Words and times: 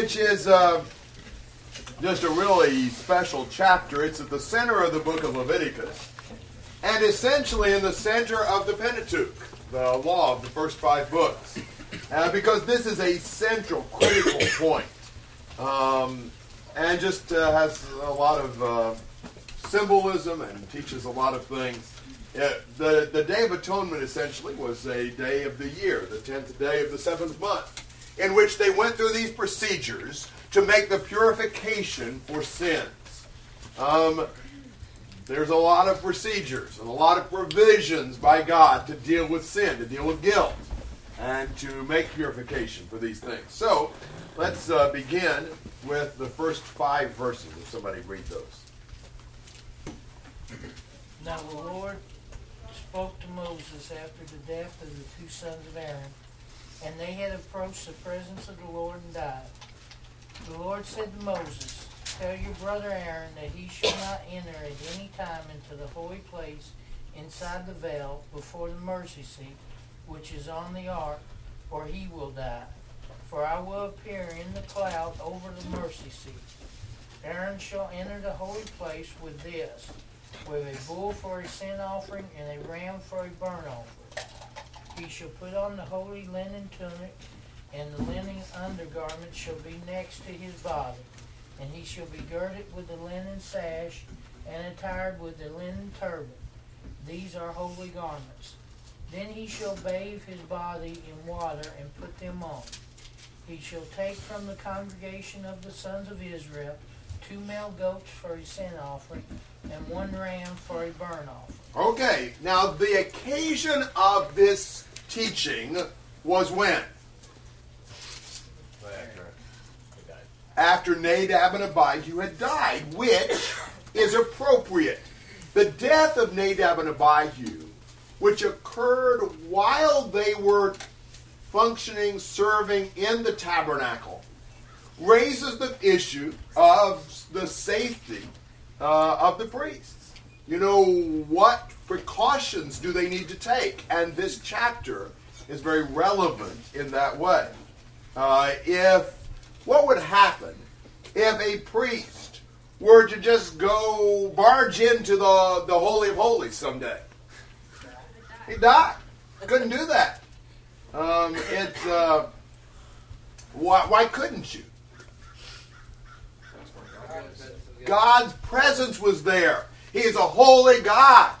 which 0.00 0.16
is 0.16 0.46
uh, 0.46 0.84
just 2.00 2.22
a 2.22 2.30
really 2.30 2.88
special 2.88 3.48
chapter. 3.50 4.04
It's 4.04 4.20
at 4.20 4.30
the 4.30 4.38
center 4.38 4.80
of 4.80 4.94
the 4.94 5.00
book 5.00 5.24
of 5.24 5.34
Leviticus, 5.34 6.12
and 6.84 7.02
essentially 7.02 7.72
in 7.72 7.82
the 7.82 7.92
center 7.92 8.44
of 8.44 8.68
the 8.68 8.74
Pentateuch, 8.74 9.34
the 9.72 9.96
law 9.98 10.36
of 10.36 10.42
the 10.42 10.50
first 10.50 10.76
five 10.76 11.10
books, 11.10 11.58
uh, 12.12 12.30
because 12.30 12.64
this 12.64 12.86
is 12.86 13.00
a 13.00 13.18
central, 13.18 13.82
critical 13.92 14.38
point, 14.68 14.86
um, 15.58 16.30
and 16.76 17.00
just 17.00 17.32
uh, 17.32 17.50
has 17.50 17.84
a 18.04 18.12
lot 18.12 18.40
of 18.40 18.62
uh, 18.62 18.94
symbolism 19.68 20.42
and 20.42 20.70
teaches 20.70 21.06
a 21.06 21.10
lot 21.10 21.34
of 21.34 21.44
things. 21.44 21.92
Uh, 22.40 22.52
the, 22.76 23.10
the 23.12 23.24
Day 23.24 23.44
of 23.44 23.50
Atonement 23.50 24.04
essentially 24.04 24.54
was 24.54 24.86
a 24.86 25.10
day 25.10 25.42
of 25.42 25.58
the 25.58 25.70
year, 25.70 26.06
the 26.08 26.18
10th 26.18 26.56
day 26.56 26.84
of 26.84 26.92
the 26.92 26.98
seventh 26.98 27.40
month, 27.40 27.84
in 28.18 28.34
which 28.34 28.58
they 28.58 28.70
went 28.70 28.96
through 28.96 29.12
these 29.12 29.30
procedures 29.30 30.28
to 30.52 30.62
make 30.62 30.88
the 30.88 30.98
purification 30.98 32.20
for 32.20 32.42
sins. 32.42 33.26
Um, 33.78 34.26
there's 35.26 35.50
a 35.50 35.56
lot 35.56 35.88
of 35.88 36.02
procedures 36.02 36.78
and 36.78 36.88
a 36.88 36.92
lot 36.92 37.18
of 37.18 37.30
provisions 37.30 38.16
by 38.16 38.42
God 38.42 38.86
to 38.86 38.94
deal 38.94 39.26
with 39.26 39.44
sin, 39.44 39.78
to 39.78 39.86
deal 39.86 40.06
with 40.06 40.22
guilt, 40.22 40.54
and 41.20 41.54
to 41.58 41.82
make 41.84 42.12
purification 42.14 42.86
for 42.86 42.96
these 42.96 43.20
things. 43.20 43.44
So 43.48 43.92
let's 44.36 44.70
uh, 44.70 44.90
begin 44.90 45.46
with 45.86 46.16
the 46.16 46.26
first 46.26 46.62
five 46.62 47.10
verses. 47.10 47.50
If 47.58 47.68
somebody 47.68 48.00
read 48.02 48.24
those. 48.26 48.64
Now 51.24 51.36
the 51.36 51.56
Lord 51.56 51.96
spoke 52.74 53.20
to 53.20 53.28
Moses 53.28 53.92
after 53.92 54.24
the 54.34 54.52
death 54.52 54.82
of 54.82 54.88
the 54.96 55.04
two 55.20 55.28
sons 55.28 55.66
of 55.66 55.76
Aaron, 55.76 56.10
and 56.84 56.98
they 56.98 57.12
had 57.12 57.32
approached 57.32 57.86
the 57.86 57.92
presence 57.92 58.48
of 58.48 58.58
the 58.58 58.70
Lord 58.70 59.00
and 59.04 59.14
died. 59.14 59.42
The 60.48 60.58
Lord 60.58 60.84
said 60.86 61.16
to 61.18 61.24
Moses, 61.24 61.88
Tell 62.18 62.36
your 62.36 62.54
brother 62.54 62.90
Aaron 62.90 63.34
that 63.36 63.50
he 63.50 63.68
shall 63.68 63.96
not 64.00 64.22
enter 64.30 64.50
at 64.50 64.96
any 64.96 65.10
time 65.16 65.44
into 65.54 65.76
the 65.80 65.88
holy 65.88 66.18
place 66.18 66.72
inside 67.16 67.66
the 67.66 67.72
veil 67.72 68.24
before 68.34 68.68
the 68.68 68.80
mercy 68.80 69.22
seat, 69.22 69.56
which 70.06 70.32
is 70.32 70.48
on 70.48 70.74
the 70.74 70.88
ark, 70.88 71.20
or 71.70 71.86
he 71.86 72.08
will 72.08 72.30
die. 72.30 72.64
For 73.28 73.44
I 73.44 73.60
will 73.60 73.84
appear 73.86 74.28
in 74.40 74.54
the 74.54 74.62
cloud 74.62 75.14
over 75.20 75.50
the 75.50 75.78
mercy 75.78 76.10
seat. 76.10 76.34
Aaron 77.24 77.58
shall 77.58 77.90
enter 77.94 78.20
the 78.20 78.32
holy 78.32 78.62
place 78.78 79.12
with 79.22 79.40
this 79.42 79.92
with 80.48 80.66
a 80.66 80.86
bull 80.86 81.12
for 81.12 81.40
a 81.40 81.48
sin 81.48 81.80
offering 81.80 82.24
and 82.38 82.60
a 82.60 82.68
ram 82.68 83.00
for 83.00 83.24
a 83.24 83.28
burnt 83.28 83.66
offering. 83.66 84.26
He 84.98 85.08
shall 85.08 85.28
put 85.28 85.54
on 85.54 85.76
the 85.76 85.84
holy 85.84 86.24
linen 86.26 86.68
tunic, 86.76 87.16
and 87.72 87.92
the 87.94 88.02
linen 88.02 88.42
undergarment 88.54 89.32
shall 89.32 89.54
be 89.56 89.80
next 89.86 90.26
to 90.26 90.32
his 90.32 90.54
body, 90.54 90.98
and 91.60 91.70
he 91.72 91.84
shall 91.84 92.06
be 92.06 92.18
girded 92.30 92.66
with 92.74 92.88
the 92.88 92.96
linen 92.96 93.38
sash, 93.38 94.02
and 94.48 94.66
attired 94.66 95.20
with 95.20 95.38
the 95.38 95.50
linen 95.50 95.92
turban. 96.00 96.32
These 97.06 97.36
are 97.36 97.52
holy 97.52 97.88
garments. 97.88 98.54
Then 99.12 99.26
he 99.26 99.46
shall 99.46 99.76
bathe 99.76 100.24
his 100.24 100.40
body 100.40 101.00
in 101.08 101.26
water 101.26 101.70
and 101.78 101.94
put 102.00 102.18
them 102.18 102.42
on. 102.42 102.62
He 103.46 103.58
shall 103.58 103.84
take 103.96 104.16
from 104.16 104.46
the 104.46 104.56
congregation 104.56 105.44
of 105.44 105.62
the 105.62 105.70
sons 105.70 106.10
of 106.10 106.22
Israel 106.22 106.76
two 107.26 107.40
male 107.40 107.74
goats 107.78 108.10
for 108.10 108.34
a 108.34 108.44
sin 108.44 108.72
offering, 108.82 109.24
and 109.70 109.88
one 109.88 110.12
ram 110.12 110.54
for 110.56 110.84
a 110.84 110.90
burnt 110.90 111.28
offering. 111.28 111.58
Okay, 111.76 112.32
now 112.42 112.68
the 112.68 113.00
occasion 113.00 113.84
of 113.96 114.34
this 114.34 114.84
teaching 115.08 115.76
was 116.24 116.50
when? 116.50 116.82
After 120.56 120.96
Nadab 120.96 121.54
and 121.54 121.64
Abihu 121.64 122.18
had 122.18 122.38
died, 122.38 122.92
which 122.94 123.54
is 123.94 124.14
appropriate. 124.14 125.00
The 125.54 125.66
death 125.66 126.16
of 126.16 126.34
Nadab 126.34 126.80
and 126.80 126.88
Abihu, 126.88 127.64
which 128.18 128.42
occurred 128.42 129.20
while 129.48 130.02
they 130.08 130.34
were 130.34 130.74
functioning, 131.52 132.18
serving 132.18 132.90
in 132.96 133.22
the 133.22 133.32
tabernacle, 133.32 134.22
raises 135.00 135.58
the 135.58 135.76
issue 135.80 136.34
of 136.56 137.24
the 137.32 137.46
safety 137.46 138.28
uh, 138.80 139.16
of 139.20 139.38
the 139.38 139.46
priests. 139.46 140.12
You 140.48 140.58
know, 140.58 140.84
what 141.28 141.70
precautions 141.88 142.78
do 142.78 142.92
they 142.92 143.08
need 143.08 143.28
to 143.28 143.34
take? 143.34 143.84
And 143.90 144.14
this 144.14 144.38
chapter 144.38 145.10
is 145.48 145.60
very 145.62 145.82
relevant 145.82 146.60
in 146.74 146.90
that 146.90 147.18
way. 147.18 147.48
Uh, 148.14 148.52
if 148.64 149.28
what 149.64 149.86
would 149.86 149.98
happen 149.98 150.54
if 151.14 151.40
a 151.40 151.60
priest 151.60 152.40
were 152.78 153.06
to 153.06 153.16
just 153.16 153.58
go 153.58 154.32
barge 154.36 154.80
into 154.80 155.16
the, 155.16 155.64
the 155.66 155.78
Holy 155.78 156.10
of 156.10 156.16
Holies 156.16 156.54
someday? 156.54 157.00
He'd 158.46 158.60
die. 158.60 158.94
Couldn't 159.46 159.70
do 159.70 159.86
that. 159.86 160.22
Um, 160.92 161.36
it's 161.50 161.86
uh, 161.86 162.26
why, 163.54 163.80
why 163.88 164.04
couldn't 164.06 164.54
you? 164.54 164.62
God's 167.84 168.32
presence 168.34 169.00
was 169.00 169.22
there. 169.22 169.66
He 169.92 170.00
is 170.00 170.16
a 170.16 170.20
holy 170.20 170.80
God. 170.82 171.34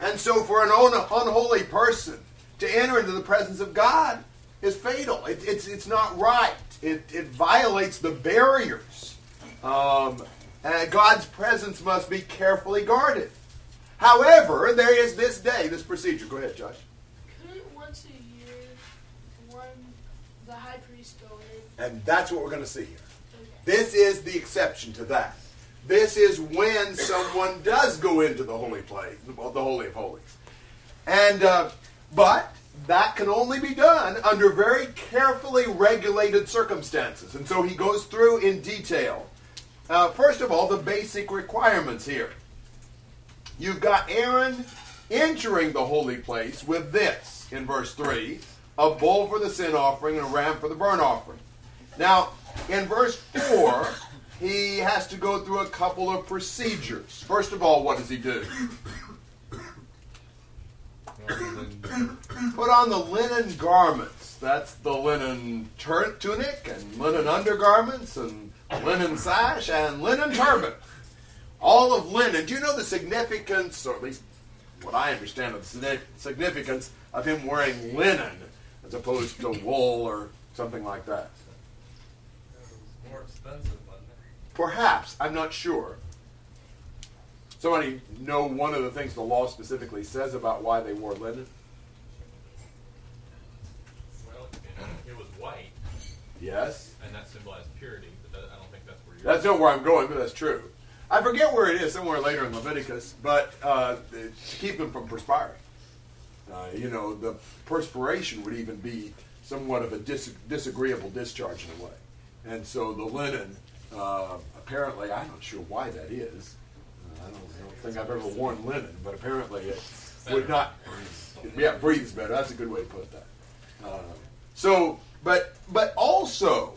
And 0.00 0.18
so 0.18 0.42
for 0.44 0.62
an 0.62 0.70
unholy 0.70 1.64
person 1.64 2.18
to 2.58 2.78
enter 2.78 2.98
into 2.98 3.12
the 3.12 3.20
presence 3.20 3.60
of 3.60 3.74
God 3.74 4.24
is 4.62 4.76
fatal. 4.76 5.24
It, 5.26 5.40
it's, 5.46 5.66
it's 5.66 5.86
not 5.86 6.18
right. 6.18 6.54
It, 6.82 7.04
it 7.12 7.26
violates 7.26 7.98
the 7.98 8.10
barriers. 8.10 9.16
Um, 9.62 10.22
and 10.64 10.90
God's 10.90 11.26
presence 11.26 11.82
must 11.82 12.08
be 12.08 12.20
carefully 12.20 12.84
guarded. 12.84 13.30
However, 13.98 14.72
there 14.74 14.98
is 14.98 15.14
this 15.14 15.40
day, 15.40 15.68
this 15.68 15.82
procedure. 15.82 16.26
Go 16.26 16.38
ahead, 16.38 16.56
Josh. 16.56 16.76
Couldn't 17.42 17.74
once 17.74 18.06
a 18.06 18.44
year 18.46 18.56
one 19.50 19.66
the 20.46 20.54
high 20.54 20.78
priest 20.90 21.16
go 21.28 21.36
in? 21.36 21.84
And 21.84 22.04
that's 22.06 22.32
what 22.32 22.42
we're 22.42 22.50
going 22.50 22.62
to 22.62 22.68
see 22.68 22.84
here. 22.84 22.98
This 23.66 23.94
is 23.94 24.22
the 24.22 24.34
exception 24.36 24.94
to 24.94 25.04
that. 25.04 25.36
This 25.90 26.16
is 26.16 26.38
when 26.38 26.94
someone 26.94 27.62
does 27.62 27.96
go 27.96 28.20
into 28.20 28.44
the 28.44 28.56
holy 28.56 28.82
place, 28.82 29.16
the 29.26 29.32
holy 29.34 29.88
of 29.88 29.94
holies, 29.94 30.36
and 31.04 31.42
uh, 31.42 31.70
but 32.14 32.54
that 32.86 33.16
can 33.16 33.28
only 33.28 33.58
be 33.58 33.74
done 33.74 34.16
under 34.22 34.52
very 34.52 34.86
carefully 34.94 35.64
regulated 35.66 36.48
circumstances. 36.48 37.34
And 37.34 37.44
so 37.44 37.62
he 37.62 37.74
goes 37.74 38.04
through 38.04 38.38
in 38.38 38.60
detail. 38.60 39.28
Uh, 39.88 40.10
first 40.10 40.40
of 40.42 40.52
all, 40.52 40.68
the 40.68 40.76
basic 40.76 41.32
requirements 41.32 42.06
here. 42.06 42.30
You've 43.58 43.80
got 43.80 44.08
Aaron 44.08 44.64
entering 45.10 45.72
the 45.72 45.84
holy 45.84 46.18
place 46.18 46.62
with 46.62 46.92
this 46.92 47.48
in 47.50 47.66
verse 47.66 47.96
3 47.96 48.38
a 48.78 48.90
bull 48.90 49.26
for 49.26 49.40
the 49.40 49.50
sin 49.50 49.74
offering 49.74 50.18
and 50.18 50.26
a 50.28 50.30
ram 50.30 50.56
for 50.58 50.68
the 50.68 50.76
burnt 50.76 51.00
offering. 51.02 51.40
Now, 51.98 52.28
in 52.68 52.84
verse 52.84 53.16
4, 53.16 53.88
he 54.40 54.78
has 54.78 55.06
to 55.08 55.16
go 55.16 55.40
through 55.40 55.60
a 55.60 55.66
couple 55.66 56.10
of 56.10 56.26
procedures. 56.26 57.22
First 57.26 57.52
of 57.52 57.62
all, 57.62 57.84
what 57.84 57.98
does 57.98 58.08
he 58.08 58.16
do? 58.16 58.44
Put 62.56 62.70
on 62.70 62.88
the 62.88 62.98
linen 62.98 63.54
garments. 63.56 64.36
That's 64.36 64.74
the 64.74 64.92
linen 64.92 65.68
tur- 65.78 66.16
tunic 66.18 66.70
and 66.74 66.96
linen 66.96 67.28
undergarments 67.28 68.16
and 68.16 68.50
linen 68.82 69.18
sash 69.18 69.68
and 69.68 70.02
linen 70.02 70.32
turban. 70.32 70.72
All 71.60 71.94
of 71.94 72.10
linen. 72.10 72.46
Do 72.46 72.54
you 72.54 72.60
know 72.60 72.74
the 72.74 72.82
significance, 72.82 73.84
or 73.84 73.94
at 73.94 74.02
least 74.02 74.22
what 74.82 74.94
I 74.94 75.12
understand 75.12 75.54
of 75.54 75.70
the 75.70 75.98
significance 76.16 76.90
of 77.12 77.26
him 77.26 77.46
wearing 77.46 77.94
linen 77.94 78.32
as 78.86 78.94
opposed 78.94 79.38
to 79.40 79.50
wool 79.50 80.02
or 80.02 80.30
something 80.54 80.82
like 80.82 81.04
that? 81.04 81.30
more 83.10 83.22
expensive, 83.22 83.79
Perhaps, 84.54 85.16
I'm 85.20 85.34
not 85.34 85.52
sure. 85.52 85.96
Somebody 87.58 88.00
know 88.18 88.46
one 88.46 88.74
of 88.74 88.82
the 88.82 88.90
things 88.90 89.14
the 89.14 89.20
law 89.20 89.46
specifically 89.46 90.02
says 90.02 90.34
about 90.34 90.62
why 90.62 90.80
they 90.80 90.94
wore 90.94 91.12
linen? 91.12 91.46
Well, 94.26 94.48
it, 95.06 95.16
was 95.16 95.26
white, 95.38 95.70
Yes. 96.40 96.94
and 97.04 97.14
that 97.14 97.28
symbolized 97.28 97.68
purity, 97.78 98.08
but 98.22 98.32
that, 98.32 98.50
I 98.50 98.56
don't 98.56 98.70
think 98.70 98.86
that's 98.86 99.06
where 99.06 99.16
you're. 99.16 99.24
That's 99.32 99.44
not 99.44 99.60
where 99.60 99.70
I'm 99.70 99.82
going, 99.82 100.06
but 100.08 100.16
that's 100.16 100.32
true. 100.32 100.62
I 101.10 101.20
forget 101.22 101.52
where 101.52 101.70
it 101.70 101.82
is, 101.82 101.92
somewhere 101.92 102.20
later 102.20 102.46
in 102.46 102.54
Leviticus, 102.54 103.14
but 103.22 103.52
uh, 103.62 103.96
to 104.12 104.32
keep 104.58 104.78
them 104.78 104.90
from 104.92 105.06
perspiring. 105.08 105.58
Uh, 106.52 106.66
you 106.74 106.88
know, 106.88 107.14
the 107.14 107.34
perspiration 107.66 108.42
would 108.44 108.54
even 108.54 108.76
be 108.76 109.12
somewhat 109.42 109.82
of 109.82 109.92
a 109.92 109.98
dis- 109.98 110.32
disagreeable 110.48 111.10
discharge 111.10 111.64
in 111.66 111.80
a 111.80 111.84
way. 111.84 111.92
And 112.46 112.64
so 112.64 112.92
the 112.92 113.04
linen, 113.04 113.56
uh, 113.94 114.38
apparently, 114.56 115.10
I'm 115.10 115.28
not 115.28 115.42
sure 115.42 115.60
why 115.62 115.90
that 115.90 116.10
is. 116.10 116.56
Uh, 117.04 117.26
I, 117.26 117.30
don't, 117.30 117.36
I 117.36 117.62
don't 117.62 117.76
think 117.78 117.96
I've 117.96 118.10
ever 118.10 118.26
worn 118.28 118.64
linen, 118.64 118.94
but 119.04 119.14
apparently 119.14 119.62
it 119.62 119.82
would 120.30 120.48
not. 120.48 120.74
Yeah, 121.56 121.76
breathes 121.76 122.12
better. 122.12 122.28
That's 122.34 122.50
a 122.50 122.54
good 122.54 122.70
way 122.70 122.80
to 122.80 122.86
put 122.86 123.10
that. 123.12 123.26
Uh, 123.84 123.98
so, 124.54 124.98
but 125.24 125.56
but 125.72 125.94
also, 125.96 126.74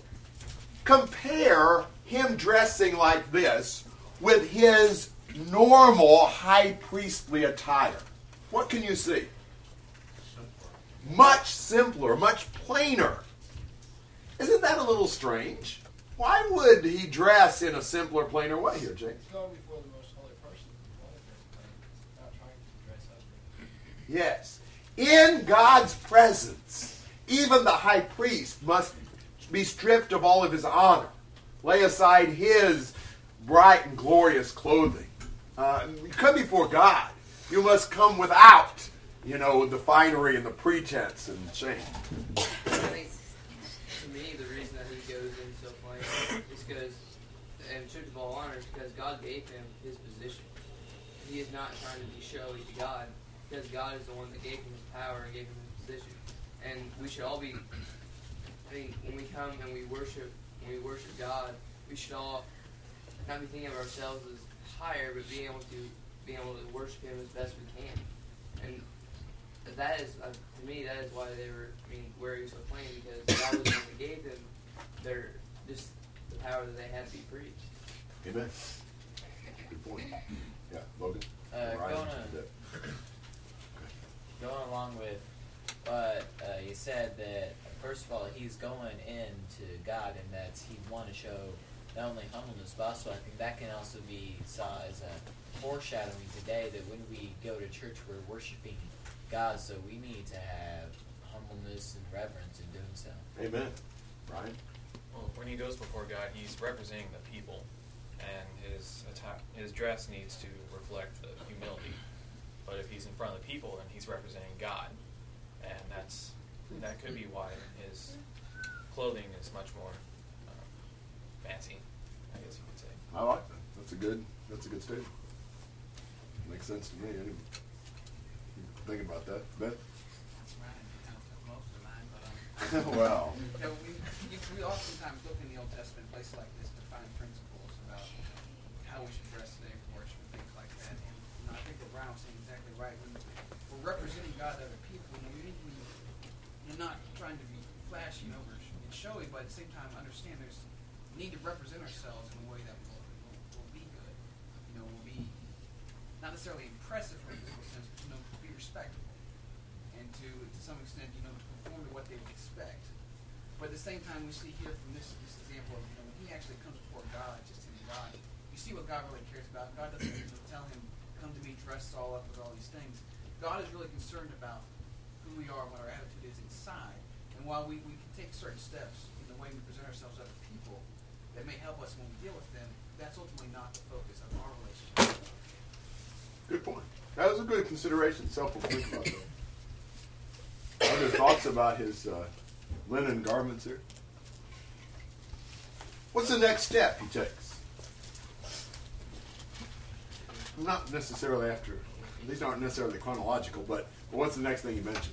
compare 0.85 1.85
him 2.05 2.35
dressing 2.35 2.97
like 2.97 3.31
this 3.31 3.83
with 4.21 4.49
his 4.49 5.09
normal 5.51 6.25
high 6.25 6.73
priestly 6.73 7.43
attire. 7.43 7.97
What 8.51 8.69
can 8.69 8.83
you 8.83 8.95
see? 8.95 9.25
Much 11.09 11.47
simpler, 11.47 12.15
much 12.15 12.51
plainer. 12.53 13.19
Isn't 14.39 14.61
that 14.61 14.77
a 14.77 14.83
little 14.83 15.07
strange? 15.07 15.81
Why 16.17 16.47
would 16.51 16.85
he 16.85 17.07
dress 17.07 17.61
in 17.61 17.75
a 17.75 17.81
simpler, 17.81 18.25
plainer 18.25 18.59
way 18.59 18.79
here, 18.79 18.93
James? 18.93 19.21
He's 19.23 19.31
before 19.31 19.81
the 19.81 19.89
most 19.95 20.13
holy 20.15 20.33
person. 20.43 20.67
Not 22.19 22.31
trying 22.37 22.51
to 22.51 22.87
dress 22.87 23.07
up. 23.11 23.21
Yes. 24.07 24.59
In 24.95 25.45
God's 25.45 25.95
presence, 25.95 27.03
even 27.27 27.63
the 27.63 27.71
high 27.71 28.01
priest 28.01 28.61
must 28.63 28.93
be 29.51 29.63
stripped 29.63 30.13
of 30.13 30.23
all 30.23 30.43
of 30.43 30.51
his 30.51 30.65
honor, 30.65 31.09
lay 31.63 31.81
aside 31.83 32.29
his 32.29 32.93
bright 33.45 33.85
and 33.85 33.97
glorious 33.97 34.51
clothing. 34.51 35.07
Uh, 35.57 35.87
come 36.11 36.35
before 36.35 36.67
God. 36.67 37.09
You 37.51 37.61
must 37.61 37.91
come 37.91 38.17
without, 38.17 38.89
you 39.25 39.37
know, 39.37 39.65
the 39.65 39.77
finery 39.77 40.35
and 40.35 40.45
the 40.45 40.51
pretense 40.51 41.27
and 41.27 41.37
shame. 41.53 41.75
I 42.37 42.41
think, 42.41 43.09
to 44.01 44.09
me, 44.09 44.33
the 44.37 44.45
reason 44.45 44.75
that 44.77 44.87
he 44.89 45.13
goes 45.13 45.23
in 45.23 45.53
so 45.61 45.69
because, 46.67 46.93
and 47.73 47.89
truth 47.91 48.07
of 48.07 48.17
all 48.17 48.33
honor, 48.33 48.57
because 48.73 48.91
God 48.93 49.21
gave 49.21 49.47
him 49.49 49.63
his 49.83 49.95
position. 49.97 50.43
He 51.29 51.39
is 51.39 51.51
not 51.51 51.71
trying 51.81 51.99
to 51.99 52.07
be 52.15 52.21
showy 52.21 52.59
to 52.59 52.79
God, 52.79 53.07
because 53.49 53.67
God 53.67 53.99
is 53.99 54.05
the 54.05 54.13
one 54.13 54.31
that 54.31 54.43
gave 54.43 54.59
him 54.59 54.73
his 54.73 54.85
power 54.93 55.23
and 55.25 55.33
gave 55.33 55.43
him 55.43 55.55
his 55.65 55.85
position. 55.85 56.13
And 56.63 56.79
we 57.01 57.07
should 57.07 57.23
all 57.23 57.39
be, 57.39 57.53
I 58.69 58.73
mean, 58.73 58.93
when 59.03 59.15
we 59.15 59.23
come 59.33 59.51
and 59.61 59.73
we 59.73 59.83
worship, 59.85 60.31
when 60.63 60.75
we 60.75 60.79
worship 60.79 61.17
God, 61.19 61.51
we 61.89 61.95
should 61.95 62.13
all 62.13 62.45
not 63.27 63.39
be 63.39 63.47
thinking 63.47 63.69
of 63.69 63.77
ourselves 63.77 64.25
as 64.31 64.39
higher, 64.79 65.11
but 65.15 65.29
being 65.29 65.45
able 65.45 65.59
to, 65.59 65.89
being 66.25 66.39
able 66.39 66.55
to 66.55 66.67
worship 66.73 67.03
Him 67.03 67.17
as 67.21 67.27
best 67.27 67.55
we 67.55 67.83
can. 67.83 67.97
And 68.65 68.81
that 69.77 70.01
is, 70.01 70.15
uh, 70.23 70.27
to 70.27 70.67
me, 70.67 70.83
that 70.83 70.97
is 70.97 71.13
why 71.13 71.27
they 71.37 71.49
were, 71.49 71.71
I 71.87 71.93
mean, 71.93 72.05
wearing 72.19 72.47
so 72.47 72.57
plain 72.69 72.87
because 72.95 73.39
God 73.39 73.59
was 73.59 73.63
the 73.63 73.71
one 73.71 73.87
that 73.87 73.99
gave 73.99 74.23
them 74.23 74.39
their 75.03 75.31
just 75.67 75.87
power 76.43 76.65
that 76.65 76.77
they 76.77 76.87
had 76.95 77.05
to 77.07 77.11
be 77.11 77.23
preached. 77.31 77.67
Amen. 78.27 78.49
Good 79.69 79.83
point. 79.85 80.05
Yeah, 80.71 80.79
Logan? 80.99 81.21
Uh, 81.53 81.75
going, 81.75 81.95
on, 81.95 82.07
going 84.41 84.69
along 84.69 84.97
with 84.97 85.19
what 85.85 86.25
uh, 86.41 86.59
you 86.67 86.73
said, 86.73 87.15
that 87.17 87.53
first 87.81 88.05
of 88.05 88.11
all, 88.11 88.27
he's 88.33 88.55
going 88.55 88.97
into 89.07 89.71
God, 89.85 90.15
and 90.19 90.33
that 90.33 90.59
he 90.67 90.77
want 90.89 91.07
to 91.07 91.13
show 91.13 91.37
not 91.95 92.09
only 92.09 92.23
humbleness, 92.33 92.73
but 92.77 92.85
also 92.85 93.11
I 93.11 93.15
think 93.15 93.37
that 93.37 93.59
can 93.59 93.69
also 93.77 93.99
be 94.07 94.35
saw 94.45 94.79
as 94.89 95.01
a 95.01 95.59
foreshadowing 95.59 96.15
today 96.39 96.69
that 96.73 96.89
when 96.89 96.99
we 97.11 97.33
go 97.43 97.59
to 97.59 97.67
church, 97.69 97.97
we're 98.09 98.33
worshiping 98.33 98.77
God, 99.29 99.59
so 99.59 99.75
we 99.85 99.93
need 99.93 100.25
to 100.27 100.37
have 100.37 100.89
humbleness 101.31 101.95
and 101.95 102.05
reverence 102.13 102.59
in 102.59 102.65
doing 102.71 102.85
so. 102.93 103.09
Amen. 103.41 103.71
Ryan? 104.31 104.55
When 105.35 105.47
he 105.47 105.55
goes 105.55 105.75
before 105.75 106.03
God, 106.03 106.29
he's 106.33 106.55
representing 106.61 107.07
the 107.11 107.31
people, 107.31 107.63
and 108.19 108.47
his 108.71 109.03
his 109.55 109.71
dress 109.71 110.09
needs 110.09 110.35
to 110.37 110.47
reflect 110.73 111.21
the 111.21 111.29
humility. 111.47 111.93
But 112.65 112.77
if 112.79 112.89
he's 112.89 113.05
in 113.05 113.11
front 113.13 113.35
of 113.35 113.41
the 113.41 113.47
people, 113.47 113.75
then 113.77 113.85
he's 113.93 114.07
representing 114.07 114.55
God, 114.59 114.87
and 115.63 115.79
that's 115.89 116.31
that 116.81 117.03
could 117.03 117.15
be 117.15 117.27
why 117.31 117.49
his 117.87 118.15
clothing 118.95 119.25
is 119.39 119.51
much 119.53 119.67
more 119.77 119.91
um, 120.47 120.55
fancy. 121.43 121.77
I 122.33 122.37
guess 122.39 122.57
you 122.57 122.63
could 122.71 122.79
say. 122.79 122.93
I 123.15 123.23
like 123.23 123.47
that. 123.49 123.57
That's 123.77 123.91
a 123.91 123.95
good. 123.95 124.23
That's 124.49 124.65
a 124.65 124.69
good 124.69 124.81
statement. 124.81 125.07
Makes 126.49 126.65
sense 126.67 126.89
to 126.89 126.95
me. 126.97 127.09
Anyway. 127.09 127.35
Think 128.85 129.01
about 129.01 129.25
that, 129.25 129.41
Beth. 129.59 129.71
That's 129.71 130.55
right. 130.59 130.75
You 130.75 130.99
kind 131.07 131.15
of 131.15 131.23
took 131.23 131.41
most 131.47 131.71
of 131.71 131.83
mine, 131.83 132.03
but 132.11 132.27
um, 132.27 132.35
well, 132.95 133.35
you 133.35 133.59
know, 133.59 133.75
we, 133.83 133.91
you, 134.31 134.39
we 134.55 134.63
oftentimes 134.63 135.19
look 135.27 135.35
in 135.43 135.51
the 135.51 135.59
Old 135.59 135.67
Testament 135.75 136.07
places 136.15 136.31
like 136.39 136.47
this 136.63 136.71
to 136.71 136.81
find 136.87 137.03
principles 137.19 137.71
about 137.83 138.07
how 138.87 139.03
we 139.03 139.11
should 139.11 139.27
dress 139.35 139.51
today 139.59 139.75
for 139.83 139.99
worship 139.99 140.15
and 140.15 140.39
things 140.39 140.53
like 140.55 140.71
that. 140.79 140.95
And 140.95 141.11
you 141.43 141.45
know, 141.51 141.59
I 141.59 141.61
think 141.67 141.75
what 141.83 141.91
Brian 141.91 142.07
was 142.07 142.23
saying 142.23 142.39
exactly 142.39 142.71
right. 142.79 142.95
When 143.03 143.19
we're 143.19 143.83
representing 143.83 144.31
God 144.39 144.55
to 144.57 144.63
other 144.63 144.81
people, 144.87 145.11
we 145.35 145.43
need 145.43 145.57
to 145.59 146.79
not 146.79 146.97
trying 147.19 147.37
to 147.37 147.47
be 147.53 147.59
flashy 147.91 148.25
and 148.31 148.33
over 148.39 148.55
and 148.55 148.63
showy, 148.89 149.27
but 149.29 149.45
at 149.45 149.51
the 149.51 149.57
same 149.59 149.69
time 149.75 149.85
understand 149.99 150.39
there's 150.39 150.57
need 151.19 151.29
to 151.29 151.41
represent 151.45 151.83
ourselves 151.83 152.31
in 152.33 152.37
a 152.41 152.47
way 152.49 152.57
that 152.65 152.73
will, 152.89 152.97
will, 153.29 153.37
will 153.59 153.71
be 153.75 153.85
good. 153.93 154.15
You 154.73 154.81
know, 154.81 154.85
will 154.89 155.05
be 155.05 155.29
not 156.23 156.33
necessarily 156.33 156.71
impressive 156.71 157.21
from 157.21 157.37
a 157.37 157.67
sense, 157.69 157.85
but 157.85 157.99
you 158.01 158.09
know, 158.09 158.21
be 158.41 158.49
respectable 158.55 159.03
and 159.97 160.05
to 160.19 160.27
to 160.27 160.59
some 160.59 160.77
extent, 160.81 161.09
you 161.13 161.21
know, 161.23 161.33
to 161.33 161.45
conform 161.61 161.85
to 161.85 161.91
what 161.93 162.05
they 162.09 162.17
would 162.17 162.25
expect. 162.25 162.32
But 163.63 163.71
at 163.71 163.79
the 163.79 163.87
same 163.95 164.03
time, 164.03 164.27
we 164.27 164.35
see 164.35 164.51
here 164.59 164.75
from 164.75 164.91
this 164.91 165.15
this 165.23 165.39
example 165.47 165.79
of 165.79 165.87
you 165.87 165.95
know 165.95 166.03
when 166.03 166.27
he 166.27 166.35
actually 166.35 166.59
comes 166.67 166.75
before 166.83 166.99
God, 167.15 167.39
just 167.47 167.63
in 167.63 167.71
God, 167.87 168.11
you 168.51 168.59
see 168.59 168.75
what 168.75 168.83
God 168.91 169.07
really 169.07 169.23
cares 169.31 169.47
about. 169.55 169.71
God 169.79 169.87
doesn't 169.95 170.11
tell 170.51 170.67
him, 170.67 170.83
"Come 171.23 171.31
to 171.31 171.39
me 171.47 171.55
dressed 171.63 171.95
all 171.95 172.11
up 172.11 172.27
with 172.27 172.43
all 172.43 172.51
these 172.59 172.67
things." 172.75 172.99
God 173.39 173.63
is 173.63 173.71
really 173.71 173.87
concerned 173.95 174.35
about 174.35 174.67
who 175.23 175.39
we 175.39 175.47
are, 175.47 175.63
what 175.71 175.79
our 175.79 175.87
attitude 175.95 176.27
is 176.27 176.35
inside. 176.43 176.99
And 177.39 177.47
while 177.47 177.63
we, 177.63 177.79
we 177.87 177.95
can 177.95 178.11
take 178.19 178.35
certain 178.35 178.59
steps 178.59 179.07
in 179.23 179.31
the 179.31 179.39
way 179.39 179.47
we 179.47 179.63
present 179.63 179.87
ourselves 179.87 180.19
to 180.19 180.27
other 180.27 180.39
people 180.51 180.83
that 181.31 181.47
may 181.47 181.55
help 181.63 181.79
us 181.79 181.95
when 181.95 182.11
we 182.11 182.19
deal 182.19 182.35
with 182.35 182.51
them, 182.51 182.67
that's 182.99 183.15
ultimately 183.15 183.47
not 183.55 183.71
the 183.79 183.87
focus 183.87 184.19
of 184.27 184.43
our 184.43 184.51
relationship. 184.59 185.23
good 186.51 186.67
point. 186.67 186.83
That 187.15 187.31
was 187.31 187.39
a 187.39 187.47
good 187.47 187.63
consideration. 187.71 188.27
Self 188.27 188.59
will 188.59 188.67
think 188.67 188.91
about 188.91 189.07
that. 189.07 189.23
Other 190.99 191.15
thoughts 191.15 191.47
about 191.47 191.79
his 191.79 192.11
uh, 192.11 192.27
linen 192.89 193.21
garments 193.23 193.65
here? 193.65 193.79
What's 196.13 196.29
the 196.29 196.37
next 196.37 196.63
step 196.63 196.99
he 197.01 197.07
takes? 197.07 197.55
Not 200.57 200.91
necessarily 200.93 201.49
after. 201.49 201.79
These 202.27 202.41
aren't 202.41 202.61
necessarily 202.61 202.99
chronological, 202.99 203.65
but 203.67 203.87
what's 204.11 204.35
the 204.35 204.43
next 204.43 204.61
thing 204.61 204.75
he 204.75 204.81
mentions? 204.81 205.07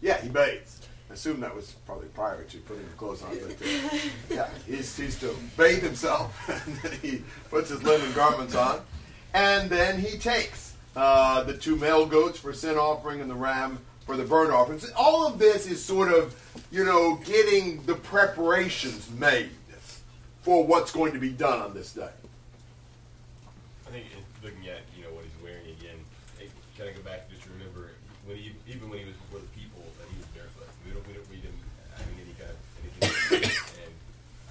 Yeah, 0.00 0.20
he 0.20 0.28
bathes. 0.28 0.80
I 1.10 1.14
assume 1.14 1.40
that 1.40 1.54
was 1.54 1.72
probably 1.86 2.08
prior 2.08 2.42
to 2.42 2.56
putting 2.58 2.84
the 2.84 2.96
clothes 2.96 3.22
on, 3.22 3.30
but 3.38 3.66
uh, 3.66 3.98
yeah, 4.30 4.48
he's, 4.66 4.96
he's 4.96 5.18
to 5.20 5.34
bathe 5.56 5.82
himself, 5.82 6.36
and 6.66 6.76
then 6.78 6.98
he 7.00 7.22
puts 7.50 7.70
his 7.70 7.82
linen 7.82 8.12
garments 8.12 8.54
on, 8.54 8.80
and 9.32 9.70
then 9.70 10.00
he 10.00 10.18
takes 10.18 10.74
uh, 10.96 11.42
the 11.44 11.56
two 11.56 11.76
male 11.76 12.06
goats 12.06 12.38
for 12.38 12.52
sin 12.52 12.76
offering 12.76 13.20
and 13.20 13.30
the 13.30 13.34
ram 13.34 13.78
for 14.06 14.16
the 14.16 14.24
burnt 14.24 14.52
offerings. 14.52 14.90
All 14.96 15.26
of 15.26 15.38
this 15.38 15.66
is 15.66 15.84
sort 15.84 16.12
of, 16.12 16.34
you 16.70 16.84
know, 16.84 17.16
getting 17.24 17.84
the 17.86 17.94
preparations 17.94 19.10
made 19.10 19.50
for 20.46 20.62
what's 20.62 20.94
going 20.94 21.10
to 21.10 21.18
be 21.18 21.34
done 21.34 21.58
on 21.58 21.74
this 21.74 21.90
day. 21.90 22.06
I 23.82 23.90
think 23.90 24.06
looking 24.46 24.70
at 24.70 24.86
you 24.94 25.02
know 25.02 25.10
what 25.10 25.26
he's 25.26 25.34
wearing 25.42 25.66
again, 25.74 25.98
it 26.38 26.54
kind 26.78 26.86
of 26.86 26.94
go 26.94 27.02
back 27.02 27.26
just 27.26 27.42
to 27.42 27.50
remember 27.50 27.90
when 28.30 28.38
he, 28.38 28.54
even 28.70 28.86
when 28.86 29.02
he 29.02 29.06
was 29.10 29.18
before 29.26 29.42
the 29.42 29.50
people 29.58 29.82
that 29.98 30.06
he 30.06 30.14
was 30.22 30.30
barefoot. 30.30 30.70
We 30.86 30.94
don't 30.94 31.02
we 31.10 31.18
don't 31.18 31.26
read 31.34 31.42
him 31.42 31.58
having 31.98 32.14
any 32.22 32.30
kind 32.38 32.54
of 32.54 32.62
anything. 32.78 33.42
and 33.90 33.94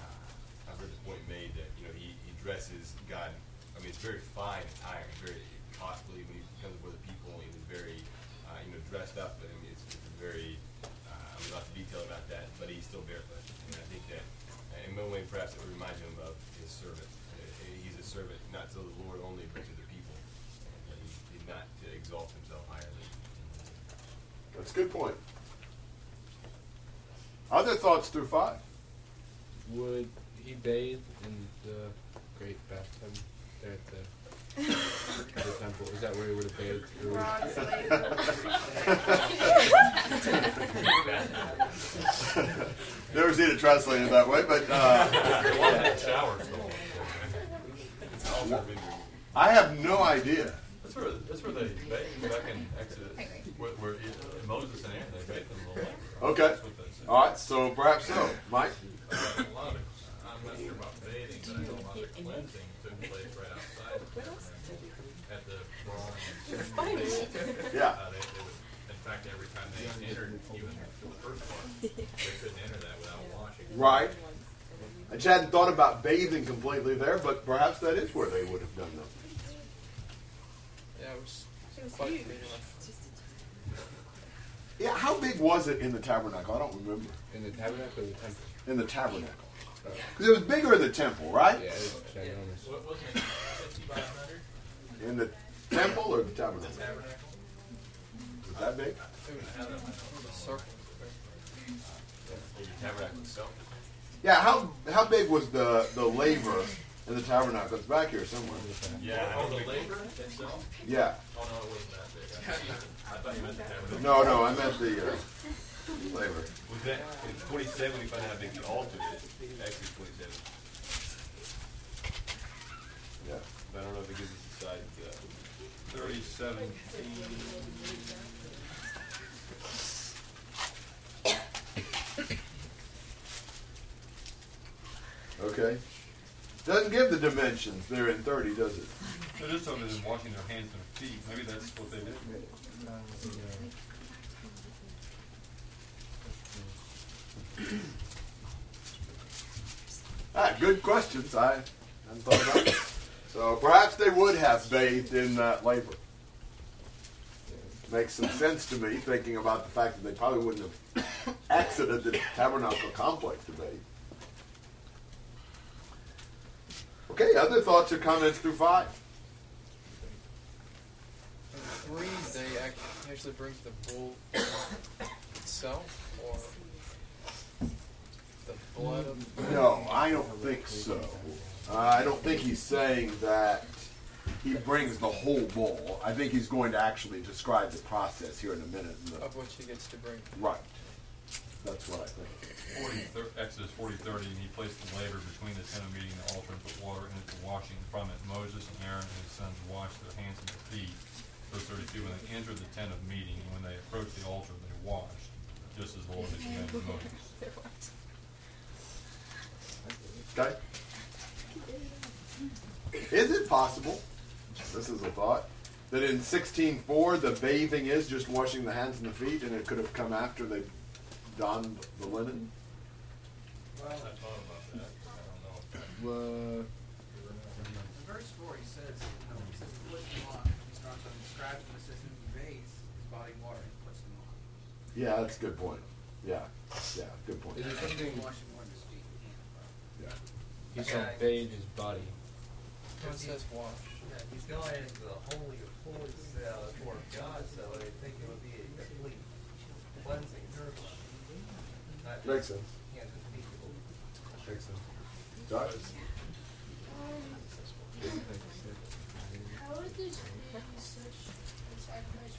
uh, 0.04 0.68
I've 0.68 0.84
heard 0.84 0.92
the 0.92 1.04
point 1.08 1.24
made 1.32 1.56
that 1.56 1.72
you 1.80 1.88
know 1.88 1.96
he, 1.96 2.12
he 2.28 2.36
dresses 2.44 2.92
God. 3.08 3.32
I 3.32 3.80
mean, 3.80 3.96
it's 3.96 4.04
very 4.04 4.20
fine 4.36 4.68
attire, 4.76 5.08
very 5.24 5.48
costly 5.80 6.28
when 6.28 6.36
he 6.36 6.44
comes 6.60 6.76
before 6.84 6.92
the 6.92 7.04
people. 7.08 7.40
He 7.40 7.48
was 7.56 7.64
very 7.72 8.04
uh, 8.52 8.60
you 8.68 8.76
know 8.76 8.84
dressed 8.92 9.16
up. 9.16 9.40
I 9.40 9.48
mean, 9.64 9.72
it's, 9.72 9.96
it's 9.96 10.12
very 10.20 10.60
uh, 10.84 11.16
I 11.16 11.40
mean, 11.40 11.56
lots 11.56 11.72
of 11.72 11.76
detail 11.80 12.04
about 12.04 12.28
that, 12.28 12.52
but 12.60 12.68
he's 12.68 12.84
still 12.84 13.08
barefoot. 13.08 13.40
And 13.72 13.80
I 13.80 13.88
think 13.88 14.04
that 14.12 14.28
in 14.90 14.96
one 14.96 15.12
way, 15.12 15.24
perhaps 15.30 15.56
it 15.56 15.62
would 15.64 15.74
remind 15.74 15.96
him 15.98 16.14
of 16.24 16.36
his 16.62 16.70
servant. 16.70 17.08
Uh, 17.08 17.44
He's 17.82 17.98
a 18.00 18.06
servant, 18.06 18.38
not 18.54 18.70
to 18.74 18.82
the 18.82 18.94
Lord 19.06 19.22
only, 19.26 19.46
but 19.54 19.64
to 19.66 19.74
the 19.78 19.88
people. 19.90 20.14
And 20.90 20.98
he's, 21.02 21.16
he's 21.34 21.46
not 21.48 21.66
to 21.84 21.88
exalt 21.94 22.32
himself 22.42 22.66
higher 22.70 22.86
than. 22.86 23.06
That's 24.58 24.65
a 24.65 24.65
good 24.76 24.92
point. 24.92 25.16
Other 27.52 27.76
thoughts 27.76 28.10
through 28.10 28.28
five? 28.28 28.58
Would 29.72 30.08
he 30.44 30.54
bathe 30.56 31.00
in 31.24 31.48
the 31.66 31.90
great 32.38 32.58
bathtub 32.70 33.14
there 33.62 33.72
at 33.72 33.86
the, 33.88 33.98
the 35.44 35.52
temple? 35.60 35.88
Is 35.94 36.02
that 36.02 36.16
where 36.16 36.28
he 36.28 36.34
would 36.36 36.44
have 36.44 36.58
bathed? 36.58 36.86
Or 37.04 37.08
would- 37.08 37.14
Broad 37.14 37.50
slave. 37.52 37.90
Never 43.16 43.34
seen 43.34 43.50
it 43.52 43.60
translated 43.60 44.10
that 44.10 44.28
way, 44.28 44.44
but 44.48 44.70
uh, 44.70 45.96
Showers, 45.96 46.48
though. 46.50 46.70
It's 48.14 48.30
all 48.32 48.46
sort 48.48 48.62
of 48.62 48.70
in- 48.70 48.78
I 49.36 49.52
have 49.52 49.80
no 49.80 50.04
idea. 50.04 50.54
That's 50.84 50.96
where, 50.96 51.12
that's 51.12 51.44
where 51.44 51.54
they 51.54 51.64
bathed 51.90 52.22
back 52.22 52.42
in 52.54 52.66
Exodus, 52.80 53.18
where, 53.58 53.72
where 53.82 53.94
it- 53.94 54.48
Moses 54.48 54.84
and 54.84 54.94
Aaron, 54.94 55.08
they 55.14 55.34
bathed 55.34 55.52
in 55.52 55.58
the 55.74 55.80
lake. 55.82 55.88
Okay. 56.22 56.48
That's 56.48 56.64
what 56.64 56.78
they 56.78 56.84
said. 56.92 57.08
All 57.10 57.26
right, 57.26 57.38
so 57.38 57.70
perhaps 57.72 58.06
so. 58.08 58.30
Mike? 58.52 58.72
A 59.12 59.16
lot 59.54 59.76
of 59.76 59.82
I'm 60.26 60.48
not 60.48 60.58
sure 60.58 60.72
about 60.72 60.94
bathing, 61.06 61.42
but 61.46 61.56
I 61.56 61.62
know 61.64 61.72
a 61.72 61.86
lot 61.88 61.98
of 61.98 62.14
cleansing 62.14 62.70
took 62.84 63.00
place 63.02 63.32
right 63.38 63.52
outside 63.54 64.00
the 64.00 64.22
tabernacle 64.22 64.56
at 65.32 65.46
the 65.46 65.58
bronze. 65.86 67.28
Yeah. 67.74 67.90
Uh, 67.90 68.10
they, 68.12 68.20
they 68.20 68.42
would, 68.44 68.58
in 68.90 69.00
fact, 69.04 69.28
every 69.32 69.48
time 69.54 69.68
they 69.78 70.08
entered, 70.10 70.40
even 70.54 70.70
for 71.02 71.08
the 71.08 71.20
first 71.22 71.42
part, 71.50 71.66
they 71.82 71.90
couldn't 71.90 72.60
enter 72.66 72.80
that 72.86 72.98
without 73.00 73.20
washing. 73.34 73.66
Right. 73.78 74.10
I 75.12 75.16
just 75.16 75.28
hadn't 75.28 75.52
thought 75.52 75.72
about 75.72 76.04
bathing 76.04 76.46
completely 76.46 76.96
there, 76.96 77.18
but 77.20 77.46
perhaps 77.46 77.80
that 77.80 77.96
is 77.96 78.14
where 78.16 78.28
they 78.30 78.44
would 78.46 78.62
have 78.62 78.76
done 78.76 78.90
that. 78.98 79.08
Yeah, 81.02 81.14
it 81.14 81.22
was, 81.22 81.46
It 81.78 81.84
was 81.84 81.94
quite 81.94 82.10
huge. 82.12 82.28
big 82.28 82.38
enough. 82.38 82.75
Yeah, 84.80 84.94
how 84.96 85.20
big 85.20 85.40
was 85.40 85.68
it 85.68 85.80
in 85.80 85.92
the 85.92 86.00
tabernacle? 86.00 86.56
I 86.56 86.60
don't 86.60 86.74
remember. 86.74 87.10
In 87.34 87.44
the 87.44 87.52
tabernacle 87.52 88.04
or 88.04 88.06
the 88.08 88.12
temple? 88.14 88.36
In 88.68 88.78
the 88.78 88.84
tabernacle. 88.84 89.46
Because 90.18 90.28
it 90.28 90.32
was 90.32 90.42
bigger 90.42 90.74
in 90.74 90.82
the 90.82 90.90
temple, 90.90 91.30
right? 91.32 91.60
Yeah, 91.60 91.68
it 91.68 91.74
was 91.74 92.04
ginormous. 92.14 92.72
What 92.72 92.86
wasn't 92.88 93.16
it, 93.16 93.22
fifty 93.22 93.84
by 93.88 94.00
hundred? 94.02 94.42
In 95.08 95.18
the 95.18 95.30
temple 95.70 96.04
or 96.14 96.24
the 96.24 96.32
tabernacle? 96.32 96.76
Tabernacle? 96.76 97.12
Was 98.50 98.60
that 98.60 98.78
big? 98.78 98.96
Circle. 100.34 100.64
The 102.58 102.66
tabernacle 102.82 103.20
itself. 103.20 103.54
Yeah, 104.24 104.36
how 104.36 104.72
how 104.92 105.06
big 105.06 105.30
was 105.30 105.50
the, 105.50 105.88
the 105.94 106.06
laver 106.06 106.64
in 107.08 107.16
the 107.16 107.22
tabernacle? 107.22 107.78
It's 107.78 107.86
back 107.86 108.10
here 108.10 108.26
somewhere. 108.26 108.58
Yeah. 109.02 109.26
I 109.30 109.36
Oh, 109.36 109.42
don't 109.50 109.52
the 109.52 109.56
think- 109.72 109.90
laver 109.90 110.04
itself? 110.04 110.66
Yeah. 110.88 111.14
Oh, 111.38 111.46
no, 111.52 111.58
it 111.58 111.70
wasn't 111.70 111.92
that 111.92 112.08
big. 112.14 112.30
I 112.36 113.14
I 113.14 113.18
thought 113.20 113.36
you 113.38 113.42
meant 113.44 113.58
the 113.58 113.64
tabernacle. 113.64 114.00
No, 114.02 114.24
no, 114.24 114.44
I 114.46 114.54
meant 114.56 114.80
the 114.80 115.12
uh, 115.12 115.16
laver. 116.18 116.44
Was 116.72 116.82
that 116.86 117.00
in 117.30 117.36
27? 117.50 118.00
We 118.00 118.08
found 118.08 118.24
out 118.24 118.30
how 118.32 118.38
big 118.42 118.54
the 118.54 118.66
altar 118.68 118.98
is. 119.16 119.24
Actually, 119.62 119.92
27. 119.98 120.32
Yeah. 123.30 123.36
But 123.74 123.80
I 123.80 123.84
don't 123.84 123.94
know 123.94 124.02
if 124.02 124.10
it 124.10 124.18
gives 124.18 124.32
us 124.32 124.38
the 124.60 124.66
size. 124.66 124.80
Uh, 125.02 125.12
Thirty-seven 125.96 126.72
Okay. 135.44 135.78
Doesn't 136.66 136.92
give 136.92 137.12
the 137.12 137.18
dimensions 137.18 137.88
there 137.88 138.08
in 138.08 138.18
30, 138.24 138.56
does 138.56 138.78
it? 138.78 138.86
They're 139.40 139.50
just 139.50 139.66
talking 139.66 139.84
about 139.84 140.06
washing 140.08 140.32
their 140.34 140.56
hands 140.56 140.72
and 140.74 141.10
feet. 141.10 141.20
Maybe 141.30 141.44
that's 141.44 141.70
what 141.78 141.92
they 141.92 142.00
did. 142.00 142.16
Ah, 150.34 150.56
good 150.60 150.82
questions. 150.82 151.36
I 151.36 151.62
hadn't 152.08 152.24
thought 152.24 152.42
about 152.42 152.68
it. 152.68 152.76
So 153.32 153.58
perhaps 153.58 153.96
they 153.96 154.10
would 154.10 154.36
have 154.36 154.70
bathed 154.70 155.14
in 155.14 155.36
that 155.36 155.64
laver. 155.66 155.94
Makes 157.92 158.14
some 158.14 158.30
sense 158.30 158.66
to 158.70 158.76
me, 158.78 158.96
thinking 158.98 159.38
about 159.38 159.66
the 159.66 159.72
fact 159.72 160.02
that 160.02 160.10
they 160.10 160.18
probably 160.18 160.40
wouldn't 160.44 160.72
have 160.96 161.36
exited 161.52 162.04
the 162.04 162.20
tabernacle 162.36 162.90
complex 162.94 163.46
to 163.46 163.52
bathe. 163.52 163.70
Okay, 167.18 167.34
other 167.38 167.62
thoughts 167.62 167.94
or 167.94 167.98
comments 167.98 168.40
through 168.40 168.56
five? 168.56 168.88
In 171.54 171.60
three, 171.62 172.10
they 172.34 172.58
act- 172.60 172.78
actually 173.10 173.32
brings 173.34 173.56
the 173.60 173.70
bull 173.94 174.14
itself, 175.36 176.12
or 176.28 176.38
the 178.48 178.54
blood 178.78 179.08
of 179.08 179.52
No, 179.52 179.88
I 179.90 180.10
don't 180.12 180.28
think 180.44 180.68
so. 180.68 181.00
Uh, 181.72 181.78
I 181.78 182.04
don't 182.04 182.22
think 182.22 182.42
he's 182.42 182.62
saying 182.62 183.14
that 183.22 183.66
he 184.44 184.56
brings 184.56 184.98
the 184.98 185.08
whole 185.08 185.40
bull. 185.56 186.02
I 186.04 186.12
think 186.12 186.34
he's 186.34 186.50
going 186.50 186.74
to 186.74 186.84
actually 186.84 187.22
describe 187.22 187.72
the 187.72 187.82
process 187.84 188.38
here 188.42 188.52
in 188.52 188.62
a 188.62 188.66
minute. 188.66 188.98
in 189.06 189.14
the- 189.14 189.22
of 189.26 189.38
which 189.38 189.54
he 189.58 189.64
gets 189.64 189.88
to 189.88 189.96
bring. 189.98 190.20
Right. 190.38 190.60
That's 191.64 191.88
what 191.88 192.02
I 192.02 192.08
think. 192.08 192.55
40, 192.82 192.98
thir- 193.16 193.32
Exodus 193.40 193.72
forty 193.72 193.96
thirty, 194.04 194.26
and 194.28 194.38
he 194.38 194.48
placed 194.56 194.76
the 194.84 194.90
laver 195.00 195.20
between 195.32 195.56
the 195.56 195.64
tent 195.68 195.84
of 195.88 195.92
meeting 195.96 196.12
and 196.12 196.22
the 196.28 196.30
altar 196.36 196.52
and 196.54 196.62
put 196.64 196.76
water 196.84 197.08
in 197.08 197.16
it 197.16 197.26
for 197.32 197.40
washing 197.48 197.78
from 197.92 198.10
it. 198.12 198.20
Moses 198.28 198.68
and 198.68 198.78
Aaron 198.90 199.04
and 199.06 199.20
his 199.24 199.32
sons 199.36 199.56
washed 199.72 199.96
their 200.04 200.16
hands 200.20 200.38
and 200.44 200.50
their 200.52 200.64
feet. 200.76 200.94
Verse 201.56 201.64
thirty-two, 201.72 202.04
when 202.04 202.12
they 202.20 202.36
entered 202.36 202.58
the 202.60 202.68
tent 202.76 202.92
of 202.92 203.00
meeting, 203.08 203.38
and 203.40 203.48
when 203.56 203.64
they 203.64 203.76
approached 203.88 204.12
the 204.20 204.28
altar, 204.28 204.52
they 204.66 204.76
washed, 204.84 205.32
just 205.80 205.96
as 205.98 206.04
the 206.06 206.14
Lord 206.20 206.28
had 206.30 206.40
commanded 206.44 206.84
Moses. 206.84 207.24
Okay? 210.38 210.54
Is 213.12 213.32
it 213.32 213.48
possible, 213.48 214.02
this 214.74 214.90
is 214.90 215.02
a 215.04 215.10
thought, 215.12 215.48
that 215.92 216.04
in 216.04 216.18
16.4 216.20 217.22
the 217.22 217.32
bathing 217.40 217.86
is 217.86 218.08
just 218.10 218.28
washing 218.28 218.66
the 218.66 218.74
hands 218.74 219.00
and 219.00 219.08
the 219.10 219.14
feet 219.14 219.44
and 219.44 219.54
it 219.56 219.66
could 219.66 219.78
have 219.78 219.94
come 219.94 220.12
after 220.12 220.44
they 220.46 220.62
donned 221.40 221.78
the 222.02 222.08
linen? 222.08 222.52
I 223.86 223.94
thought 223.94 224.42
about 224.42 224.62
that, 224.74 224.90
I 225.06 225.14
don't 225.14 225.42
know 225.46 225.56
if 225.62 225.70
that. 225.70 225.86
In 226.06 226.66
verse 228.10 228.30
four, 228.42 228.58
he 228.58 228.66
says, 228.66 228.98
you 228.98 229.30
know, 229.30 229.38
he 229.46 229.56
says, 229.58 229.70
he 229.70 229.86
puts 229.94 230.06
them 230.10 230.26
on. 230.34 230.44
He 230.50 230.74
starts 230.74 231.02
on 231.06 231.14
describes 231.22 231.62
them, 231.62 231.74
it 231.78 231.84
says, 231.86 232.00
and 232.02 232.14
he 232.18 232.26
bathes 232.34 232.74
his 232.74 233.06
body 233.14 233.34
water 233.46 233.62
and 233.62 233.76
puts 233.86 234.02
them 234.02 234.14
on. 234.26 234.34
yeah, 234.98 235.22
that's 235.22 235.38
a 235.38 235.42
good 235.42 235.58
point. 235.62 235.84
Yeah, 236.26 236.42
yeah, 236.98 237.14
good 237.30 237.38
point. 237.42 237.62
Is 237.62 237.70
there 237.70 237.78
something? 237.78 238.10
Washing 238.18 238.50
more 238.58 238.66
than 238.66 238.74
his 238.74 238.82
feet. 238.90 239.06
Yeah. 240.02 240.10
He 240.74 240.82
said 240.82 241.20
bathe 241.22 241.54
his 241.54 241.66
body. 241.78 242.02
It 242.02 243.14
he- 243.14 243.30
says 243.30 243.46
wash. 243.54 243.70
Yeah, 244.10 244.18
he's 244.34 244.46
going 244.50 244.66
into 244.82 245.02
the 245.06 245.14
holy 245.30 245.62
of 245.62 245.70
holies 245.86 246.34
uh, 246.42 246.74
for 246.82 246.98
God, 247.14 247.46
so 247.46 247.62
I 247.78 247.86
think 248.02 248.18
it 248.18 248.26
would 248.26 248.42
be 248.42 248.58
a 248.58 248.66
complete 248.82 249.22
cleansing. 250.02 250.42
Not 252.06 252.18
just 252.22 252.26
Makes 252.26 252.48
sense. 252.50 252.70
hands 252.98 253.10
and 253.14 253.26
feet. 253.34 253.46
Makes 254.50 254.66
sense. 254.66 254.78
Be 259.96 260.10
such 260.10 261.06
a 261.06 261.80
sacrifice? 261.80 262.36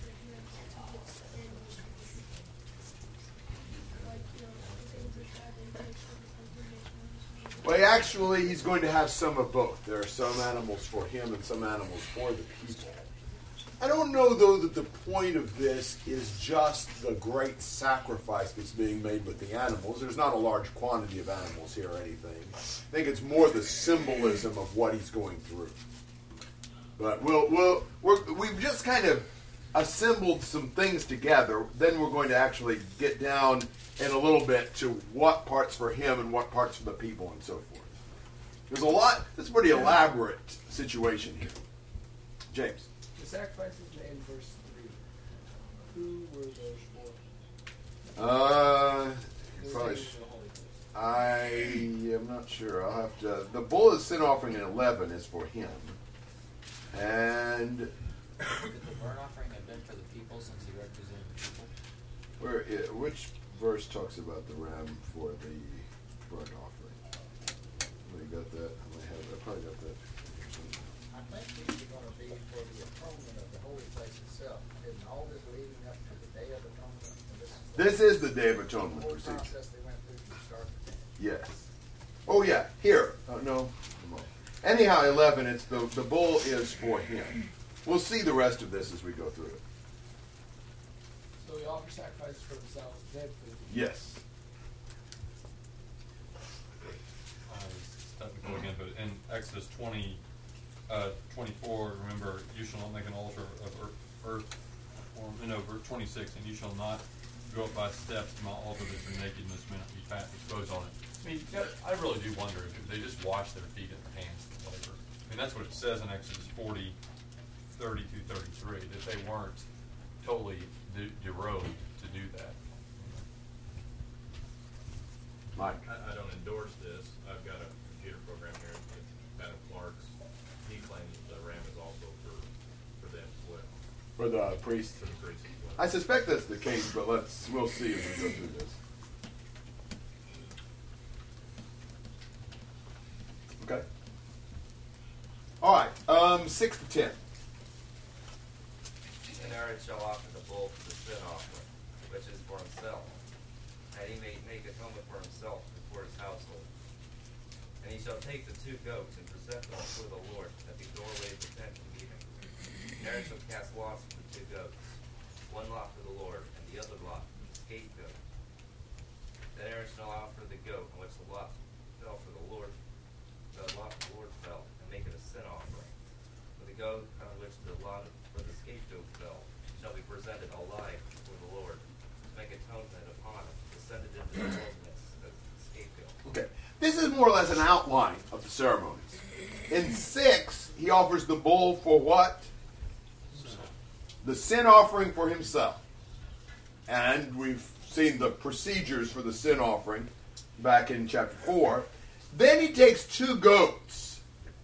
Like, 4.07 4.21
you 4.37 4.43
know. 4.43 4.53
Well, 7.65 7.85
actually, 7.85 8.49
he's 8.49 8.63
going 8.63 8.83
to 8.83 8.91
have 8.91 9.09
some 9.09 9.39
of 9.39 9.53
both. 9.53 9.85
There 9.87 10.01
are 10.01 10.07
some 10.07 10.39
animals 10.41 10.87
for 10.87 11.07
him 11.07 11.33
and 11.33 11.45
some 11.45 11.63
animals 11.63 12.03
for 12.15 12.33
the 12.33 12.43
people. 12.67 13.06
I 13.81 13.89
don't 13.89 14.11
know, 14.11 14.33
though, 14.33 14.57
that 14.57 14.75
the 14.75 14.83
point 14.83 15.37
of 15.37 15.57
this 15.59 15.99
is 16.07 16.41
just 16.41 17.03
the 17.03 17.13
great 17.13 17.61
sacrifice 17.61 18.53
that's 18.53 18.73
being 18.73 19.03
made 19.03 19.27
with 19.27 19.39
the 19.39 19.55
animals. 19.55 20.01
There's 20.01 20.17
not 20.17 20.33
a 20.33 20.39
large 20.39 20.75
quantity 20.75 21.19
of 21.19 21.29
animals 21.29 21.75
here 21.75 21.91
or 21.91 21.99
anything. 21.99 22.43
I 22.55 22.57
think 22.57 23.07
it's 23.07 23.21
more 23.21 23.51
the 23.51 23.63
symbolism 23.63 24.57
of 24.57 24.75
what 24.75 24.95
he's 24.95 25.11
going 25.11 25.37
through. 25.41 25.71
But 26.99 27.23
we'll, 27.23 27.49
we'll, 27.51 27.85
we're, 28.01 28.33
we've 28.33 28.59
just 28.59 28.83
kind 28.83 29.05
of 29.05 29.23
assembled 29.75 30.43
some 30.43 30.71
things 30.71 31.05
together. 31.05 31.67
Then 31.79 32.01
we're 32.01 32.11
going 32.11 32.31
to 32.31 32.37
actually 32.37 32.79
get 32.99 33.21
down 33.21 33.61
in 34.01 34.11
a 34.11 34.19
little 34.19 34.45
bit 34.45 34.75
to 34.77 34.91
what 35.13 35.45
parts 35.45 35.77
for 35.77 35.91
him 35.91 36.19
and 36.19 36.33
what 36.33 36.51
parts 36.51 36.79
for 36.79 36.85
the 36.85 36.93
people 36.93 37.31
and 37.33 37.43
so 37.43 37.61
forth. 37.71 37.83
There's 38.71 38.83
a 38.83 38.89
lot. 38.89 39.27
It's 39.37 39.51
a 39.51 39.53
pretty 39.53 39.71
elaborate 39.71 40.39
situation 40.71 41.37
here. 41.39 41.51
James. 42.55 42.89
The 43.27 43.39
sacrifices 43.39 43.81
made 43.97 44.13
in 44.13 44.21
verse 44.21 44.53
3. 45.95 46.01
Who 46.01 46.27
were 46.33 46.45
those 46.45 46.79
for? 48.15 48.23
Uh, 48.23 49.11
Who 49.65 49.69
probably. 49.71 49.95
came 49.97 50.05
to 50.05 50.19
the 50.21 50.25
holy 50.27 50.49
place? 50.55 50.95
I 50.95 52.15
am 52.15 52.29
not 52.29 52.49
sure. 52.49 52.85
I'll 52.85 53.03
have 53.03 53.19
to. 53.23 53.49
The 53.53 53.63
bull 53.63 53.91
is 53.95 54.05
sin 54.05 54.23
offering 54.23 54.55
in 54.55 54.61
eleven 54.61 55.11
is 55.11 55.27
for 55.27 55.45
him, 55.47 55.69
and 56.97 57.91
Could 58.39 58.81
the 58.87 58.95
burnt 59.03 59.19
offering 59.19 59.51
have 59.51 59.67
been 59.67 59.81
for 59.89 59.97
the 59.97 60.07
people 60.15 60.39
since 60.39 60.65
he 60.65 60.71
represented 60.79 61.27
the 61.35 61.43
people? 61.43 61.65
where? 62.39 62.65
i 62.71 62.93
which 62.95 63.31
verse 63.61 63.89
talks 63.89 64.19
about 64.19 64.47
the 64.47 64.55
ram 64.55 64.87
for 65.13 65.31
the 65.43 66.31
burnt 66.31 66.53
offering? 66.63 67.91
We 68.15 68.25
got 68.37 68.49
that. 68.53 68.71
I 68.71 68.87
might 68.95 69.09
have. 69.09 69.19
I 69.35 69.37
probably 69.43 69.63
got 69.65 69.81
that. 69.81 69.97
I 71.17 71.21
think 71.33 71.49
these 71.65 71.81
are 71.81 71.97
going 71.97 72.05
to 72.13 72.17
be 72.21 72.29
for 72.53 72.61
the 72.61 72.85
atonement 72.85 73.41
of 73.41 73.49
the 73.49 73.61
holy 73.65 73.89
place 73.97 74.13
itself. 74.29 74.61
Isn't 74.85 75.01
all 75.09 75.25
this 75.33 75.41
leading 75.49 75.81
up 75.89 75.97
to 75.97 76.13
the 76.13 76.29
day 76.37 76.53
of 76.53 76.61
atonement? 76.61 77.17
And 77.17 77.37
This 77.77 78.01
is 78.01 78.21
the 78.21 78.29
This 78.29 78.31
is 78.31 78.35
the 78.35 78.41
Day 78.41 78.49
of 78.51 78.61
Atonement 78.61 79.03
whole 79.03 79.13
procedure. 79.13 79.37
they 79.53 79.85
went 79.85 79.97
through 80.07 80.17
to 80.17 80.45
start 80.47 80.67
the 80.87 80.91
day. 80.93 80.97
Yes. 81.21 81.69
Oh 82.29 82.43
yeah. 82.43 82.65
Here. 82.83 83.15
Oh, 83.29 83.37
no. 83.39 83.69
Come 84.03 84.15
on. 84.15 84.21
Anyhow, 84.65 85.05
eleven. 85.05 85.47
It's 85.47 85.65
the 85.65 85.81
the 85.95 86.03
bull 86.03 86.37
is 86.39 86.73
for 86.73 86.99
him. 87.01 87.49
We'll 87.85 87.99
see 87.99 88.23
the 88.23 88.33
rest 88.33 88.63
of 88.63 88.71
this 88.71 88.93
as 88.93 89.05
we 89.05 89.13
go 89.13 89.27
through 89.31 89.47
it. 89.47 89.61
So 91.49 91.57
they 91.57 91.67
offer 91.67 91.91
sacrifices 91.91 92.43
for 92.43 92.55
themselves, 92.57 92.97
dead 93.13 93.29
for 93.45 93.51
the 93.51 93.57
people. 93.57 93.67
Yes. 93.75 94.13
Technical 98.19 98.57
again, 98.57 98.75
but 98.79 98.89
in 99.01 99.11
Exodus 99.31 99.69
twenty, 99.79 100.17
uh, 100.91 101.11
twenty-four, 101.35 101.93
remember, 102.03 102.41
you 102.59 102.65
shall 102.65 102.81
not 102.81 102.95
make 102.95 103.07
an 103.07 103.13
altar 103.13 103.43
of 103.63 103.71
ear- 103.81 104.33
earth, 104.37 104.57
or, 105.19 105.47
no, 105.47 105.59
verse 105.71 105.87
twenty-six, 105.87 106.35
and 106.35 106.47
you 106.47 106.55
shall 106.55 106.75
not 106.77 107.01
go 107.57 107.65
up 107.65 107.75
by 107.75 107.89
steps 107.91 108.37
to 108.37 108.45
my 108.45 108.53
altar 108.53 108.85
that 108.85 109.01
your 109.09 109.17
nakedness 109.25 109.65
may 109.73 109.81
not 109.81 109.89
be 109.97 110.05
fat 110.13 110.29
exposed 110.37 110.69
on 110.77 110.85
it. 110.85 110.93
I 111.25 111.33
mean, 111.33 111.41
you 111.41 111.57
know, 111.57 111.65
I 111.89 111.97
really 112.05 112.21
do 112.21 112.29
wonder 112.37 112.61
if 112.69 112.77
they 112.85 113.01
just 113.01 113.17
wash 113.25 113.57
their 113.57 113.65
feet 113.73 113.89
and 113.89 113.97
their 114.13 114.21
hands 114.21 114.45
and 114.53 114.61
whatever. 114.69 114.93
I 114.93 115.25
mean, 115.33 115.41
that's 115.41 115.57
what 115.57 115.65
it 115.65 115.73
says 115.73 116.05
in 116.05 116.13
Exodus 116.13 116.45
forty, 116.53 116.93
thirty 117.81 118.05
through 118.13 118.29
thirty-three, 118.29 118.85
that 118.85 119.03
they 119.09 119.17
weren't 119.25 119.57
totally 120.29 120.61
de- 120.93 121.09
derobed 121.25 121.65
to 122.05 122.07
do 122.13 122.21
that. 122.37 122.53
Mike. 125.57 125.81
I, 125.89 126.13
I 126.13 126.15
don't 126.15 126.29
endorse 126.37 126.77
this. 126.85 127.09
I've 127.25 127.41
got 127.49 127.57
a 127.57 127.69
computer 127.97 128.21
program 128.29 128.53
here, 128.61 128.77
it's 128.77 129.41
Adam 129.41 129.57
Clarke's. 129.73 130.05
He 130.69 130.77
claims 130.85 131.09
the 131.33 131.41
RAM 131.41 131.57
is 131.73 131.81
also 131.81 132.05
for, 132.21 132.37
for 133.01 133.09
them 133.17 133.25
as 133.25 133.43
well, 133.49 133.65
For 134.21 134.29
the 134.29 134.61
priest. 134.61 135.01
for 135.01 135.09
the 135.09 135.17
priests 135.25 135.41
as 135.41 135.46
well. 135.46 135.46
I 135.79 135.87
suspect 135.87 136.27
that's 136.27 136.47
the 136.47 136.57
case, 136.57 136.91
but 136.93 137.07
let's 137.07 137.51
we'll 137.51 137.69
see 137.69 137.93
as 137.93 138.01
we 138.01 138.23
go 138.23 138.31
through 138.31 138.49
this. 138.59 138.75
Okay. 143.65 143.83
All 145.63 145.75
right. 145.75 145.91
Um, 146.09 146.49
six 146.49 146.79
to 146.79 146.85
ten. 146.87 147.11
And 149.45 149.53
Aaron 149.53 149.77
shall 149.85 150.01
offer 150.01 150.27
the 150.33 150.41
bull 150.49 150.71
for 150.73 150.89
the 150.89 150.97
sin 150.97 151.21
offering, 151.29 151.69
which 152.09 152.25
is 152.33 152.41
for 152.49 152.57
himself, 152.57 153.05
that 153.93 154.09
he 154.09 154.19
may 154.21 154.41
make 154.49 154.65
atonement 154.65 155.05
for 155.13 155.21
himself 155.21 155.61
and 155.77 155.83
for 155.93 156.09
his 156.09 156.17
household. 156.17 156.65
And 157.85 157.93
he 157.93 158.01
shall 158.01 158.17
take 158.25 158.49
the 158.49 158.57
two 158.65 158.81
goats 158.81 159.13
and 159.21 159.27
present 159.29 159.61
them 159.69 159.77
before 159.77 160.09
the 160.09 160.23
Lord 160.33 160.49
at 160.73 160.79
the 160.81 160.89
doorway 160.97 161.37
of 161.37 161.41
the 161.45 161.53
tent 161.53 161.77
of 161.77 161.85
meeting. 161.93 162.23
And 162.97 163.13
Aaron 163.13 163.29
shall 163.29 163.43
cast 163.53 163.77
lots 163.77 164.01
for 164.09 164.25
the 164.25 164.29
two 164.41 164.47
goats, 164.51 164.75
one 165.57 165.65
lot 165.73 165.89
for 165.97 166.05
the 166.05 166.13
Lord, 166.21 166.45
and 166.45 166.63
the 166.69 166.77
other 166.77 167.01
lot 167.09 167.25
for 167.25 167.49
the 167.49 167.57
scapegoat. 167.57 168.13
Then 169.57 169.73
Aaron 169.73 169.89
shall 169.97 170.13
offer 170.13 170.45
the 170.53 170.61
goat 170.69 170.85
on 170.93 171.01
which 171.01 171.17
the 171.17 171.33
lot 171.33 171.49
fell 172.05 172.21
for 172.21 172.29
the 172.29 172.45
Lord, 172.53 172.69
the 173.57 173.65
lot 173.81 173.89
for 173.97 174.13
the 174.13 174.21
Lord 174.21 174.31
fell, 174.45 174.69
and 174.69 174.87
make 174.93 175.09
it 175.09 175.17
a 175.17 175.23
sin 175.25 175.49
offering. 175.49 175.89
For 176.61 176.69
the 176.69 176.77
goat 176.77 177.09
on 177.25 177.33
which 177.41 177.57
the 177.65 177.73
lot 177.81 178.05
for 178.37 178.45
the 178.45 178.53
scapegoat 178.53 179.09
fell 179.17 179.41
shall 179.81 179.97
be 179.97 180.05
presented 180.05 180.53
alive 180.61 181.01
before 181.09 181.41
the 181.41 181.51
Lord, 181.57 181.81
to 181.81 182.31
make 182.37 182.53
atonement 182.53 183.09
upon 183.17 183.41
it, 183.49 183.57
to 183.73 183.79
send 183.81 184.05
it 184.05 184.13
into 184.13 184.37
the 184.37 184.61
wilderness 184.61 185.01
as 185.25 185.33
the 185.33 185.61
scapegoat. 185.73 186.13
Okay. 186.37 186.53
This 186.85 187.01
is 187.01 187.09
more 187.17 187.33
or 187.33 187.41
less 187.41 187.49
an 187.49 187.65
outline 187.65 188.21
of 188.29 188.45
the 188.45 188.53
ceremonies. 188.53 189.01
In 189.73 189.89
six, 189.89 190.69
he 190.77 190.93
offers 190.93 191.25
the 191.25 191.41
bull 191.41 191.81
for 191.81 191.97
what? 191.97 192.45
The 194.27 194.35
sin 194.35 194.67
offering 194.67 195.13
for 195.13 195.29
himself. 195.29 195.81
And 196.89 197.35
we've 197.37 197.65
seen 197.89 198.19
the 198.19 198.31
procedures 198.31 199.11
for 199.11 199.23
the 199.23 199.33
sin 199.33 199.61
offering 199.61 200.09
back 200.59 200.91
in 200.91 201.07
chapter 201.07 201.37
4. 201.37 201.85
Then 202.37 202.61
he 202.61 202.73
takes 202.73 203.07
two 203.07 203.37
goats. 203.37 204.21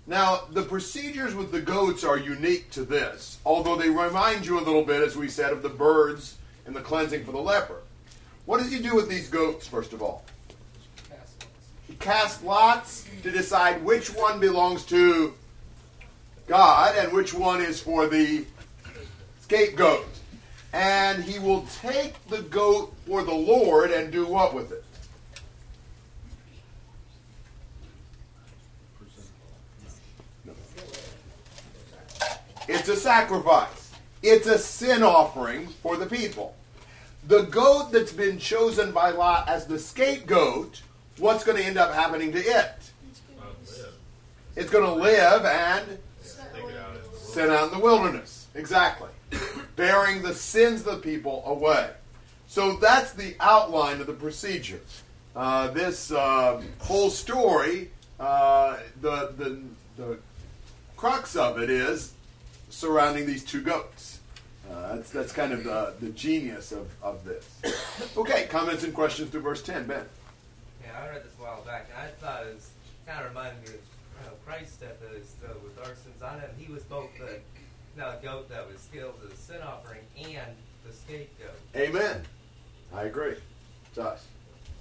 Now, 0.07 0.43
the 0.51 0.63
procedures 0.63 1.37
with 1.37 1.53
the 1.53 1.61
goats 1.61 2.03
are 2.03 2.19
unique 2.19 2.73
to 2.73 2.85
this, 2.85 3.39
although 3.47 3.77
they 3.77 3.89
remind 3.89 4.45
you 4.45 4.59
a 4.59 4.61
little 4.61 4.85
bit, 4.85 5.01
as 5.01 5.17
we 5.17 5.29
said, 5.29 5.53
of 5.53 5.63
the 5.63 5.69
birds 5.69 6.39
and 6.67 6.75
the 6.75 6.81
cleansing 6.81 7.25
for 7.25 7.31
the 7.31 7.39
leper. 7.39 7.83
What 8.47 8.59
does 8.59 8.73
he 8.73 8.81
do 8.81 8.97
with 8.97 9.09
these 9.09 9.29
goats, 9.29 9.69
first 9.69 9.93
of 9.93 10.03
all? 10.03 10.25
He 11.87 11.95
casts 11.95 12.43
lots 12.43 13.07
to 13.23 13.31
decide 13.31 13.85
which 13.85 14.09
one 14.13 14.41
belongs 14.41 14.85
to 14.87 15.35
God 16.49 16.97
and 16.97 17.13
which 17.13 17.33
one 17.33 17.61
is 17.61 17.81
for 17.81 18.09
the 18.09 18.45
scapegoat. 19.53 20.07
And 20.73 21.23
he 21.23 21.39
will 21.39 21.67
take 21.83 22.15
the 22.29 22.41
goat 22.43 22.95
for 23.07 23.23
the 23.23 23.35
Lord 23.35 23.91
and 23.91 24.11
do 24.11 24.27
what 24.27 24.55
with 24.55 24.73
it? 24.73 24.85
It's 32.67 32.89
a 32.89 32.97
sacrifice. 32.97 33.93
It's 34.23 34.47
a 34.47 34.57
sin 34.57 35.03
offering 35.03 35.67
for 35.83 35.99
the 35.99 36.07
people. 36.07 36.55
The 37.27 37.43
goat 37.43 37.93
that's 37.93 38.13
been 38.13 38.39
chosen 38.39 38.93
by 38.93 39.11
Lot 39.11 39.49
as 39.49 39.67
the 39.67 39.79
scapegoat, 39.79 40.81
what's 41.19 41.45
going 41.45 41.59
to 41.59 41.65
end 41.65 41.77
up 41.77 41.93
happening 41.93 42.33
to 42.33 42.39
it? 42.39 42.73
It's 44.57 44.71
going 44.71 44.87
to 44.87 44.95
live 44.95 45.45
and 45.45 45.99
sent 46.23 47.51
out 47.51 47.73
in 47.73 47.79
the 47.79 47.85
wilderness. 47.85 48.47
Exactly. 48.55 49.09
Bearing 49.77 50.23
the 50.23 50.35
sins 50.35 50.87
of 50.87 50.87
the 50.87 50.97
people 50.99 51.43
away. 51.47 51.91
So 52.47 52.77
that's 52.77 53.13
the 53.13 53.35
outline 53.41 54.01
of 54.01 54.07
the 54.07 54.13
procedure. 54.13 54.81
Uh, 55.35 55.69
this 55.69 56.13
um 56.13 56.65
whole 56.79 57.09
story, 57.09 57.91
uh, 58.21 58.77
the, 59.01 59.33
the, 59.39 59.63
the 59.97 60.19
crux 60.97 61.37
of 61.37 61.59
it 61.59 61.71
is 61.71 62.13
surrounding 62.69 63.27
these 63.27 63.45
two 63.45 63.63
goats. 63.63 64.21
Uh, 64.71 64.97
that's, 64.97 65.11
that's 65.11 65.33
kind 65.33 65.53
of 65.53 65.65
the, 65.65 65.95
the 66.01 66.11
genius 66.11 66.73
of, 66.73 66.89
of 67.03 67.25
this. 67.25 67.49
Okay, 68.17 68.47
comments 68.51 68.85
and 68.85 68.93
questions 68.93 69.31
to 69.31 69.41
verse 69.41 69.63
10. 69.63 69.87
Ben. 69.87 70.05
Yeah, 70.83 70.91
I 71.03 71.09
read 71.09 71.25
this 71.25 71.33
a 71.39 71.43
while 71.43 71.63
back, 71.63 71.89
and 71.95 72.03
I 72.03 72.11
thought 72.21 72.47
it 72.47 72.55
was 72.55 72.71
kind 73.07 73.21
of 73.21 73.29
reminded 73.29 73.63
me 73.69 73.75
of 73.75 73.83
is 75.17 75.35
uh, 75.45 75.53
with 75.63 75.79
our 75.79 75.95
sins 75.95 76.23
on 76.23 76.41
him. 76.41 76.51
He 76.59 76.73
was 76.73 76.83
both 76.85 77.11
the 77.19 77.39
you 78.03 78.09
know, 78.09 78.19
goat 78.23 78.49
that 78.49 78.67
was 78.67 78.89
killed 78.93 79.15
as 79.25 79.33
a 79.33 79.37
sin 79.37 79.63
offering 79.63 80.01
and 80.17 80.57
the 80.87 80.93
scapegoat. 80.93 81.59
Amen. 81.77 82.23
I 82.93 83.05
agree. 83.05 83.37
Josh. 83.95 84.19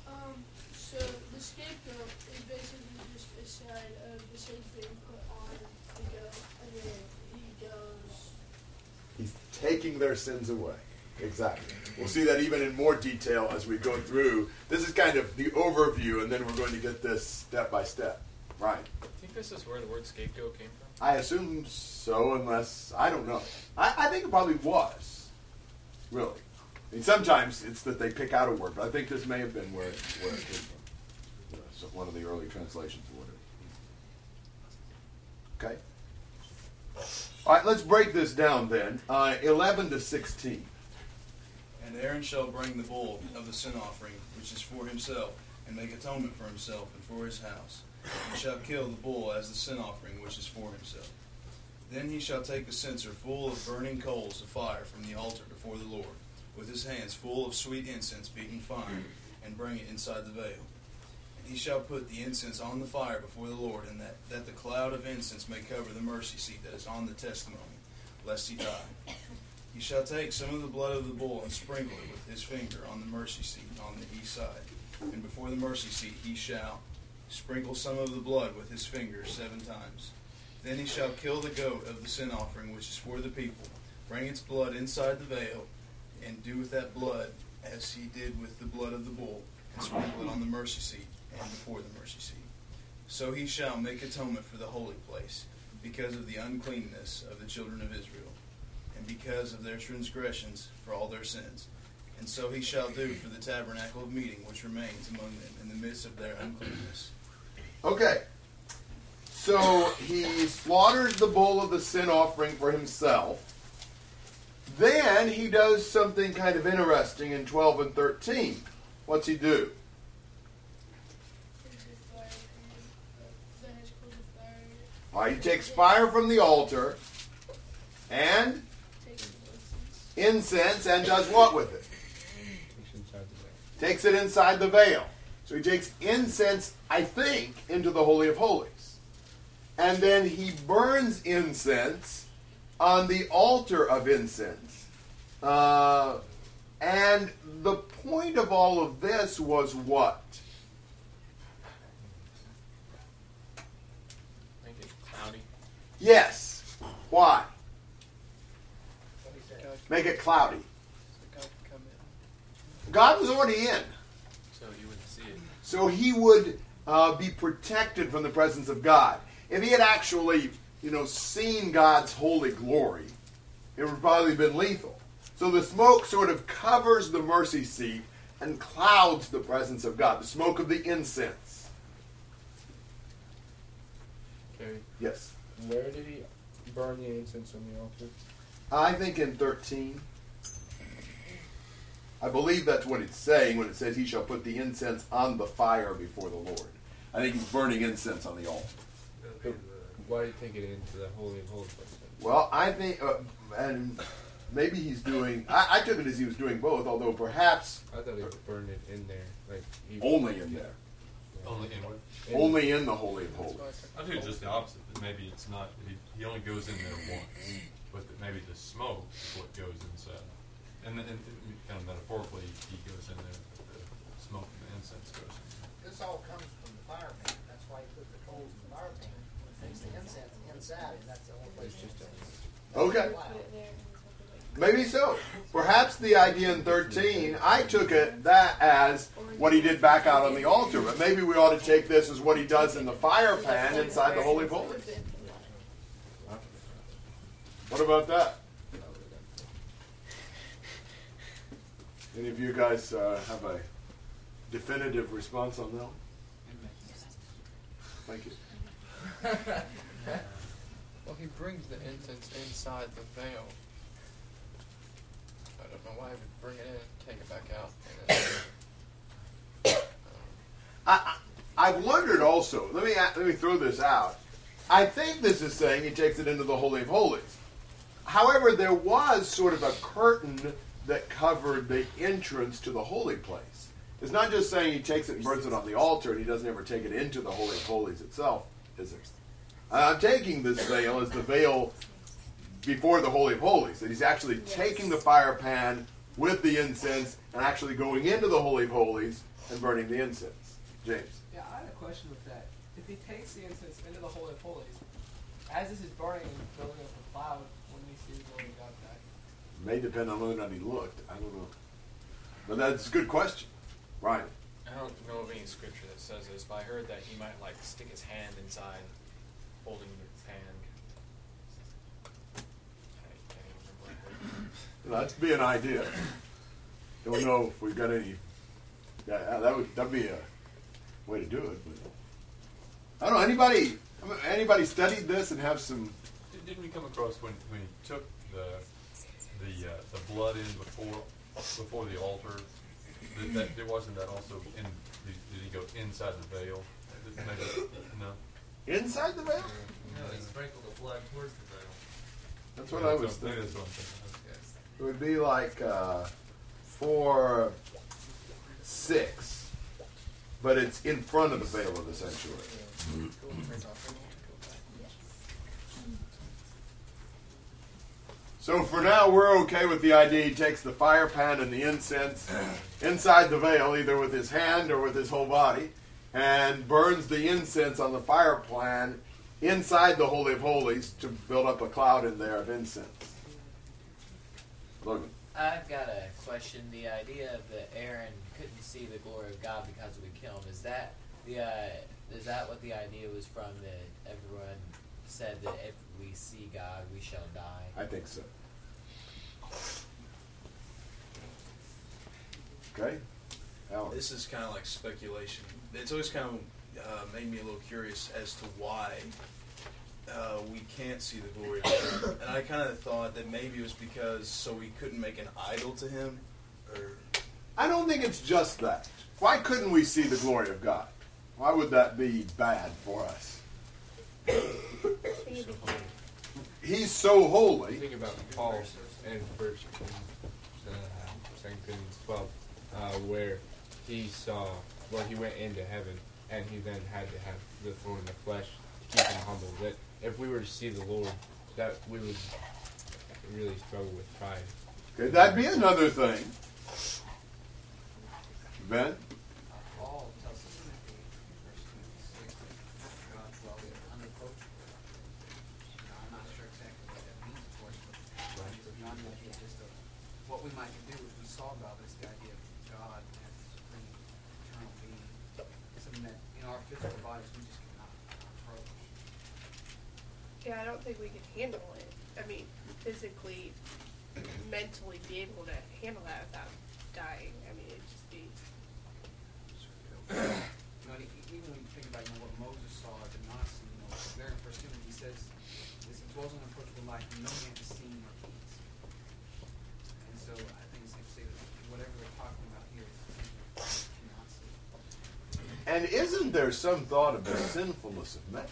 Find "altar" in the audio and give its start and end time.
55.17-55.43, 126.39-126.97, 143.27-143.85, 187.79-188.13, 198.49-198.67, 240.45-240.81, 285.75-286.11, 341.99-342.36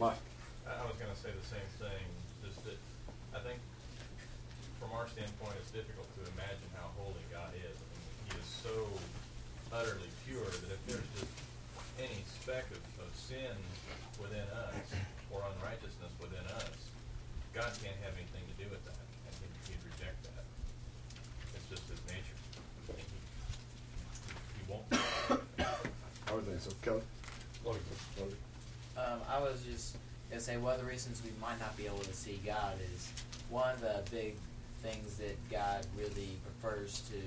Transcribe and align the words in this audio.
Mike. 0.00 0.31
I 0.66 0.82
I 0.82 0.84
was 0.86 0.96
going 0.98 1.10
to 1.10 1.20
say 1.20 1.30
the 1.30 1.48
same 1.48 1.68
thing, 1.78 2.04
just 2.44 2.62
that 2.64 2.78
I 3.34 3.40
think 3.42 3.58
from 4.78 4.92
our 4.98 5.06
standpoint, 5.08 5.54
it's 5.62 5.70
difficult 5.70 6.06
to 6.18 6.26
imagine 6.34 6.66
how 6.74 6.90
holy 6.98 7.22
God 7.30 7.54
is. 7.54 7.76
I 7.78 7.86
mean, 7.94 8.04
he 8.26 8.30
is 8.38 8.48
so 8.48 8.74
utterly 9.70 10.10
pure 10.26 10.42
that 10.42 10.70
if 10.74 10.82
there's 10.90 11.06
just 11.18 11.30
any 12.02 12.22
speck 12.26 12.66
of, 12.74 12.82
of 13.02 13.10
sin 13.14 13.54
within 14.18 14.44
us 14.52 14.86
or 15.30 15.42
unrighteousness 15.54 16.12
within 16.18 16.44
us, 16.58 16.78
God 17.54 17.70
can't 17.78 17.96
have 18.02 18.14
anything 18.18 18.42
to 18.42 18.56
do 18.58 18.66
with 18.70 18.82
that, 18.90 18.98
and 18.98 19.34
he'd, 19.38 19.54
he'd 19.70 19.82
reject 19.86 20.18
that. 20.34 20.44
It's 21.54 21.68
just 21.70 21.84
his 21.86 22.02
nature. 22.10 22.38
He, 22.96 23.04
he 23.06 24.62
won't. 24.66 24.88
I 24.90 26.34
would 26.34 26.44
think 26.44 26.60
so. 26.60 26.72
Kelly? 26.82 27.02
Um, 28.96 29.20
I 29.30 29.38
was 29.38 29.62
just 29.62 29.96
gonna 30.32 30.40
say 30.40 30.56
one 30.56 30.72
of 30.72 30.80
the 30.80 30.88
reasons 30.88 31.20
we 31.20 31.28
might 31.44 31.60
not 31.60 31.76
be 31.76 31.84
able 31.84 31.98
to 31.98 32.14
see 32.14 32.40
God 32.40 32.80
is 32.96 33.12
one 33.50 33.68
of 33.68 33.82
the 33.82 34.00
big 34.10 34.32
things 34.80 35.20
that 35.20 35.36
God 35.52 35.84
really 35.92 36.40
prefers 36.40 37.04
to 37.12 37.20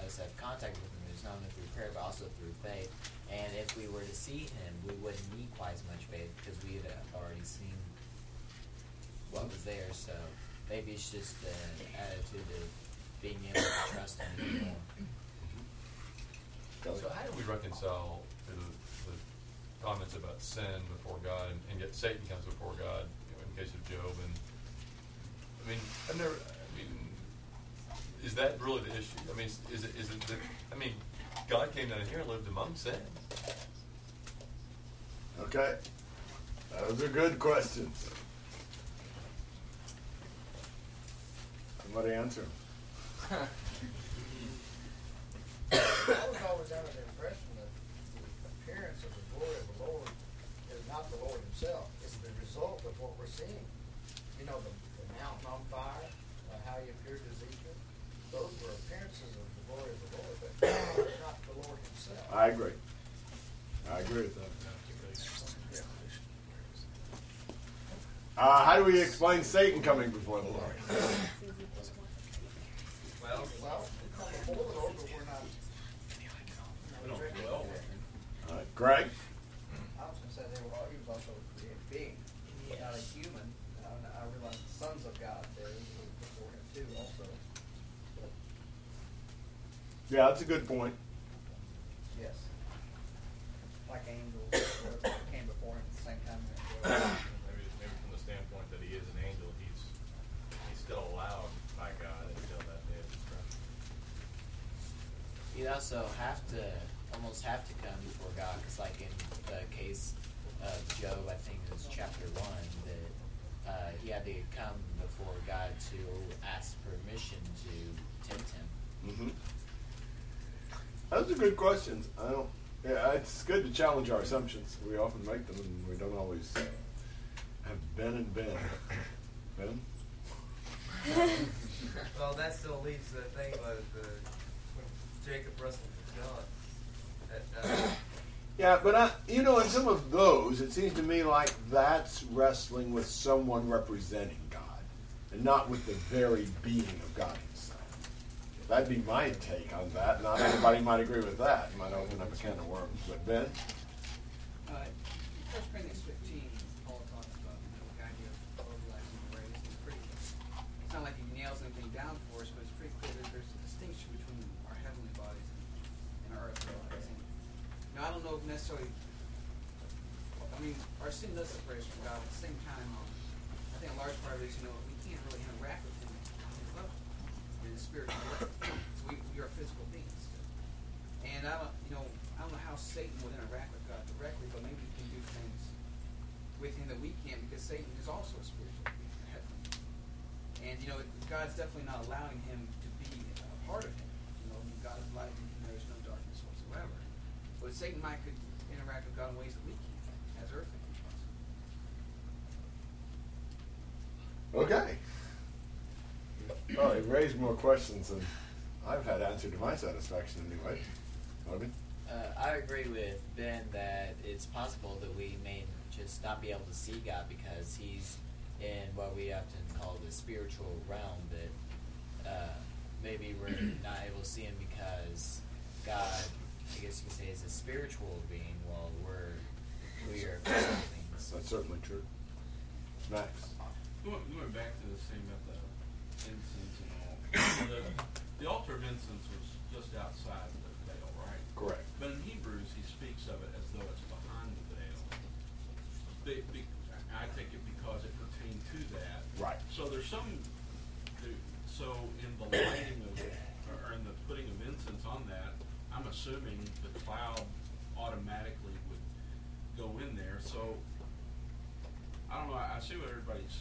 us 0.00 0.16
have 0.16 0.34
contact 0.38 0.72
with 0.72 0.88
Him 0.88 1.04
is 1.12 1.22
not 1.22 1.36
only 1.36 1.52
through 1.52 1.68
prayer 1.76 1.92
but 1.92 2.00
also 2.00 2.24
through 2.40 2.56
faith. 2.64 2.88
And 3.28 3.52
if 3.60 3.76
we 3.76 3.92
were 3.92 4.00
to 4.00 4.14
see 4.14 4.48
Him, 4.48 4.72
we 4.88 4.94
wouldn't 5.04 5.36
need 5.36 5.52
quite 5.58 5.74
as 5.76 5.84
much 5.84 6.08
faith 6.08 6.32
because 6.40 6.56
we 6.64 6.80
had 6.80 6.96
already 7.12 7.44
seen 7.44 7.76
what 9.32 9.44
was 9.52 9.60
there. 9.68 9.92
So 9.92 10.16
maybe 10.70 10.92
it's 10.92 11.10
just 11.12 11.36
an 11.44 11.76
attitude 11.92 12.48
of 12.56 12.64
being 13.20 13.36
able 13.52 13.68
to 13.68 13.84
trust 13.92 14.16
Him 14.16 14.64
more. 14.64 14.80
So 16.96 17.12
how 17.12 17.20
do 17.28 17.36
we 17.36 17.44
reconcile 17.44 18.24
comments 19.86 20.16
about 20.16 20.42
sin 20.42 20.82
before 20.90 21.16
God 21.22 21.46
and, 21.50 21.60
and 21.70 21.80
yet 21.80 21.94
Satan 21.94 22.18
comes 22.28 22.44
before 22.44 22.72
God, 22.72 23.06
you 23.06 23.32
know, 23.38 23.46
in 23.46 23.54
the 23.54 23.62
case 23.62 23.72
of 23.72 23.88
Job 23.88 24.10
and 24.24 24.34
I 25.64 25.70
mean, 25.70 25.78
I've 26.10 26.18
never 26.18 26.34
I 26.34 26.76
mean 26.76 26.90
is 28.24 28.34
that 28.34 28.60
really 28.60 28.80
the 28.80 28.90
issue? 28.90 29.18
I 29.32 29.36
mean, 29.36 29.46
is, 29.46 29.60
is 29.72 29.84
it 29.84 29.94
is 29.96 30.10
it 30.10 30.20
that 30.22 30.38
I 30.72 30.74
mean, 30.74 30.94
God 31.48 31.72
came 31.72 31.88
down 31.88 32.00
here 32.10 32.18
and 32.18 32.28
lived 32.28 32.48
among 32.48 32.74
sin. 32.74 32.98
Okay. 35.40 35.76
Those 36.88 37.04
are 37.04 37.08
good 37.08 37.38
questions. 37.38 38.10
Somebody 41.84 42.12
answer 42.12 42.42
'em. 43.30 43.38
I 45.72 45.78
was 46.28 46.38
always 46.48 46.72
under 46.72 46.92
the 46.92 47.02
impression 47.10 47.50
that 47.58 47.70
the 48.14 48.72
appearance 48.72 49.02
of 49.02 49.10
the 49.10 49.22
glory 49.34 49.56
of 49.56 49.66
the 49.76 49.84
Lord 49.84 50.08
is 50.70 50.85
not 50.96 51.10
the 51.12 51.20
Lord 51.28 51.40
himself. 51.52 51.92
It's 52.00 52.16
the 52.24 52.32
result 52.40 52.80
of 52.88 52.96
what 52.96 53.12
we're 53.20 53.28
seeing. 53.28 53.64
You 54.40 54.46
know, 54.48 54.56
the, 54.64 54.72
the 54.72 55.06
mountain 55.20 55.44
on 55.44 55.60
fire, 55.68 56.08
uh, 56.08 56.56
how 56.64 56.80
he 56.80 56.88
appeared 56.88 57.20
to 57.20 57.28
Ezekiel. 57.36 57.76
Those 58.32 58.48
were 58.64 58.72
appearances 58.72 59.28
of 59.36 59.44
the 59.44 59.64
glory 59.68 59.92
of 59.92 60.00
the 60.00 60.16
Lord, 60.16 60.32
but 60.96 61.20
not 61.20 61.36
the 61.44 61.68
Lord 61.68 61.76
himself. 61.84 62.24
I 62.32 62.48
agree. 62.48 62.72
I 63.92 64.00
agree 64.00 64.24
with 64.24 64.36
that. 64.40 64.48
Uh, 68.38 68.64
how 68.64 68.76
do 68.76 68.84
we 68.84 69.00
explain 69.00 69.42
Satan 69.42 69.82
coming 69.82 70.10
before 70.10 70.40
the 70.40 70.48
Lord? 70.48 70.76
Well, 73.22 73.48
well, 73.62 73.84
we 74.00 74.08
come 74.16 74.28
before 74.28 74.56
the 74.56 74.80
Lord, 74.80 74.92
but 74.96 75.04
we're 75.12 75.24
not. 75.28 75.40
Uh, 78.50 78.60
Greg? 78.74 79.06
I 79.98 80.04
was 80.08 80.18
gonna 80.20 80.34
say 80.36 80.42
they 80.54 80.60
were, 80.62 80.70
he 80.92 80.96
was 81.02 81.18
also 81.18 81.32
a 81.34 81.42
created 81.58 81.82
being, 81.90 82.16
not 82.78 82.94
a 82.94 83.02
human. 83.10 83.42
I, 83.82 83.90
I 83.90 84.22
realize 84.36 84.60
the 84.60 84.74
sons 84.84 85.02
of 85.02 85.18
God 85.18 85.42
there 85.58 85.66
before 86.20 86.46
him 86.52 86.62
too 86.70 86.86
also. 86.94 87.26
Yeah, 90.08 90.30
that's 90.30 90.40
a 90.40 90.44
good 90.44 90.68
point. 90.68 90.94
Yes. 92.20 92.38
Like 93.90 94.06
angels, 94.06 94.62
whatever, 95.02 95.18
came 95.34 95.46
before 95.50 95.74
him 95.74 95.82
at 95.82 95.90
the 95.98 96.02
same 96.06 96.20
time. 96.22 96.38
Maybe 96.86 97.66
maybe 97.82 97.90
from 98.06 98.14
the 98.14 98.22
standpoint 98.22 98.70
that 98.70 98.78
he 98.86 98.94
is 98.94 99.02
an 99.02 99.18
angel, 99.26 99.50
he's 99.58 99.82
he's 100.70 100.78
still 100.78 101.02
allowed 101.10 101.50
by 101.74 101.90
God 101.98 102.22
until 102.22 102.62
that 102.70 102.86
day 102.86 103.02
of 103.02 103.08
destruction. 103.10 103.58
You'd 105.58 105.74
also 105.74 106.06
have 106.22 106.38
to, 106.54 106.62
almost 107.18 107.42
have 107.42 107.66
to 107.66 107.74
come 107.82 107.98
before 108.06 108.30
God, 108.38 108.54
because 108.62 108.78
like 108.78 108.94
in 109.02 109.10
the 109.50 109.66
case 109.74 110.14
of 110.62 110.78
Job, 111.02 111.18
I 111.26 111.34
think 111.34 111.58
it 111.66 111.74
was 111.74 111.90
chapter 111.90 112.30
one, 112.38 112.66
that 112.86 113.10
uh, 113.66 113.90
he 114.06 114.14
had 114.14 114.22
to 114.22 114.38
come 114.54 114.78
before 115.02 115.34
God 115.50 115.74
to 115.90 115.98
ask 116.46 116.78
permission 116.86 117.42
to 117.66 117.74
tempt 118.30 118.54
him. 118.54 118.66
Mm-hmm. 119.10 119.30
Those 121.10 121.30
are 121.30 121.34
good 121.34 121.56
questions. 121.56 122.08
I 122.18 122.30
don't. 122.30 122.48
Yeah, 122.84 123.12
it's 123.12 123.42
good 123.42 123.64
to 123.64 123.72
challenge 123.72 124.10
our 124.10 124.20
assumptions. 124.20 124.76
We 124.88 124.96
often 124.96 125.24
make 125.26 125.46
them, 125.46 125.56
and 125.56 125.88
we 125.88 125.96
don't 125.96 126.16
always 126.16 126.52
have 127.64 127.96
Ben 127.96 128.14
and 128.14 128.34
Ben. 128.34 128.46
Ben. 129.58 129.80
well, 132.18 132.34
that 132.34 132.54
still 132.54 132.80
leaves 132.84 133.10
the 133.12 133.22
thing 133.22 133.54
about 133.54 133.82
the 133.94 134.08
Jacob 135.28 135.52
wrestled 135.60 135.88
with 135.96 136.24
God. 136.24 136.44
That, 137.30 137.70
uh, 137.70 137.90
Yeah, 138.58 138.80
but 138.82 138.94
I, 138.94 139.10
you 139.28 139.42
know, 139.42 139.58
in 139.58 139.68
some 139.68 139.86
of 139.86 140.10
those, 140.10 140.60
it 140.60 140.72
seems 140.72 140.94
to 140.94 141.02
me 141.02 141.22
like 141.22 141.52
that's 141.70 142.22
wrestling 142.24 142.92
with 142.94 143.06
someone 143.06 143.68
representing 143.68 144.38
God, 144.50 144.62
and 145.32 145.44
not 145.44 145.68
with 145.68 145.84
the 145.86 145.92
very 145.92 146.46
being 146.62 146.80
of 146.80 147.14
God 147.14 147.26
Himself. 147.26 147.45
That'd 148.68 148.88
be 148.90 148.98
my 149.06 149.30
take 149.38 149.70
on 149.76 149.86
that. 149.94 150.22
Not 150.22 150.40
everybody 150.40 150.80
might 150.80 151.00
agree 151.00 151.22
with 151.22 151.38
that. 151.38 151.70
Might 151.78 151.92
open 151.94 152.20
up 152.20 152.32
a 152.32 152.36
can 152.36 152.58
of 152.58 152.66
worms. 152.66 152.98
But 153.06 153.22
Ben, 153.26 153.46
Uh, 154.66 154.82
First 155.54 155.70
Corinthians 155.70 156.02
15, 156.02 156.42
Paul 156.82 156.98
talks 157.14 157.30
about 157.46 157.54
the 157.62 158.02
idea 158.02 158.26
of 158.58 158.66
overlapping 158.66 159.18
the 159.30 159.38
race. 159.38 159.62
It's 159.70 159.78
pretty. 159.86 160.02
It's 160.10 160.92
not 160.92 161.06
like 161.06 161.14
he 161.14 161.26
nails 161.38 161.62
anything 161.62 161.94
down 161.94 162.18
for 162.34 162.42
us, 162.42 162.50
but 162.50 162.66
it's 162.66 162.74
pretty 162.74 162.90
clear 162.98 163.14
that 163.22 163.30
there's 163.30 163.46
a 163.46 163.58
distinction 163.62 164.10
between 164.18 164.42
our 164.66 164.74
heavenly 164.82 165.14
bodies 165.14 165.46
and 166.26 166.30
our 166.34 166.50
earthly 166.50 166.74
bodies. 166.90 167.06
Know, 167.94 168.02
I 168.02 168.10
don't 168.10 168.24
know 168.26 168.34
if 168.42 168.44
necessarily 168.50 168.90
I 170.42 170.58
mean, 170.64 170.74
our 171.04 171.12
sin 171.12 171.30
does 171.36 171.52
separate 171.52 171.84
us 171.84 171.86
from 171.86 172.00
God. 172.08 172.16
At 172.16 172.26
the 172.32 172.40
same 172.48 172.56
time, 172.64 172.88
um, 172.96 173.04
I 173.04 173.76
think 173.76 173.92
a 173.92 173.98
large 174.00 174.16
part 174.24 174.40
of 174.40 174.42
it 174.42 174.48
is, 174.48 174.56
you 174.56 174.64
know, 174.64 174.72
we 174.88 174.96
can't 175.04 175.20
really 175.28 175.44
interact 175.44 175.84
with 175.84 175.92
Him 176.00 176.08
on 176.16 176.48
His 176.56 176.70
level, 176.72 176.96
in 177.60 177.76
the 177.76 177.80
spiritual. 177.96 178.52
We, 179.08 179.16
we 179.32 179.40
are 179.40 179.48
physical 179.56 179.88
beings. 179.88 180.28
And 181.24 181.48
I 181.48 181.56
don't, 181.56 181.72
you 181.88 181.96
know, 181.96 182.04
I 182.36 182.44
don't 182.44 182.52
know 182.52 182.64
how 182.68 182.76
Satan 182.76 183.16
would 183.24 183.32
interact 183.32 183.72
with 183.72 183.84
God 183.88 184.04
directly, 184.20 184.52
but 184.52 184.60
maybe 184.60 184.76
he 184.76 184.88
can 185.00 185.08
do 185.16 185.20
things 185.32 185.60
with 186.60 186.76
Him 186.76 186.92
that 186.92 187.00
we 187.00 187.16
can't 187.24 187.40
because 187.48 187.64
Satan 187.64 187.88
is 187.96 188.08
also 188.08 188.36
a 188.36 188.44
spiritual 188.44 188.84
being. 188.84 189.04
And 190.66 190.76
you 190.82 190.90
know, 190.90 190.98
God's 191.30 191.54
definitely 191.54 191.86
not 191.86 192.02
allowing 192.10 192.42
him 192.50 192.58
to 192.66 192.88
be 193.06 193.22
a 193.38 193.60
part 193.70 193.86
of 193.86 193.94
Him. 193.94 194.10
You 194.42 194.50
know, 194.50 194.60
God 194.82 194.98
is 194.98 195.06
light 195.14 195.30
and 195.30 195.46
there 195.62 195.78
is 195.78 195.86
no 195.86 195.94
darkness 196.02 196.42
whatsoever. 196.42 196.98
But 197.62 197.70
Satan 197.70 198.02
might 198.02 198.18
could 198.26 198.34
interact 198.74 199.06
with 199.06 199.14
God 199.14 199.30
in 199.30 199.38
ways 199.38 199.54
that 199.54 199.62
we 199.62 199.72
can't, 199.78 200.42
as 200.42 200.50
earthly. 200.50 200.82
Okay. 204.56 204.95
It 207.06 207.12
raised 207.12 207.38
more 207.38 207.54
questions 207.54 208.08
than 208.08 208.20
I've 208.86 209.04
had 209.04 209.22
answered 209.22 209.52
to 209.52 209.58
my 209.58 209.76
satisfaction 209.76 210.42
anyway. 210.50 210.80
Logan? 211.48 211.72
Uh, 212.10 212.14
I 212.36 212.56
agree 212.56 212.88
with 212.88 213.20
Ben 213.36 213.62
that 213.72 214.16
it's 214.24 214.46
possible 214.46 214.98
that 215.00 215.16
we 215.16 215.36
may 215.44 215.64
just 215.96 216.24
not 216.24 216.42
be 216.42 216.50
able 216.50 216.66
to 216.68 216.74
see 216.74 217.00
God 217.06 217.26
because 217.28 217.78
He's 217.80 218.16
in 218.60 218.82
what 218.96 219.14
we 219.14 219.32
often 219.32 219.62
call 219.78 219.98
the 220.04 220.10
spiritual 220.10 220.76
realm. 220.88 221.22
That 221.30 222.28
uh, 222.28 222.54
maybe 223.04 223.36
we're 223.40 223.50
not 223.84 223.98
able 224.04 224.20
to 224.20 224.26
see 224.26 224.42
Him 224.42 224.56
because 224.58 225.42
God, 225.84 226.02
I 226.02 226.82
guess 226.82 227.02
you 227.02 227.08
could 227.08 227.12
say, 227.12 227.26
is 227.30 227.44
a 227.44 227.50
spiritual 227.50 228.20
being, 228.28 228.56
while 228.66 228.90
we're 229.04 229.30
we 230.12 230.24
are 230.24 230.40
physical 230.44 230.74
beings. 230.74 231.30
That's 231.32 231.48
certainly 231.48 231.78
true. 231.82 232.02
Max? 233.12 233.50
Going, 234.04 234.22
going 234.34 234.50
back 234.50 234.74
to 234.80 234.86
the 234.90 234.98
same 234.98 235.22
about 235.46 235.62
the 236.18 236.30
incense 236.30 236.78
and 236.82 236.85
all, 236.85 236.85
the, 237.36 237.82
the 238.40 238.46
altar 238.48 238.74
of 238.76 238.82
incense 238.82 239.24
was 239.28 239.46
just 239.72 239.94
outside 239.96 240.48
the 240.50 240.92
veil, 240.92 241.08
right? 241.20 241.42
Correct. 241.54 241.84
But 242.00 242.16
in 242.16 242.22
Hebrews, 242.22 242.72
he 242.72 242.82
speaks 242.84 243.28
of 243.28 243.40
it 243.44 243.52
as 243.56 243.66
though 243.72 243.84
it's 243.84 244.04
behind 244.08 244.50
the 244.56 244.64
veil. 244.76 245.00
Be, 246.24 246.42
be, 246.52 246.64
I 247.12 247.28
take 247.36 247.52
it 247.52 247.62
because 247.76 248.04
it 248.04 248.12
pertained 248.16 248.60
to 248.72 248.80
that. 248.96 249.20
Right. 249.38 249.60
So 249.70 249.86
there's 249.86 250.06
some, 250.08 250.26
so 251.66 251.96
in 252.20 252.30
the 252.40 252.48
lighting 252.56 253.00
of, 253.04 253.20
or 253.84 253.92
in 253.92 254.02
the 254.04 254.14
putting 254.28 254.46
of 254.48 254.56
incense 254.66 255.04
on 255.04 255.24
that, 255.28 255.52
I'm 255.94 256.06
assuming 256.08 256.58
the 256.82 256.92
cloud 257.00 257.40
automatically 257.96 258.76
would 258.88 259.04
go 259.76 259.92
in 260.00 260.16
there. 260.16 260.38
So 260.44 260.76
I 262.30 262.40
don't 262.40 262.50
know. 262.50 262.56
I 262.56 262.76
I 262.76 262.80
see 262.80 262.96
what 262.96 263.08
everybody's 263.08 263.56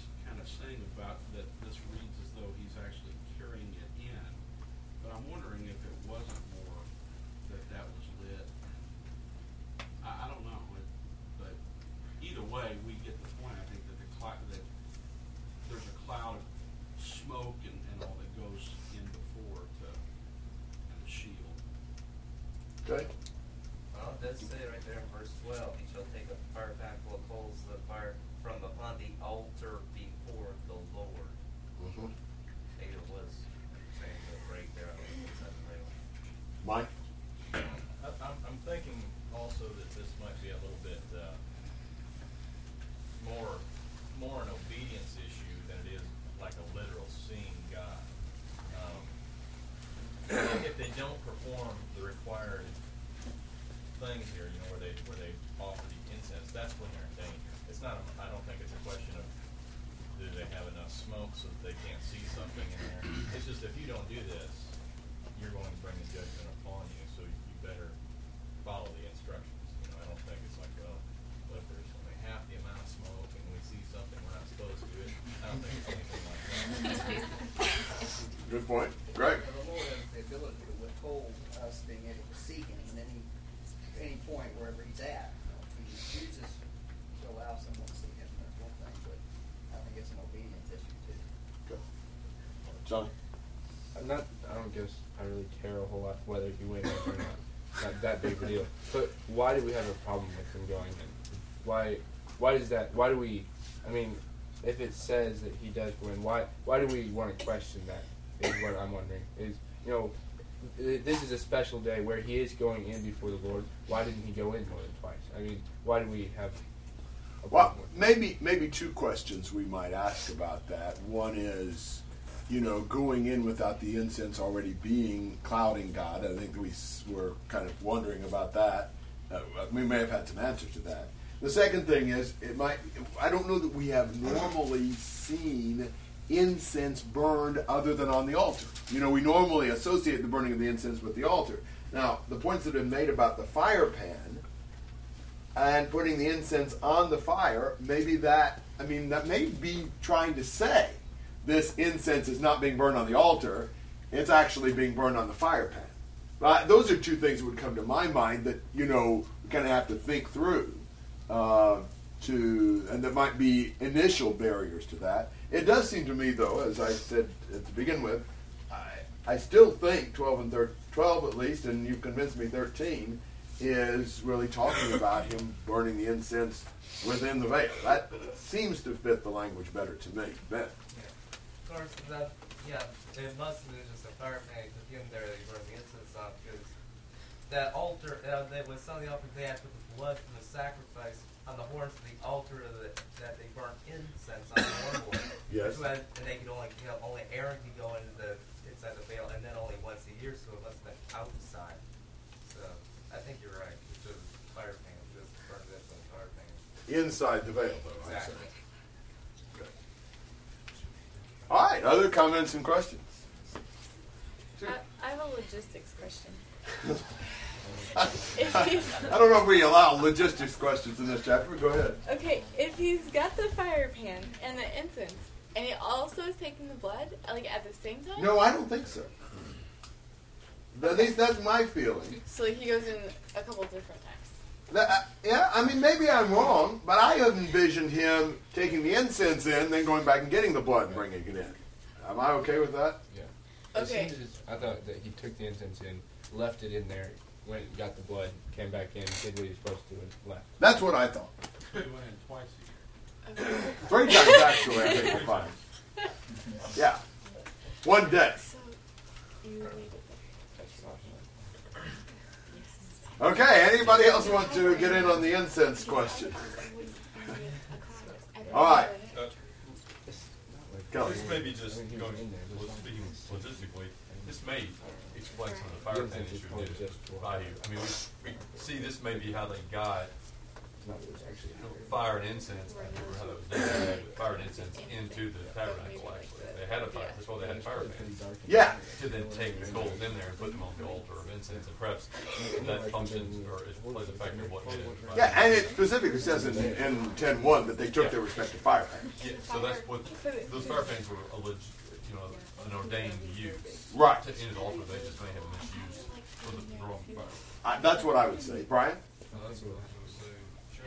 does 24.40 24.50
say 24.50 24.58
right 24.70 24.82
there 24.86 25.00
in 25.00 25.18
verse 25.18 25.32
12. 25.46 25.85
They, 54.96 55.02
where 55.12 55.20
they 55.20 55.34
offer 55.60 55.84
the 55.92 56.00
incense, 56.16 56.48
that's 56.56 56.72
when 56.80 56.88
they're 56.96 57.08
in 57.20 57.28
danger. 57.28 57.52
It's 57.68 57.84
not, 57.84 58.00
a- 58.00 58.24
I 58.24 58.32
don't 58.32 58.44
think 58.48 58.64
it's 58.64 58.72
a 58.72 58.82
question 58.88 59.12
of, 59.20 59.26
do 60.16 60.26
they 60.32 60.48
have 60.56 60.64
enough 60.72 60.88
smoke 60.90 61.36
so 61.36 61.52
that 61.52 61.60
they 61.68 61.76
can't 61.84 62.00
see 62.00 62.24
something 62.32 62.64
in 62.64 62.80
there? 62.88 63.04
It's 63.36 63.44
just 63.46 63.62
if 63.68 63.76
you 63.76 63.86
don't 63.92 64.08
do 64.08 64.18
this, 64.32 64.52
you're 65.44 65.52
going 65.52 65.68
to 65.68 65.80
bring 65.84 65.96
a 66.00 66.08
judgment 66.16 66.48
upon 66.64 66.88
you, 66.96 67.04
so 67.12 67.22
you 67.28 67.56
better 67.60 67.92
follow 68.64 68.88
the 68.96 69.04
instructions. 69.12 69.52
You 69.84 69.92
know, 69.92 70.00
I 70.00 70.06
don't 70.08 70.24
think 70.24 70.40
it's 70.48 70.56
like, 70.56 70.72
well, 70.80 70.96
what 71.52 71.60
if 71.60 71.68
there's 71.68 71.92
only 72.00 72.16
half 72.24 72.42
the 72.48 72.56
amount 72.64 72.80
of 72.80 72.88
smoke 72.88 73.28
and 73.36 73.44
we 73.52 73.60
see 73.68 73.82
something 73.92 74.16
we're 74.24 74.36
not 74.40 74.48
supposed 74.48 74.80
to? 74.88 75.00
I 75.44 75.46
don't 75.52 75.60
think 75.62 75.76
it's 75.84 75.92
anything 75.92 76.24
like 76.24 76.42
that. 76.96 78.50
Good 78.50 78.66
point. 78.66 78.92
Greg? 79.14 79.44
The 79.44 79.68
Lord 79.68 79.84
has 79.84 80.02
the 80.16 80.22
ability 80.24 80.64
to 80.64 80.74
withhold 80.80 81.30
us 81.60 81.84
being 81.86 82.08
able 82.08 82.24
to 82.24 82.38
see 82.40 82.64
Him 82.64 82.80
at 82.96 83.04
any, 83.04 83.20
any 84.00 84.18
point 84.24 84.50
wherever 84.56 84.80
He's 84.88 85.04
at. 85.04 85.36
You 85.36 85.52
know, 85.52 85.60
If 85.68 85.76
He 85.84 85.86
chooses 86.24 86.48
to 86.48 87.26
allow 87.36 87.54
someone 87.60 87.86
to 87.92 87.98
see 88.00 88.10
Him, 88.16 88.30
that's 88.40 88.56
one 88.64 88.74
thing, 88.80 88.96
but 89.06 89.20
I 89.76 89.78
think 89.84 90.00
it's 90.02 90.10
an 90.16 90.24
obedience 90.24 90.68
issue 90.72 90.96
too. 91.06 91.78
John? 92.88 93.10
I'm 93.98 94.08
not. 94.08 94.26
I 94.50 94.54
don't 94.56 94.74
guess 94.76 94.92
I 95.20 95.25
really 95.36 95.48
care 95.62 95.78
a 95.78 95.86
whole 95.86 96.02
lot 96.02 96.18
whether 96.26 96.48
he 96.48 96.66
wins 96.66 96.88
or 97.06 97.14
not. 97.14 97.84
Not 97.84 98.02
that 98.02 98.22
big 98.22 98.34
of 98.34 98.44
a 98.44 98.48
deal. 98.48 98.66
But 98.94 99.12
why 99.28 99.56
do 99.58 99.64
we 99.64 99.74
have 99.74 99.88
a 99.88 99.94
problem 100.06 100.28
with 100.38 100.62
him 100.62 100.68
going 100.68 100.88
in? 100.88 101.38
Why? 101.66 101.98
Why 102.40 102.58
does 102.58 102.70
that? 102.70 102.94
Why 102.94 103.10
do 103.10 103.18
we? 103.18 103.46
I 103.88 103.92
mean, 103.92 104.16
if 104.64 104.80
it 104.80 104.94
says 104.94 105.42
that 105.42 105.54
he 105.62 105.70
does 105.70 105.94
win, 106.02 106.24
why? 106.24 106.46
Why 106.64 106.80
do 106.80 106.88
we 106.88 107.10
want 107.10 107.38
to 107.38 107.46
question 107.46 107.82
that? 107.88 108.04
Is 108.48 108.62
what 108.62 108.78
I'm 108.78 108.92
wondering. 108.92 109.22
Is 109.40 109.56
you 109.86 109.92
know, 109.92 110.12
this 110.78 111.22
is 111.24 111.32
a 111.32 111.38
special 111.38 111.80
day 111.80 112.02
where 112.02 112.18
he 112.18 112.40
is 112.40 112.54
going 112.54 112.88
in 112.88 113.02
before 113.04 113.32
the 113.32 113.48
Lord. 113.48 113.64
Why 113.88 114.04
didn't 114.04 114.24
he 114.24 114.32
go 114.32 114.54
in 114.54 114.68
more 114.70 114.80
than 114.80 114.92
twice? 115.02 115.16
I 115.38 115.42
mean, 115.42 115.62
why 115.84 116.00
do 116.00 116.10
we 116.10 116.32
have? 116.38 116.52
Well, 117.50 117.76
maybe 117.96 118.38
maybe 118.42 118.70
two 118.70 118.90
questions 118.92 119.54
we 119.54 119.66
might 119.66 119.94
ask 119.94 120.34
about 120.34 120.68
that. 120.70 121.02
One 121.04 121.36
is, 121.36 122.02
you 122.50 122.62
know, 122.62 122.82
going 122.82 123.26
in 123.26 123.44
without 123.44 123.80
the 123.80 123.96
incense 123.96 124.40
already 124.40 124.74
being 124.84 125.38
clouding 125.44 125.92
God. 125.92 126.24
I 126.26 126.36
think 126.36 126.56
we 126.56 126.72
were 127.12 127.34
kind 127.48 127.66
of 127.66 127.84
wondering 127.84 128.24
about 128.24 128.54
that. 128.54 128.92
Uh, 129.32 129.40
we 129.72 129.82
may 129.82 130.00
have 130.00 130.12
had 130.12 130.28
some 130.28 130.38
answers 130.38 130.72
to 130.74 130.80
that. 130.80 131.08
The 131.42 131.50
second 131.50 131.88
thing 131.88 132.10
is, 132.10 132.34
it 132.42 132.56
might. 132.56 132.78
I 133.20 133.30
don't 133.30 133.48
know 133.48 133.60
that 133.60 133.74
we 133.74 133.88
have 133.88 134.22
normally 134.22 134.92
seen 134.94 135.92
incense 136.30 137.02
burned 137.02 137.64
other 137.68 137.94
than 137.94 138.10
on 138.10 138.26
the 138.26 138.36
altar. 138.36 138.66
You 138.92 139.00
know, 139.00 139.10
we 139.10 139.22
normally 139.22 139.70
associate 139.70 140.22
the 140.22 140.28
burning 140.28 140.54
of 140.54 140.60
the 140.60 140.68
incense 140.68 141.02
with 141.02 141.16
the 141.16 141.24
altar. 141.24 141.60
Now, 141.92 142.20
the 142.30 142.36
points 142.36 142.66
that 142.66 142.74
have 142.74 142.90
been 142.90 142.90
made 142.90 143.10
about 143.10 143.38
the 143.38 143.44
fire 143.44 143.88
pan 143.88 144.40
and 145.56 145.90
putting 145.90 146.18
the 146.18 146.28
incense 146.28 146.76
on 146.82 147.10
the 147.10 147.18
fire, 147.18 147.76
maybe 147.80 148.18
that, 148.18 148.62
I 148.80 148.84
mean, 148.84 149.10
that 149.10 149.28
may 149.28 149.46
be 149.46 149.88
trying 150.02 150.34
to 150.36 150.44
say 150.44 150.90
this 151.46 151.76
incense 151.76 152.28
is 152.28 152.40
not 152.40 152.62
being 152.62 152.78
burned 152.78 152.98
on 152.98 153.12
the 153.12 153.18
altar, 153.18 153.70
it's 154.12 154.30
actually 154.30 154.74
being 154.74 154.94
burned 154.94 155.18
on 155.18 155.28
the 155.28 155.34
fire 155.34 155.68
pan. 155.68 155.82
But 156.40 156.68
those 156.68 156.92
are 156.92 156.98
two 156.98 157.16
things 157.16 157.40
that 157.40 157.46
would 157.46 157.58
come 157.58 157.76
to 157.76 157.82
my 157.82 158.08
mind 158.08 158.46
that, 158.46 158.62
you 158.74 158.86
know, 158.86 159.26
we 159.44 159.50
kind 159.50 159.66
of 159.66 159.72
have 159.72 159.88
to 159.88 159.96
think 159.96 160.30
through. 160.30 160.74
Uh, 161.30 161.80
to 162.26 162.88
and 162.90 163.04
there 163.04 163.12
might 163.12 163.38
be 163.38 163.74
initial 163.80 164.32
barriers 164.32 164.86
to 164.88 164.96
that. 164.98 165.30
It 165.52 165.66
does 165.66 165.90
seem 165.90 166.06
to 166.06 166.14
me, 166.14 166.32
though, 166.32 166.62
as 166.62 166.80
I 166.80 166.92
said 166.92 167.30
to 167.52 167.72
begin 167.74 168.02
with, 168.02 168.24
I, 168.72 168.84
I 169.28 169.38
still 169.38 169.72
think 169.72 170.14
12 170.14 170.40
and 170.40 170.52
thir- 170.52 170.72
12 170.92 171.26
at 171.26 171.38
least, 171.38 171.66
and 171.66 171.86
you've 171.86 172.02
convinced 172.02 172.38
me 172.38 172.48
13, 172.48 173.20
is 173.60 174.22
really 174.24 174.48
talking 174.48 174.94
about 174.94 175.32
him 175.32 175.54
burning 175.66 175.98
the 175.98 176.08
incense 176.08 176.66
within 177.08 177.40
the 177.40 177.48
veil. 177.48 177.70
That 177.84 178.12
seems 178.36 178.82
to 178.82 178.96
fit 178.96 179.24
the 179.24 179.30
language 179.30 179.72
better 179.74 179.96
to 179.96 180.18
me. 180.18 180.26
Ben. 180.50 180.66
Of 181.76 181.84
course, 181.84 182.08
that, 182.08 182.32
yeah, 182.72 182.80
it 183.20 183.36
must 183.36 183.68
have 183.68 183.76
been 183.76 183.84
just 183.92 184.08
a 184.08 184.14
fire 184.16 184.40
pan, 184.48 184.72
because 184.72 184.88
in 184.96 185.04
there 185.12 185.28
they 185.28 185.44
burn 185.52 185.60
incense 185.76 186.16
because 186.16 186.64
that 187.52 187.76
altar, 187.76 188.24
uh, 188.24 188.48
that 188.48 188.64
was 188.64 188.80
some 188.80 188.96
of 188.96 189.04
the 189.04 189.12
offerings 189.12 189.36
they 189.36 189.44
had 189.44 189.60
put 189.60 189.76
the 189.76 190.00
blood 190.00 190.16
from 190.16 190.40
the 190.40 190.46
sacrifice 190.48 191.20
on 191.44 191.60
the 191.60 191.68
horns 191.76 191.92
of 191.92 192.08
the 192.08 192.16
altar 192.24 192.64
of 192.64 192.72
the, 192.80 192.96
that 193.20 193.36
they 193.36 193.44
burnt 193.52 193.76
incense 193.92 194.48
on 194.56 194.64
the 194.64 194.72
horn. 195.04 195.20
Yes. 195.52 195.76
That, 195.84 196.08
and 196.16 196.24
they 196.24 196.40
could 196.40 196.48
only, 196.48 196.72
you 196.80 196.88
know, 196.88 196.96
only 197.04 197.28
Aaron 197.36 197.60
could 197.60 197.76
go 197.76 197.92
into 198.00 198.08
the, 198.24 198.40
inside 198.72 198.96
the 198.96 199.04
veil, 199.12 199.28
and 199.36 199.44
then 199.44 199.60
only 199.60 199.76
once 199.84 200.08
a 200.08 200.16
year, 200.24 200.32
so 200.40 200.56
it 200.56 200.64
must 200.64 200.80
have 200.80 200.96
been 200.96 201.02
outside. 201.12 201.76
So, 202.56 202.64
I 203.12 203.20
think 203.20 203.44
you're 203.44 203.52
right, 203.60 203.76
it's 203.92 204.00
just 204.00 204.24
fire 204.56 204.80
pan, 204.80 204.96
just 205.12 205.28
burned 205.52 205.68
this 205.68 205.84
on 205.92 206.00
fire 206.08 206.32
pan. 206.40 206.48
inside 206.88 207.44
the 207.44 207.52
veil, 207.52 207.76
though. 207.84 208.00
Exactly. 208.08 208.55
All 211.50 211.64
right. 211.70 211.84
Other 211.84 212.10
comments 212.10 212.54
and 212.54 212.64
questions? 212.64 213.02
I, 214.62 214.74
I 215.04 215.10
have 215.12 215.20
a 215.20 215.36
logistics 215.36 215.94
question. 216.00 216.32
I 217.98 218.10
don't 219.12 219.32
know 219.32 219.42
if 219.42 219.48
we 219.48 219.62
allow 219.62 219.94
logistics 219.94 220.56
questions 220.56 221.00
in 221.00 221.08
this 221.08 221.24
chapter, 221.24 221.50
but 221.50 221.62
go 221.62 221.68
ahead. 221.68 221.96
Okay, 222.10 222.44
if 222.58 222.78
he's 222.78 223.06
got 223.12 223.36
the 223.38 223.44
fire 223.50 223.92
pan 223.96 224.22
and 224.44 224.58
the 224.58 224.78
incense, 224.78 225.16
and 225.56 225.66
he 225.66 225.74
also 225.74 226.24
is 226.24 226.36
taking 226.36 226.68
the 226.68 226.74
blood, 226.76 227.10
like 227.30 227.50
at 227.50 227.66
the 227.66 227.74
same 227.78 228.02
time. 228.04 228.22
No, 228.22 228.40
I 228.40 228.52
don't 228.52 228.68
think 228.68 228.88
so. 228.88 229.04
At 230.84 230.98
least 230.98 231.16
that's 231.16 231.42
my 231.42 231.64
feeling. 231.64 232.22
So 232.26 232.46
he 232.46 232.70
goes 232.70 232.86
in 232.86 232.98
a 233.36 233.42
couple 233.42 233.64
different 233.64 234.04
times. 234.04 234.15
That, 234.76 234.90
uh, 234.90 235.02
yeah, 235.24 235.50
I 235.56 235.64
mean, 235.64 235.80
maybe 235.80 236.10
I'm 236.10 236.30
wrong, 236.34 236.82
but 236.86 236.98
I 237.00 237.14
have 237.14 237.38
envisioned 237.38 237.92
him 237.92 238.38
taking 238.54 238.84
the 238.84 238.94
incense 238.94 239.46
in, 239.46 239.72
then 239.72 239.86
going 239.86 240.04
back 240.04 240.20
and 240.24 240.30
getting 240.30 240.52
the 240.52 240.60
blood 240.60 240.88
and 240.88 240.94
bringing 240.96 241.22
it 241.22 241.30
in. 241.34 241.46
Am 242.10 242.20
I 242.20 242.32
okay 242.32 242.60
with 242.60 242.74
that? 242.74 242.98
Yeah. 243.16 243.22
Okay. 243.82 244.08
It 244.08 244.12
as- 244.12 244.42
I 244.50 244.56
thought 244.58 244.86
that 244.86 244.98
he 245.02 245.12
took 245.12 245.38
the 245.38 245.48
incense 245.48 245.80
in, 245.80 246.02
left 246.34 246.62
it 246.64 246.74
in 246.74 246.90
there, 246.90 247.12
went 247.48 247.64
and 247.64 247.78
got 247.78 247.96
the 247.96 248.02
blood, 248.02 248.32
came 248.54 248.70
back 248.70 248.90
in, 248.96 249.06
did 249.22 249.40
what 249.40 249.44
he 249.46 249.50
was 249.52 249.58
supposed 249.64 249.88
to, 249.88 249.96
and 249.96 250.12
left. 250.28 250.44
That's 250.60 250.82
what 250.82 250.94
I 250.94 251.08
thought. 251.08 251.30
We 251.74 251.80
went 251.80 251.94
in 251.94 252.28
twice 252.28 252.44
a 253.30 253.42
year. 253.42 253.58
Three 253.88 254.14
times 254.14 254.42
actually, 254.44 254.84
I 254.84 254.90
think 254.98 255.14
we're 255.14 255.26
fine. 255.26 255.50
Yeah. 256.76 256.98
One 257.86 258.10
day. 258.10 258.34
So 258.38 258.58
you 259.46 259.52
leave 259.52 259.64
it 259.70 260.02
Okay, 263.22 263.70
anybody 263.72 264.06
else 264.06 264.28
want 264.28 264.52
to 264.54 264.76
get 264.76 264.92
in 264.92 265.06
on 265.06 265.22
the 265.22 265.38
incense 265.38 265.86
question? 265.86 266.34
All 268.54 268.64
right. 268.64 268.90
Uh, 269.18 269.30
Go. 270.92 271.10
This 271.10 271.30
may 271.30 271.42
be 271.42 271.52
just 271.52 271.78
going, 271.98 272.16
speaking 272.80 273.04
logistically, 273.32 273.88
this 274.28 274.46
may 274.46 274.68
explain 275.16 275.54
some 275.56 275.66
of 275.68 275.72
the 275.72 275.82
fire 275.82 276.08
pan 276.08 276.26
issue. 276.34 276.46
I 277.26 277.38
mean, 277.38 277.80
we, 278.24 278.32
we 278.32 278.38
see 278.56 278.78
this 278.78 279.02
may 279.02 279.16
be 279.16 279.32
how 279.32 279.46
they 279.46 279.60
got 279.72 280.08
fire 281.90 282.18
and 282.18 282.30
incense, 282.30 282.76
I 282.76 282.80
remember 282.80 283.18
how 283.18 283.26
that 283.26 283.38
was 283.38 283.48
done, 283.48 284.00
but 284.06 284.18
fire 284.18 284.34
and 284.36 284.44
incense 284.48 284.78
into 284.92 285.32
the 285.32 285.40
tabernacle 285.54 286.14
actually. 286.14 286.42
They 286.56 286.66
had 286.74 286.82
a 286.84 286.88
fire, 286.88 287.08
that's 287.16 287.28
why 287.28 287.40
they 287.40 287.48
had 287.48 287.64
fire 287.64 287.80
pans. 287.80 288.24
Yeah. 288.48 288.76
To 289.02 289.10
then 289.10 289.24
take 289.30 289.60
the 289.60 289.72
coals 289.72 289.94
in 289.94 290.18
there 290.18 290.30
and 290.30 290.38
put 290.38 290.52
them 290.52 290.64
on 290.64 290.74
the 290.78 290.86
altar 290.86 291.14
of 291.14 291.30
incense 291.34 291.68
and 291.68 291.80
perhaps 291.80 292.10
that 292.66 292.92
functions 292.92 293.36
or 293.48 293.64
it 293.64 293.82
plays 293.84 294.10
a 294.10 294.14
factor 294.14 294.44
in 294.44 294.52
what 294.52 294.68
did. 294.70 294.80
it. 294.80 294.88
Yeah, 295.16 295.34
and 295.42 295.54
it 295.54 295.70
specifically 295.70 296.20
says 296.20 296.46
in, 296.46 296.56
in 296.58 296.96
10.1 297.12 297.68
that 297.68 297.78
they 297.78 297.88
took 297.90 298.12
their 298.12 298.22
respective 298.22 298.62
fire 298.62 298.88
pans. 298.92 299.14
Yeah, 299.24 299.32
so 299.44 299.60
that's 299.60 299.80
what, 299.88 300.06
those 300.52 300.66
fire 300.66 300.84
pans 300.84 301.10
were 301.10 301.18
a 301.34 301.38
leg, 301.38 301.56
you 302.10 302.16
know, 302.16 302.22
an 302.66 302.76
ordained 302.76 303.14
use. 303.36 303.92
Right. 303.96 304.22
To 304.24 304.30
end 304.30 304.58
altar, 304.58 304.80
they 304.92 305.00
just 305.06 305.22
may 305.22 305.30
have 305.34 305.46
misused 305.54 306.08
for 306.38 306.56
the 306.56 306.84
wrong 306.84 307.04
fire. 307.14 307.26
I, 307.64 307.80
that's 307.80 308.04
what 308.04 308.16
I 308.16 308.28
would 308.28 308.42
say. 308.42 308.64
Brian? 308.68 308.98
Oh, 309.36 309.40
that's 309.48 309.62
what 309.62 309.72
I 309.72 309.74
was 309.74 309.82
saying. 309.84 309.86
Sure. 309.86 309.95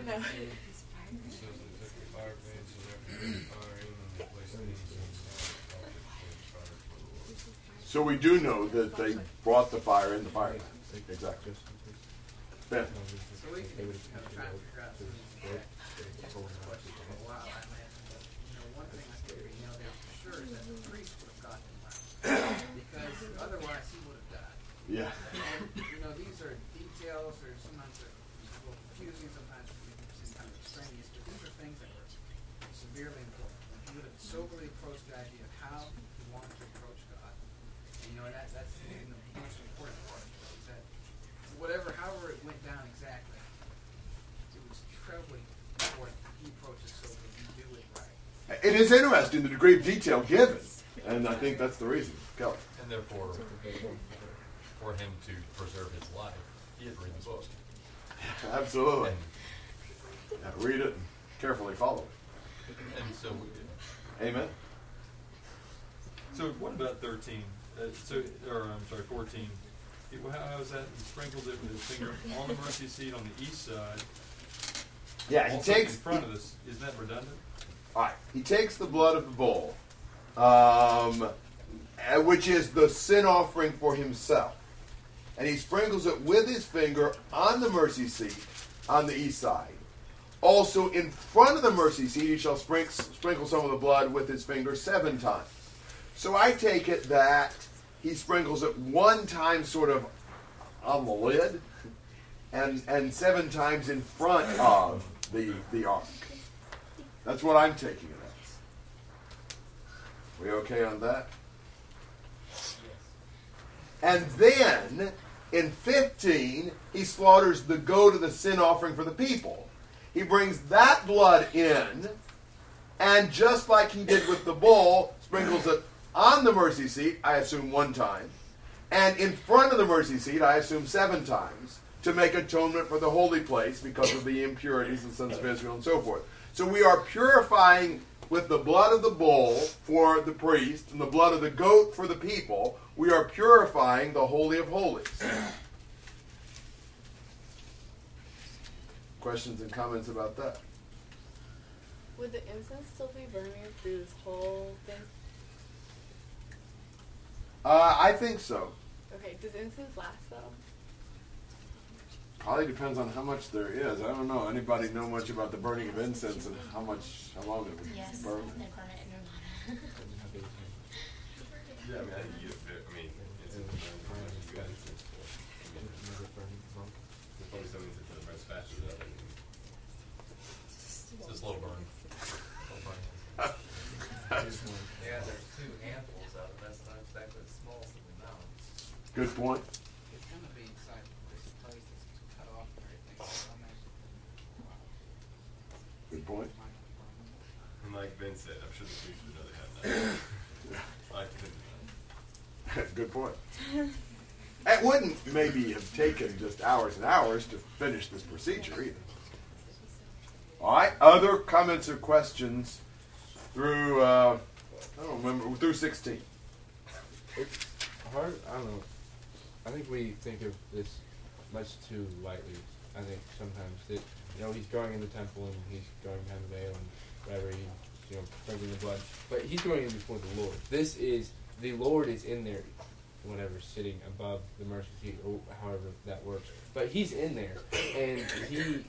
No. 0.06 0.14
It 0.14 0.22
says 0.22 1.54
they 1.56 1.70
took 1.78 1.92
the 1.94 2.06
fire 2.14 2.34
pans 2.44 2.70
and 2.78 2.86
after 2.98 3.18
the 3.18 3.42
fire 3.50 3.76
in 3.80 3.88
and 3.88 4.10
they 4.18 4.24
placed 4.24 4.54
the 4.56 4.62
incense 4.62 5.18
on 5.74 5.80
the 5.80 5.80
altar 5.80 5.90
to 5.90 6.44
fire 6.52 6.72
for 6.86 6.98
the 6.98 7.08
Lord. 7.08 7.84
So 7.84 8.02
we 8.02 8.16
do 8.16 8.40
know 8.40 8.68
that 8.68 8.96
they 8.96 9.16
brought 9.44 9.70
the 9.70 9.78
fire 9.78 10.14
in 10.14 10.24
the 10.24 10.30
fireman. 10.30 10.62
Exactly. 11.08 11.52
Ben? 12.68 12.84
So 12.84 13.48
we 13.56 13.64
can, 13.64 13.88
kind 13.88 13.88
of 13.88 14.32
try 14.36 14.44
and 14.44 14.60
figure 14.60 14.84
out 14.84 14.92
some 16.28 16.44
of 16.44 16.52
questions 16.68 16.92
for 17.00 17.16
a 17.16 17.24
while, 17.24 17.48
I 17.48 17.64
imagine. 17.64 18.04
But, 18.12 18.20
you 18.44 18.54
know, 18.60 18.66
one 18.76 18.88
thing 18.92 19.08
I 19.08 19.16
think 19.24 19.40
we 19.40 19.56
nailed 19.64 19.80
down 19.80 19.96
for 20.04 20.12
sure 20.20 20.36
is 20.44 20.52
that 20.52 20.68
the 20.68 20.76
priest 20.84 21.16
would 21.24 21.32
have 21.32 21.42
gotten 21.48 21.64
him 21.64 21.80
right. 21.80 22.60
Because 22.76 23.16
otherwise 23.40 23.88
he 23.88 23.98
would 24.04 24.20
have 24.20 24.30
died. 24.36 24.58
Yeah. 24.84 25.08
And, 25.08 25.64
you 25.80 25.98
know, 26.04 26.12
these 26.12 26.36
are 26.44 26.60
details, 26.76 27.40
or 27.40 27.56
sometimes 27.56 27.96
they're 28.04 28.12
a 28.12 28.60
little 28.68 28.76
confusing, 28.92 29.32
sometimes 29.32 29.64
they 29.64 29.96
seem 30.12 30.28
kind 30.36 30.44
of 30.44 30.60
extraneous, 30.60 31.08
but 31.08 31.24
these 31.24 31.40
are 31.48 31.54
things 31.56 31.76
that 31.80 31.88
were 31.88 32.08
severely 32.76 33.22
important. 33.32 33.64
And 33.64 33.80
he 33.88 33.92
would 33.96 34.04
have 34.12 34.17
soberly 34.28 34.68
approached 34.76 35.08
the 35.08 35.16
idea 35.16 35.40
of 35.40 35.52
how 35.56 35.80
he 35.88 36.24
wanted 36.28 36.52
to 36.52 36.64
approach 36.76 37.00
God. 37.08 37.32
And, 37.32 38.12
you 38.12 38.20
know, 38.20 38.28
and 38.28 38.36
that, 38.36 38.52
that's 38.52 38.76
the 38.76 38.92
most 39.40 39.56
important 39.72 39.96
part, 40.04 40.20
is 40.20 40.68
that 40.68 40.84
whatever, 41.56 41.96
however 41.96 42.36
it 42.36 42.40
went 42.44 42.60
down 42.60 42.84
exactly, 42.92 43.40
it 44.52 44.60
was 44.68 44.84
trebly 45.08 45.40
important 45.80 46.12
that 46.28 46.36
he 46.44 46.52
approaches 46.60 46.92
soberly 47.00 47.40
and 47.40 47.48
do 47.56 47.64
it 47.72 47.88
right. 47.96 48.60
It 48.60 48.76
is 48.76 48.92
interesting 48.92 49.48
the 49.48 49.48
degree 49.48 49.80
of 49.80 49.84
detail 49.88 50.20
given, 50.20 50.60
and 51.08 51.24
I 51.24 51.32
think 51.32 51.56
that's 51.56 51.80
the 51.80 51.88
reason. 51.88 52.12
Kelly? 52.36 52.60
And 52.84 52.92
therefore, 52.92 53.32
for 54.76 54.92
him 54.92 55.08
to 55.24 55.32
preserve 55.56 55.88
his 55.96 56.04
life, 56.12 56.36
he 56.76 56.84
had 56.84 57.00
to 57.00 57.00
read 57.00 57.16
the 57.16 57.24
book. 57.24 57.44
Absolutely. 58.52 59.10
Yeah, 60.30 60.52
read 60.60 60.80
it 60.84 60.92
and 60.92 61.04
carefully 61.40 61.72
follow 61.72 62.04
it. 62.04 62.76
And 63.00 63.14
so, 63.14 63.32
Amen. 64.20 64.48
so 66.34 66.48
what 66.58 66.72
about 66.72 67.00
thirteen? 67.00 67.42
Uh, 67.78 67.84
so, 68.04 68.22
or 68.50 68.62
I'm 68.64 68.86
sorry, 68.90 69.02
fourteen. 69.02 69.48
It- 70.10 70.20
How, 70.30 70.38
how 70.56 70.58
is 70.60 70.70
that? 70.70 70.84
He 70.96 71.02
sprinkled 71.04 71.46
it 71.46 71.60
with 71.62 71.70
his 71.72 71.82
finger 71.82 72.14
on 72.40 72.48
the 72.48 72.54
mercy 72.54 72.86
seat 72.88 73.14
on 73.14 73.20
the 73.36 73.42
east 73.42 73.66
side. 73.66 74.02
Yeah, 75.28 75.48
he 75.50 75.60
takes- 75.62 75.94
in 75.94 76.00
front 76.00 76.24
of 76.24 76.32
this. 76.32 76.54
Isn't 76.68 76.80
that 76.84 76.98
redundant? 76.98 77.36
All 77.94 78.02
right. 78.02 78.14
He 78.32 78.42
takes 78.42 78.76
the 78.76 78.86
blood 78.86 79.16
of 79.16 79.24
the 79.26 79.32
bull, 79.32 79.74
um, 80.36 81.22
uh, 81.22 82.20
which 82.22 82.48
is 82.48 82.70
the 82.70 82.88
sin 82.88 83.24
offering 83.26 83.72
for 83.72 83.94
himself, 83.94 84.56
and 85.36 85.46
he 85.48 85.56
sprinkles 85.56 86.06
it 86.06 86.20
with 86.22 86.48
his 86.48 86.64
finger 86.64 87.14
on 87.32 87.60
the 87.60 87.68
mercy 87.70 88.08
seat 88.08 88.36
on 88.88 89.06
the 89.06 89.16
east 89.16 89.40
side. 89.40 89.68
Also, 90.40 90.88
in 90.90 91.10
front 91.10 91.56
of 91.56 91.62
the 91.62 91.70
mercy 91.70 92.06
seat, 92.06 92.26
he 92.26 92.38
shall 92.38 92.56
sprinkle 92.56 93.46
some 93.46 93.64
of 93.64 93.70
the 93.70 93.76
blood 93.76 94.12
with 94.12 94.28
his 94.28 94.44
finger 94.44 94.76
seven 94.76 95.18
times. 95.18 95.48
So 96.14 96.36
I 96.36 96.52
take 96.52 96.88
it 96.88 97.04
that 97.04 97.54
he 98.02 98.14
sprinkles 98.14 98.62
it 98.62 98.78
one 98.78 99.26
time, 99.26 99.64
sort 99.64 99.90
of 99.90 100.06
on 100.84 101.06
the 101.06 101.12
lid, 101.12 101.60
and 102.52 102.82
and 102.86 103.12
seven 103.12 103.50
times 103.50 103.88
in 103.88 104.00
front 104.00 104.58
of 104.58 105.04
the 105.32 105.54
the 105.72 105.84
ark. 105.84 106.04
That's 107.24 107.42
what 107.42 107.56
I'm 107.56 107.74
taking 107.74 108.08
it 108.08 108.16
as. 108.24 108.56
We 110.40 110.50
okay 110.52 110.84
on 110.84 111.00
that? 111.00 111.28
And 114.02 114.24
then 114.30 115.12
in 115.52 115.70
15, 115.70 116.70
he 116.92 117.04
slaughters 117.04 117.64
the 117.64 117.78
goat 117.78 118.14
of 118.14 118.20
the 118.20 118.30
sin 118.30 118.58
offering 118.58 118.94
for 118.94 119.04
the 119.04 119.10
people. 119.10 119.67
He 120.14 120.22
brings 120.22 120.60
that 120.62 121.06
blood 121.06 121.54
in, 121.54 122.08
and 122.98 123.30
just 123.30 123.68
like 123.68 123.90
he 123.90 124.04
did 124.04 124.26
with 124.28 124.44
the 124.44 124.54
bull, 124.54 125.14
sprinkles 125.20 125.66
it 125.66 125.82
on 126.14 126.44
the 126.44 126.52
mercy 126.52 126.88
seat, 126.88 127.18
I 127.22 127.36
assume 127.36 127.70
one 127.70 127.92
time, 127.92 128.30
and 128.90 129.16
in 129.18 129.32
front 129.32 129.72
of 129.72 129.78
the 129.78 129.86
mercy 129.86 130.18
seat, 130.18 130.42
I 130.42 130.56
assume 130.56 130.86
seven 130.86 131.24
times, 131.24 131.78
to 132.02 132.12
make 132.12 132.34
atonement 132.34 132.88
for 132.88 132.98
the 132.98 133.10
holy 133.10 133.40
place 133.40 133.80
because 133.80 134.14
of 134.14 134.24
the 134.24 134.42
impurities 134.42 135.04
and 135.04 135.12
sons 135.12 135.36
of 135.36 135.44
Israel 135.44 135.74
and 135.74 135.84
so 135.84 136.00
forth. 136.00 136.22
So 136.52 136.66
we 136.66 136.82
are 136.82 137.00
purifying 137.00 138.02
with 138.30 138.48
the 138.48 138.58
blood 138.58 138.92
of 138.92 139.02
the 139.02 139.10
bull 139.10 139.56
for 139.56 140.20
the 140.20 140.32
priest 140.32 140.90
and 140.90 141.00
the 141.00 141.06
blood 141.06 141.32
of 141.32 141.40
the 141.40 141.50
goat 141.50 141.94
for 141.94 142.06
the 142.06 142.14
people. 142.14 142.78
We 142.96 143.10
are 143.10 143.24
purifying 143.24 144.12
the 144.12 144.26
Holy 144.26 144.58
of 144.58 144.68
Holies. 144.68 145.06
Questions 149.20 149.60
and 149.60 149.72
comments 149.72 150.08
about 150.08 150.36
that? 150.36 150.58
Would 152.18 152.32
the 152.32 152.42
incense 152.56 152.86
still 152.94 153.10
be 153.14 153.22
burning 153.32 153.52
through 153.82 153.98
this 153.98 154.12
whole 154.24 154.74
thing? 154.86 154.96
Uh, 157.64 157.96
I 157.98 158.12
think 158.12 158.40
so. 158.40 158.72
Okay, 159.14 159.36
does 159.40 159.54
incense 159.54 159.96
last 159.96 160.30
though? 160.30 160.36
Probably 162.38 162.66
depends 162.66 162.98
on 162.98 163.08
how 163.10 163.22
much 163.22 163.50
there 163.50 163.68
is. 163.68 164.00
I 164.00 164.06
don't 164.08 164.28
know. 164.28 164.48
Anybody 164.48 164.88
know 164.90 165.08
much 165.08 165.28
about 165.30 165.50
the 165.50 165.56
burning 165.56 165.88
of 165.88 165.98
incense 165.98 166.46
and 166.46 166.56
how 166.72 166.80
much, 166.80 167.30
how 167.34 167.42
long 167.42 167.66
it 167.66 167.78
would 167.78 167.90
Yes, 167.96 168.22
burn? 168.22 168.42
they 168.56 168.66
burn 168.74 168.88
it 168.94 169.00
in 169.68 169.78
Yeah, 171.90 171.98
I 171.98 172.02
mean, 172.02 172.14
I 172.14 172.20
think 172.22 172.34
you, 172.42 172.48
I 172.68 172.94
mean, 172.94 173.10
it's, 173.44 173.56
you 173.56 173.62
got 174.56 174.64
it. 174.64 174.70
There's 176.06 176.28
probably 177.50 177.68
something 177.68 177.90
that 178.14 178.26
burns 178.26 178.44
faster 178.44 178.80
than 178.86 178.97
others. 181.44 181.58
It's 182.10 182.22
a 182.22 182.26
slow 182.68 182.76
burn. 182.82 182.98
Slow 183.38 183.38
burn. 183.38 183.52
Yeah, 184.28 185.20
there's 185.24 185.46
two 185.56 185.70
handfuls 185.82 186.32
of 186.36 186.50
it. 186.50 186.58
That's 186.62 186.80
not 186.84 186.98
exactly 187.00 187.40
the 187.40 187.52
smallest 187.62 187.94
of 187.96 188.02
the 188.04 188.16
mounds. 188.26 188.92
Good 189.14 189.32
point. 189.36 189.62
It's 190.14 190.26
gonna 190.28 190.52
be 190.54 190.68
inside 190.68 191.04
this 191.32 191.48
place 191.64 191.80
that's 191.80 192.06
cut 192.36 192.48
off 192.58 192.68
and 192.76 192.84
everything, 192.86 193.18
so 193.24 193.48
I'm 193.54 193.64
actually. 193.64 193.98
like 197.94 198.18
Ben 198.18 198.36
said, 198.36 198.56
I'm 198.62 198.72
sure 198.76 198.86
the 198.86 198.94
police 199.02 199.20
would 199.26 199.36
rather 199.38 199.54
have 199.56 199.70
had 199.74 199.82
that. 199.82 200.18
I 201.18 201.24
couldn't. 201.38 202.94
Good 202.94 203.12
point. 203.12 203.34
It 204.66 204.84
wouldn't 204.84 205.16
maybe 205.32 205.72
have 205.72 205.96
taken 205.96 206.36
just 206.38 206.62
hours 206.62 206.96
and 206.96 207.04
hours 207.04 207.46
to 207.48 207.56
finish 207.78 208.08
this 208.08 208.22
procedure 208.22 208.82
either. 208.82 208.94
All 210.60 210.72
right. 210.72 210.92
Other 211.00 211.38
comments 211.38 211.88
or 211.88 211.96
questions 211.96 212.80
through 213.54 214.00
uh, 214.02 214.38
I 214.98 215.02
don't 215.02 215.22
remember 215.22 215.56
through 215.56 215.74
sixteen. 215.74 216.20
It's 217.36 217.66
hard. 218.12 218.34
I 218.50 218.56
don't 218.56 218.66
know. 218.66 218.82
I 219.66 219.70
think 219.70 219.90
we 219.90 220.12
think 220.20 220.42
of 220.42 220.54
this 220.72 220.88
much 221.52 221.74
too 221.88 222.06
lightly. 222.24 222.54
I 222.96 223.02
think 223.02 223.20
sometimes 223.38 223.78
that 223.88 224.00
you 224.36 224.44
know 224.44 224.52
he's 224.52 224.66
going 224.66 224.92
in 224.94 225.00
the 225.00 225.06
temple 225.06 225.44
and 225.44 225.54
he's 225.70 225.86
going 226.02 226.18
behind 226.24 226.42
the 226.50 226.56
veil 226.56 226.68
and 226.74 226.86
whatever 227.26 227.50
he 227.50 227.62
you 228.10 228.16
know 228.16 228.22
sprinkling 228.44 228.70
the 228.70 228.76
blood, 228.78 229.00
but 229.30 229.42
he's 229.42 229.60
going 229.60 229.84
in 229.84 229.90
before 229.90 230.18
the 230.18 230.40
Lord. 230.42 230.54
This 230.70 230.96
is 230.96 231.30
the 231.60 231.72
Lord 231.72 232.08
is 232.08 232.24
in 232.24 232.44
there, 232.44 232.62
whatever, 233.24 233.60
sitting 233.60 234.00
above 234.06 234.40
the 234.58 234.64
mercy 234.64 234.88
seat 235.02 235.18
or 235.24 235.38
however 235.62 235.92
that 236.06 236.24
works. 236.24 236.48
But 236.74 236.88
he's 236.88 237.12
in 237.12 237.34
there, 237.34 237.58
and 237.96 238.20
he 238.48 238.84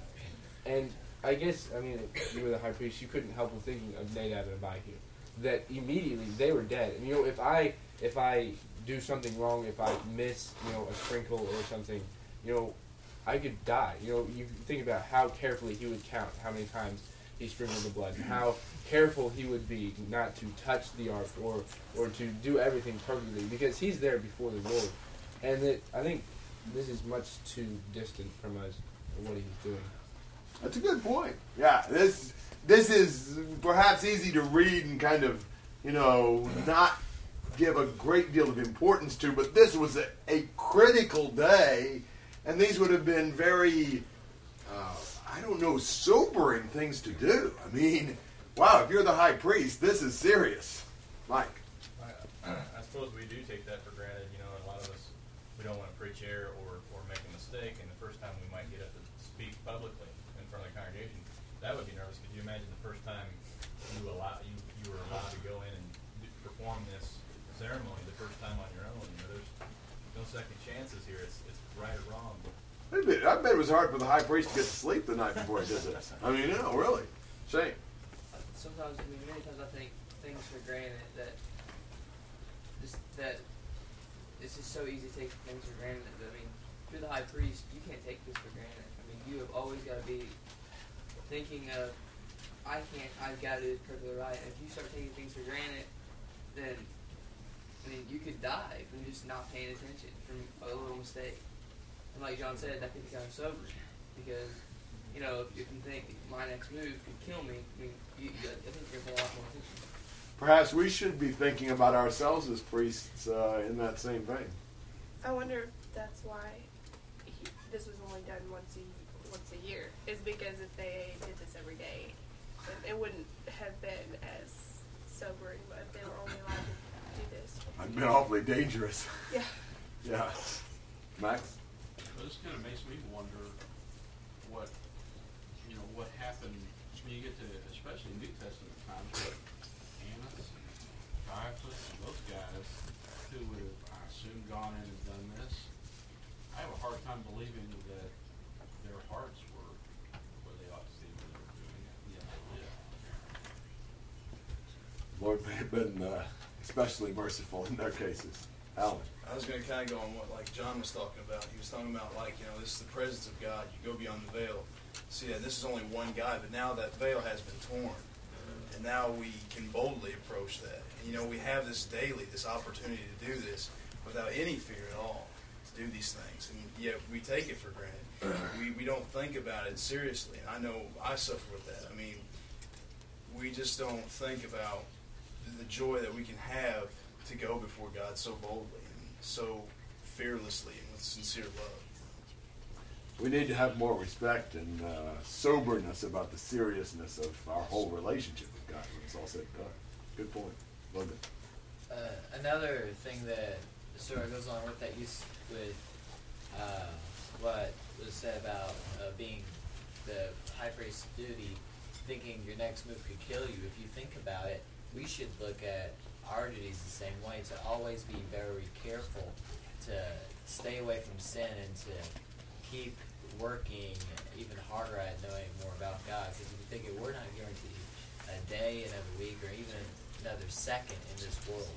and 0.66 0.92
I 1.24 1.36
guess 1.36 1.70
I 1.76 1.82
mean 1.82 2.00
you 2.36 2.44
were 2.44 2.50
the 2.50 2.58
high 2.58 2.72
priest. 2.72 3.02
You 3.02 3.08
couldn't 3.08 3.34
help 3.34 3.52
but 3.54 3.64
thinking 3.64 3.94
of 4.00 4.14
Nadab 4.16 4.48
and 4.48 4.64
Abihu. 4.64 4.94
That 5.42 5.66
immediately 5.70 6.26
they 6.38 6.52
were 6.52 6.62
dead. 6.62 6.94
And 6.98 7.08
you 7.08 7.14
know 7.14 7.26
if 7.26 7.40
I 7.40 7.74
if 8.02 8.18
I 8.18 8.52
do 8.86 9.00
something 9.02 9.38
wrong, 9.38 9.66
if 9.66 9.80
I 9.80 9.94
miss 10.16 10.54
you 10.66 10.74
know 10.74 10.88
a 10.90 10.94
sprinkle 10.94 11.40
or 11.40 11.64
something, 11.70 12.02
you 12.46 12.54
know 12.54 12.74
I 13.28 13.38
could 13.38 13.64
die. 13.66 13.96
You 14.02 14.14
know 14.14 14.28
you 14.36 14.46
think 14.66 14.82
about 14.82 15.04
how 15.04 15.30
carefully 15.30 15.76
he 15.76 15.86
would 15.88 16.04
count 16.06 16.30
how 16.44 16.52
many 16.52 16.66
times 16.66 17.02
he 17.38 17.48
sprinkled 17.48 17.84
the 17.84 17.90
blood, 17.90 18.16
and 18.16 18.26
how 18.26 18.56
careful 18.90 19.30
he 19.30 19.46
would 19.46 19.68
be 19.70 19.94
not 20.10 20.36
to 20.36 20.46
touch 20.66 20.92
the 20.94 21.10
ark 21.10 21.30
or 21.44 21.64
or 21.98 22.10
to 22.10 22.28
do 22.44 22.60
everything 22.60 23.00
perfectly 23.06 23.44
because 23.44 23.78
he's 23.78 24.00
there 24.00 24.18
before 24.18 24.52
the 24.52 24.70
Lord. 24.70 24.90
And 25.44 25.62
that 25.62 25.82
I 25.94 26.02
think 26.02 26.24
this 26.74 26.90
is 26.90 27.04
much 27.04 27.28
too 27.46 27.68
distant 27.94 28.30
from 28.42 28.58
us 28.58 28.74
what 29.24 29.36
he's 29.36 29.44
doing. 29.64 29.82
That's 30.62 30.78
a 30.78 30.80
good 30.80 31.04
point. 31.04 31.36
Yeah, 31.58 31.86
this 31.90 32.34
this 32.68 32.90
is 32.90 33.40
perhaps 33.62 34.04
easy 34.04 34.32
to 34.34 34.42
read 34.42 34.86
and 34.86 35.00
kind 35.00 35.24
of, 35.24 35.44
you 35.84 35.92
know, 35.92 36.50
not 36.68 37.00
give 37.58 37.78
a 37.78 37.86
great 37.86 38.32
deal 38.32 38.50
of 38.50 38.60
importance 38.60 39.16
to, 39.18 39.32
but 39.32 39.54
this 39.56 39.76
was 39.76 39.98
a, 39.98 40.08
a 40.28 40.48
critical 40.56 41.30
day, 41.30 42.02
and 42.46 42.60
these 42.60 42.80
would 42.80 42.92
have 42.92 43.06
been 43.06 43.34
very, 43.34 44.04
uh, 44.74 44.96
I 45.30 45.42
don't 45.42 45.62
know, 45.62 45.78
sobering 45.78 46.64
things 46.64 47.02
to 47.02 47.12
do. 47.12 47.54
I 47.66 47.76
mean, 47.76 48.18
wow, 48.56 48.84
if 48.84 48.92
you're 48.92 49.04
the 49.04 49.12
high 49.12 49.34
priest, 49.34 49.82
this 49.82 50.02
is 50.02 50.14
serious. 50.14 50.86
Mike. 51.28 51.48
I, 52.46 52.52
I 52.52 52.82
suppose 52.82 53.12
we 53.16 53.26
do 53.26 53.42
take 53.48 53.66
that 53.66 53.84
for 53.84 53.92
granted. 53.92 54.28
You 54.32 54.40
know, 54.40 54.52
a 54.64 54.68
lot 54.68 54.82
of 54.82 54.90
us 54.90 55.10
we 55.58 55.64
don't 55.68 55.78
want 55.78 55.92
to 55.92 55.98
preach 56.00 56.24
error 56.24 56.56
or, 56.64 56.80
or 56.96 57.04
make 57.12 57.20
a 57.20 57.32
mistake, 57.36 57.76
and 57.84 57.88
the 57.92 58.00
first 58.00 58.22
time 58.24 58.32
we 58.40 58.48
might 58.48 58.70
get 58.72 58.80
up 58.80 58.88
to 58.96 59.02
speak 59.20 59.52
publicly 59.68 60.08
in 60.40 60.46
front 60.48 60.64
of 60.64 60.72
the 60.72 60.76
congregation, 60.80 61.20
that 61.60 61.76
would 61.76 61.84
be 61.84 61.92
nervous. 62.00 62.16
Could 62.24 62.32
you 62.32 62.42
imagine 62.42 62.72
the 62.72 62.84
first 62.88 63.04
time 63.04 63.28
you 64.00 64.08
allow 64.08 64.40
you 64.48 64.56
you 64.80 64.88
were 64.88 65.04
allowed 65.12 65.28
to 65.28 65.42
go 65.44 65.60
in 65.68 65.74
and 65.76 65.86
do, 66.24 66.32
perform 66.48 66.80
this 66.96 67.20
ceremony 67.60 68.00
the 68.08 68.16
first 68.16 68.40
time 68.40 68.56
on 68.56 68.72
your 68.72 68.88
own? 68.88 69.04
You 69.04 69.18
know, 69.20 69.30
there's 69.36 69.52
no 70.16 70.24
second 70.32 70.56
chances 70.64 71.04
here. 71.04 71.20
It's 71.20 71.44
it's 71.52 71.60
right 71.76 71.92
or 71.92 72.16
wrong. 72.16 72.40
I 72.96 73.04
bet, 73.04 73.28
I 73.28 73.36
bet 73.44 73.49
it 73.49 73.49
was 73.60 73.70
hard 73.70 73.92
for 73.92 74.00
the 74.00 74.08
high 74.08 74.24
priest 74.24 74.56
to 74.56 74.56
get 74.56 74.64
to 74.64 74.72
sleep 74.72 75.06
the 75.06 75.16
night 75.20 75.36
before 75.36 75.60
he 75.60 75.68
did 75.68 75.84
this. 75.84 76.16
I 76.24 76.32
mean, 76.32 76.48
no, 76.48 76.72
really. 76.72 77.04
Shame. 77.52 77.76
sometimes, 78.56 78.96
I 78.96 79.04
mean, 79.12 79.20
many 79.28 79.44
times 79.44 79.60
I 79.60 79.68
think 79.76 79.92
things 80.24 80.40
for 80.48 80.64
granted 80.64 80.96
that 81.20 81.36
just 82.80 82.96
that 83.20 83.44
it's 84.40 84.56
just 84.56 84.72
so 84.72 84.88
easy 84.88 85.12
to 85.12 85.14
take 85.20 85.36
things 85.44 85.60
for 85.68 85.76
granted. 85.76 86.08
I 86.24 86.32
mean, 86.32 86.48
you're 86.88 87.04
the 87.04 87.12
high 87.12 87.28
priest, 87.28 87.68
you 87.76 87.84
can't 87.84 88.00
take 88.08 88.24
this 88.24 88.40
for 88.40 88.48
granted. 88.56 88.88
I 88.96 89.04
mean, 89.12 89.20
you 89.28 89.44
have 89.44 89.52
always 89.52 89.84
got 89.84 90.00
to 90.00 90.08
be 90.08 90.24
thinking 91.28 91.68
of, 91.76 91.92
I 92.64 92.80
can't, 92.96 93.12
I've 93.20 93.44
got 93.44 93.60
to 93.60 93.68
do 93.68 93.76
this 93.76 93.84
perfectly 93.84 94.16
right. 94.16 94.40
And 94.40 94.48
if 94.56 94.58
you 94.64 94.72
start 94.72 94.88
taking 94.96 95.12
things 95.20 95.36
for 95.36 95.44
granted, 95.44 95.84
then 96.56 96.80
I 96.80 97.92
mean, 97.92 98.08
you 98.08 98.24
could 98.24 98.40
die 98.40 98.88
from 98.88 99.04
just 99.04 99.28
not 99.28 99.52
paying 99.52 99.76
attention 99.76 100.16
from 100.24 100.40
a 100.64 100.72
little 100.72 100.96
mistake. 100.96 101.44
And 102.16 102.24
like 102.24 102.40
John 102.40 102.58
said, 102.58 102.82
that 102.82 102.94
could 102.94 103.04
be 103.10 103.16
kind 103.16 103.26
of 103.26 103.34
sobering 103.34 103.74
because 104.16 104.50
you 105.16 105.22
know 105.22 105.46
if 105.50 105.58
you 105.58 105.66
can 105.66 105.82
think 105.82 106.16
my 106.30 106.48
next 106.48 106.72
move 106.72 106.84
could 106.84 107.20
kill 107.26 107.44
me, 107.44 107.56
I 107.78 107.82
mean, 107.82 107.94
you, 108.20 108.26
you, 108.26 108.50
I 108.50 108.72
think 108.72 108.86
you're 108.92 109.02
gonna 109.02 109.22
a 109.22 109.24
lot 109.24 109.36
more 109.36 109.46
attention. 109.50 109.90
Perhaps 110.40 110.74
we 110.74 110.90
should 110.90 111.20
be 111.20 111.30
thinking 111.30 111.72
about 111.72 111.96
ourselves 111.96 112.50
as 112.50 112.62
priests 112.62 113.28
uh, 113.28 113.62
in 113.68 113.78
that 113.78 114.00
same 114.00 114.22
vein. 114.22 114.48
I 115.26 115.32
wonder 115.34 115.68
if 115.68 115.94
that's 115.94 116.24
why 116.24 116.48
he, 117.26 117.34
this 117.72 117.88
was 117.88 117.96
only 118.08 118.22
done 118.22 118.40
once 118.52 118.78
a 118.78 119.32
once 119.32 119.52
a 119.52 119.68
year. 119.68 119.90
Is 120.08 120.18
because 120.20 120.60
if 120.62 120.76
they 120.78 121.14
did 121.22 121.38
this 121.40 121.56
every 121.60 121.76
day, 121.76 122.14
then 122.66 122.92
it 122.92 122.98
wouldn't 122.98 123.26
have 123.48 123.80
been 123.82 124.18
as 124.24 124.54
sobering. 125.06 125.60
But 125.68 125.80
if 125.88 125.94
they 125.94 126.08
were 126.08 126.16
only 126.22 126.40
allowed 126.48 126.64
to 126.64 127.20
do 127.20 127.26
this. 127.32 127.60
once 127.78 127.80
a 127.80 127.84
I've 127.84 127.96
been 127.96 128.04
awfully 128.06 128.42
dangerous. 128.42 129.08
Yeah. 129.34 129.44
Yeah. 130.06 130.32
Max? 131.20 131.58
Well, 132.20 132.28
this 132.28 132.44
kind 132.44 132.52
of 132.52 132.60
makes 132.68 132.84
me 132.84 133.00
wonder 133.16 133.48
what, 134.52 134.68
you 135.72 135.80
know, 135.80 135.88
what 135.96 136.12
happened 136.20 136.52
when 136.52 137.16
you 137.16 137.24
get 137.24 137.32
to, 137.40 137.48
especially 137.72 138.12
New 138.20 138.28
Testament 138.44 138.76
times, 138.84 139.08
what 139.24 139.40
Annas, 140.04 140.52
Caiaphas, 141.32 141.80
those 142.04 142.20
guys 142.28 142.68
who 143.32 143.40
would 143.48 143.64
have, 143.64 143.96
I 143.96 144.04
assume, 144.12 144.36
gone 144.52 144.76
in 144.76 144.84
and 144.84 145.00
done 145.08 145.32
this. 145.40 145.64
I 146.60 146.68
have 146.68 146.76
a 146.76 146.80
hard 146.84 147.00
time 147.08 147.24
believing 147.32 147.64
that 147.88 148.12
their 148.84 149.00
hearts 149.08 149.40
were 149.56 149.72
where 150.44 150.60
they 150.60 150.68
ought 150.76 150.84
to 150.84 150.96
see 151.00 151.08
when 151.08 151.24
they 151.24 151.40
were 151.40 151.56
doing 151.56 151.88
it. 151.88 152.20
Yeah, 152.20 152.28
they 152.28 152.60
did. 152.60 152.68
Lord 155.24 155.40
may 155.48 155.56
have 155.56 155.72
been 155.72 156.04
uh, 156.04 156.28
especially 156.68 157.16
merciful 157.16 157.64
in 157.72 157.80
their 157.80 157.96
cases. 157.96 158.52
I 158.80 159.36
was 159.36 159.46
going 159.46 159.62
to 159.62 159.68
kind 159.68 159.82
of 159.84 159.96
go 159.96 160.02
on 160.02 160.16
what 160.16 160.32
like 160.32 160.52
John 160.54 160.80
was 160.80 160.92
talking 160.92 161.22
about. 161.28 161.46
He 161.52 161.58
was 161.58 161.70
talking 161.70 161.94
about 161.94 162.16
like 162.16 162.40
you 162.40 162.46
know 162.46 162.60
this 162.60 162.74
is 162.74 162.80
the 162.80 162.92
presence 162.92 163.28
of 163.28 163.40
God. 163.42 163.66
You 163.84 163.92
go 163.92 163.98
beyond 163.98 164.22
the 164.28 164.40
veil. 164.40 164.64
See, 165.10 165.28
that 165.28 165.44
this 165.44 165.58
is 165.58 165.66
only 165.66 165.84
one 165.84 166.14
guy, 166.16 166.38
but 166.40 166.52
now 166.52 166.74
that 166.74 166.96
veil 166.96 167.20
has 167.20 167.42
been 167.42 167.60
torn, 167.70 167.96
and 168.74 168.84
now 168.84 169.10
we 169.10 169.34
can 169.50 169.68
boldly 169.68 170.14
approach 170.14 170.62
that. 170.62 170.82
And 171.00 171.12
you 171.12 171.18
know 171.18 171.26
we 171.26 171.38
have 171.40 171.68
this 171.68 171.86
daily, 171.86 172.26
this 172.32 172.48
opportunity 172.48 173.04
to 173.20 173.26
do 173.26 173.36
this 173.36 173.70
without 174.06 174.30
any 174.34 174.56
fear 174.56 174.86
at 174.92 174.98
all. 174.98 175.28
To 175.76 175.82
do 175.84 175.92
these 175.92 176.14
things, 176.14 176.50
and 176.52 176.84
yet 176.84 176.96
we 177.12 177.20
take 177.20 177.50
it 177.50 177.58
for 177.58 177.72
granted. 177.72 178.40
we 178.60 178.72
we 178.72 178.86
don't 178.86 179.06
think 179.08 179.36
about 179.36 179.68
it 179.68 179.78
seriously. 179.78 180.40
And 180.40 180.50
I 180.50 180.70
know 180.70 180.82
I 181.04 181.16
suffer 181.16 181.54
with 181.54 181.66
that. 181.68 181.88
I 181.92 181.96
mean, 181.96 182.16
we 183.38 183.52
just 183.52 183.78
don't 183.78 184.04
think 184.06 184.44
about 184.46 184.86
the 185.58 185.66
joy 185.66 186.00
that 186.00 186.14
we 186.14 186.24
can 186.24 186.38
have 186.38 186.88
to 187.30 187.36
go 187.36 187.58
before 187.58 187.90
God 187.94 188.18
so 188.18 188.32
boldly 188.42 188.82
and 188.82 189.08
so 189.22 189.62
fearlessly 190.04 190.74
and 190.74 190.92
with 190.92 191.02
sincere 191.02 191.44
love. 191.44 191.84
We 193.20 193.30
need 193.30 193.48
to 193.48 193.54
have 193.54 193.78
more 193.78 193.94
respect 193.94 194.56
and 194.56 194.82
uh, 194.82 195.22
soberness 195.24 196.04
about 196.04 196.32
the 196.32 196.38
seriousness 196.38 197.20
of 197.20 197.36
our 197.48 197.62
whole 197.62 197.90
relationship 197.90 198.48
with 198.54 198.68
God 198.68 198.86
when 198.94 199.04
it's 199.06 199.16
all 199.16 199.28
said 199.28 199.42
and 199.42 199.66
done. 199.66 199.74
Good 200.18 200.34
point. 200.34 200.54
Logan. 200.96 201.20
Uh, 201.92 201.96
another 202.40 202.88
thing 203.04 203.20
that 203.26 203.60
sort 203.98 204.22
of 204.22 204.32
goes 204.32 204.48
along 204.48 204.66
with 204.66 204.80
that 204.80 204.98
use 204.98 205.24
with 205.52 205.76
uh, 206.60 206.90
what 207.42 207.74
was 208.04 208.14
said 208.14 208.42
about 208.42 208.74
uh, 209.00 209.12
being 209.18 209.44
the 210.06 210.30
high 210.58 210.70
priest's 210.70 211.06
duty, 211.16 211.52
thinking 212.08 212.42
your 212.48 212.58
next 212.58 212.88
move 212.88 213.04
could 213.08 213.20
kill 213.20 213.42
you. 213.42 213.60
If 213.68 213.80
you 213.80 213.88
think 213.94 214.16
about 214.16 214.48
it, 214.48 214.64
we 214.96 215.06
should 215.06 215.30
look 215.40 215.62
at 215.64 215.94
our 216.36 216.50
duties 216.50 216.82
the 216.84 216.92
same 216.92 217.18
way 217.26 217.42
to 217.50 217.56
always 217.68 218.04
be 218.04 218.18
very 218.32 218.68
careful 218.84 219.32
to 219.86 219.98
stay 220.46 220.80
away 220.80 221.00
from 221.00 221.18
sin 221.20 221.50
and 221.50 221.76
to 221.76 221.96
keep 222.70 222.96
working 223.40 223.96
even 224.38 224.58
harder 224.70 224.98
at 224.98 225.22
knowing 225.22 225.50
more 225.64 225.74
about 225.78 226.06
God. 226.08 226.28
Because 226.32 226.52
if 226.52 226.58
you 226.60 226.68
think 226.70 226.82
it, 226.86 226.94
we're 227.00 227.14
not 227.14 227.28
guaranteed 227.38 227.80
a 228.30 228.40
day, 228.50 228.84
another 228.86 229.14
week, 229.18 229.38
or 229.42 229.52
even 229.54 229.82
another 230.22 230.46
second 230.50 230.98
in 231.12 231.18
this 231.24 231.38
world. 231.48 231.70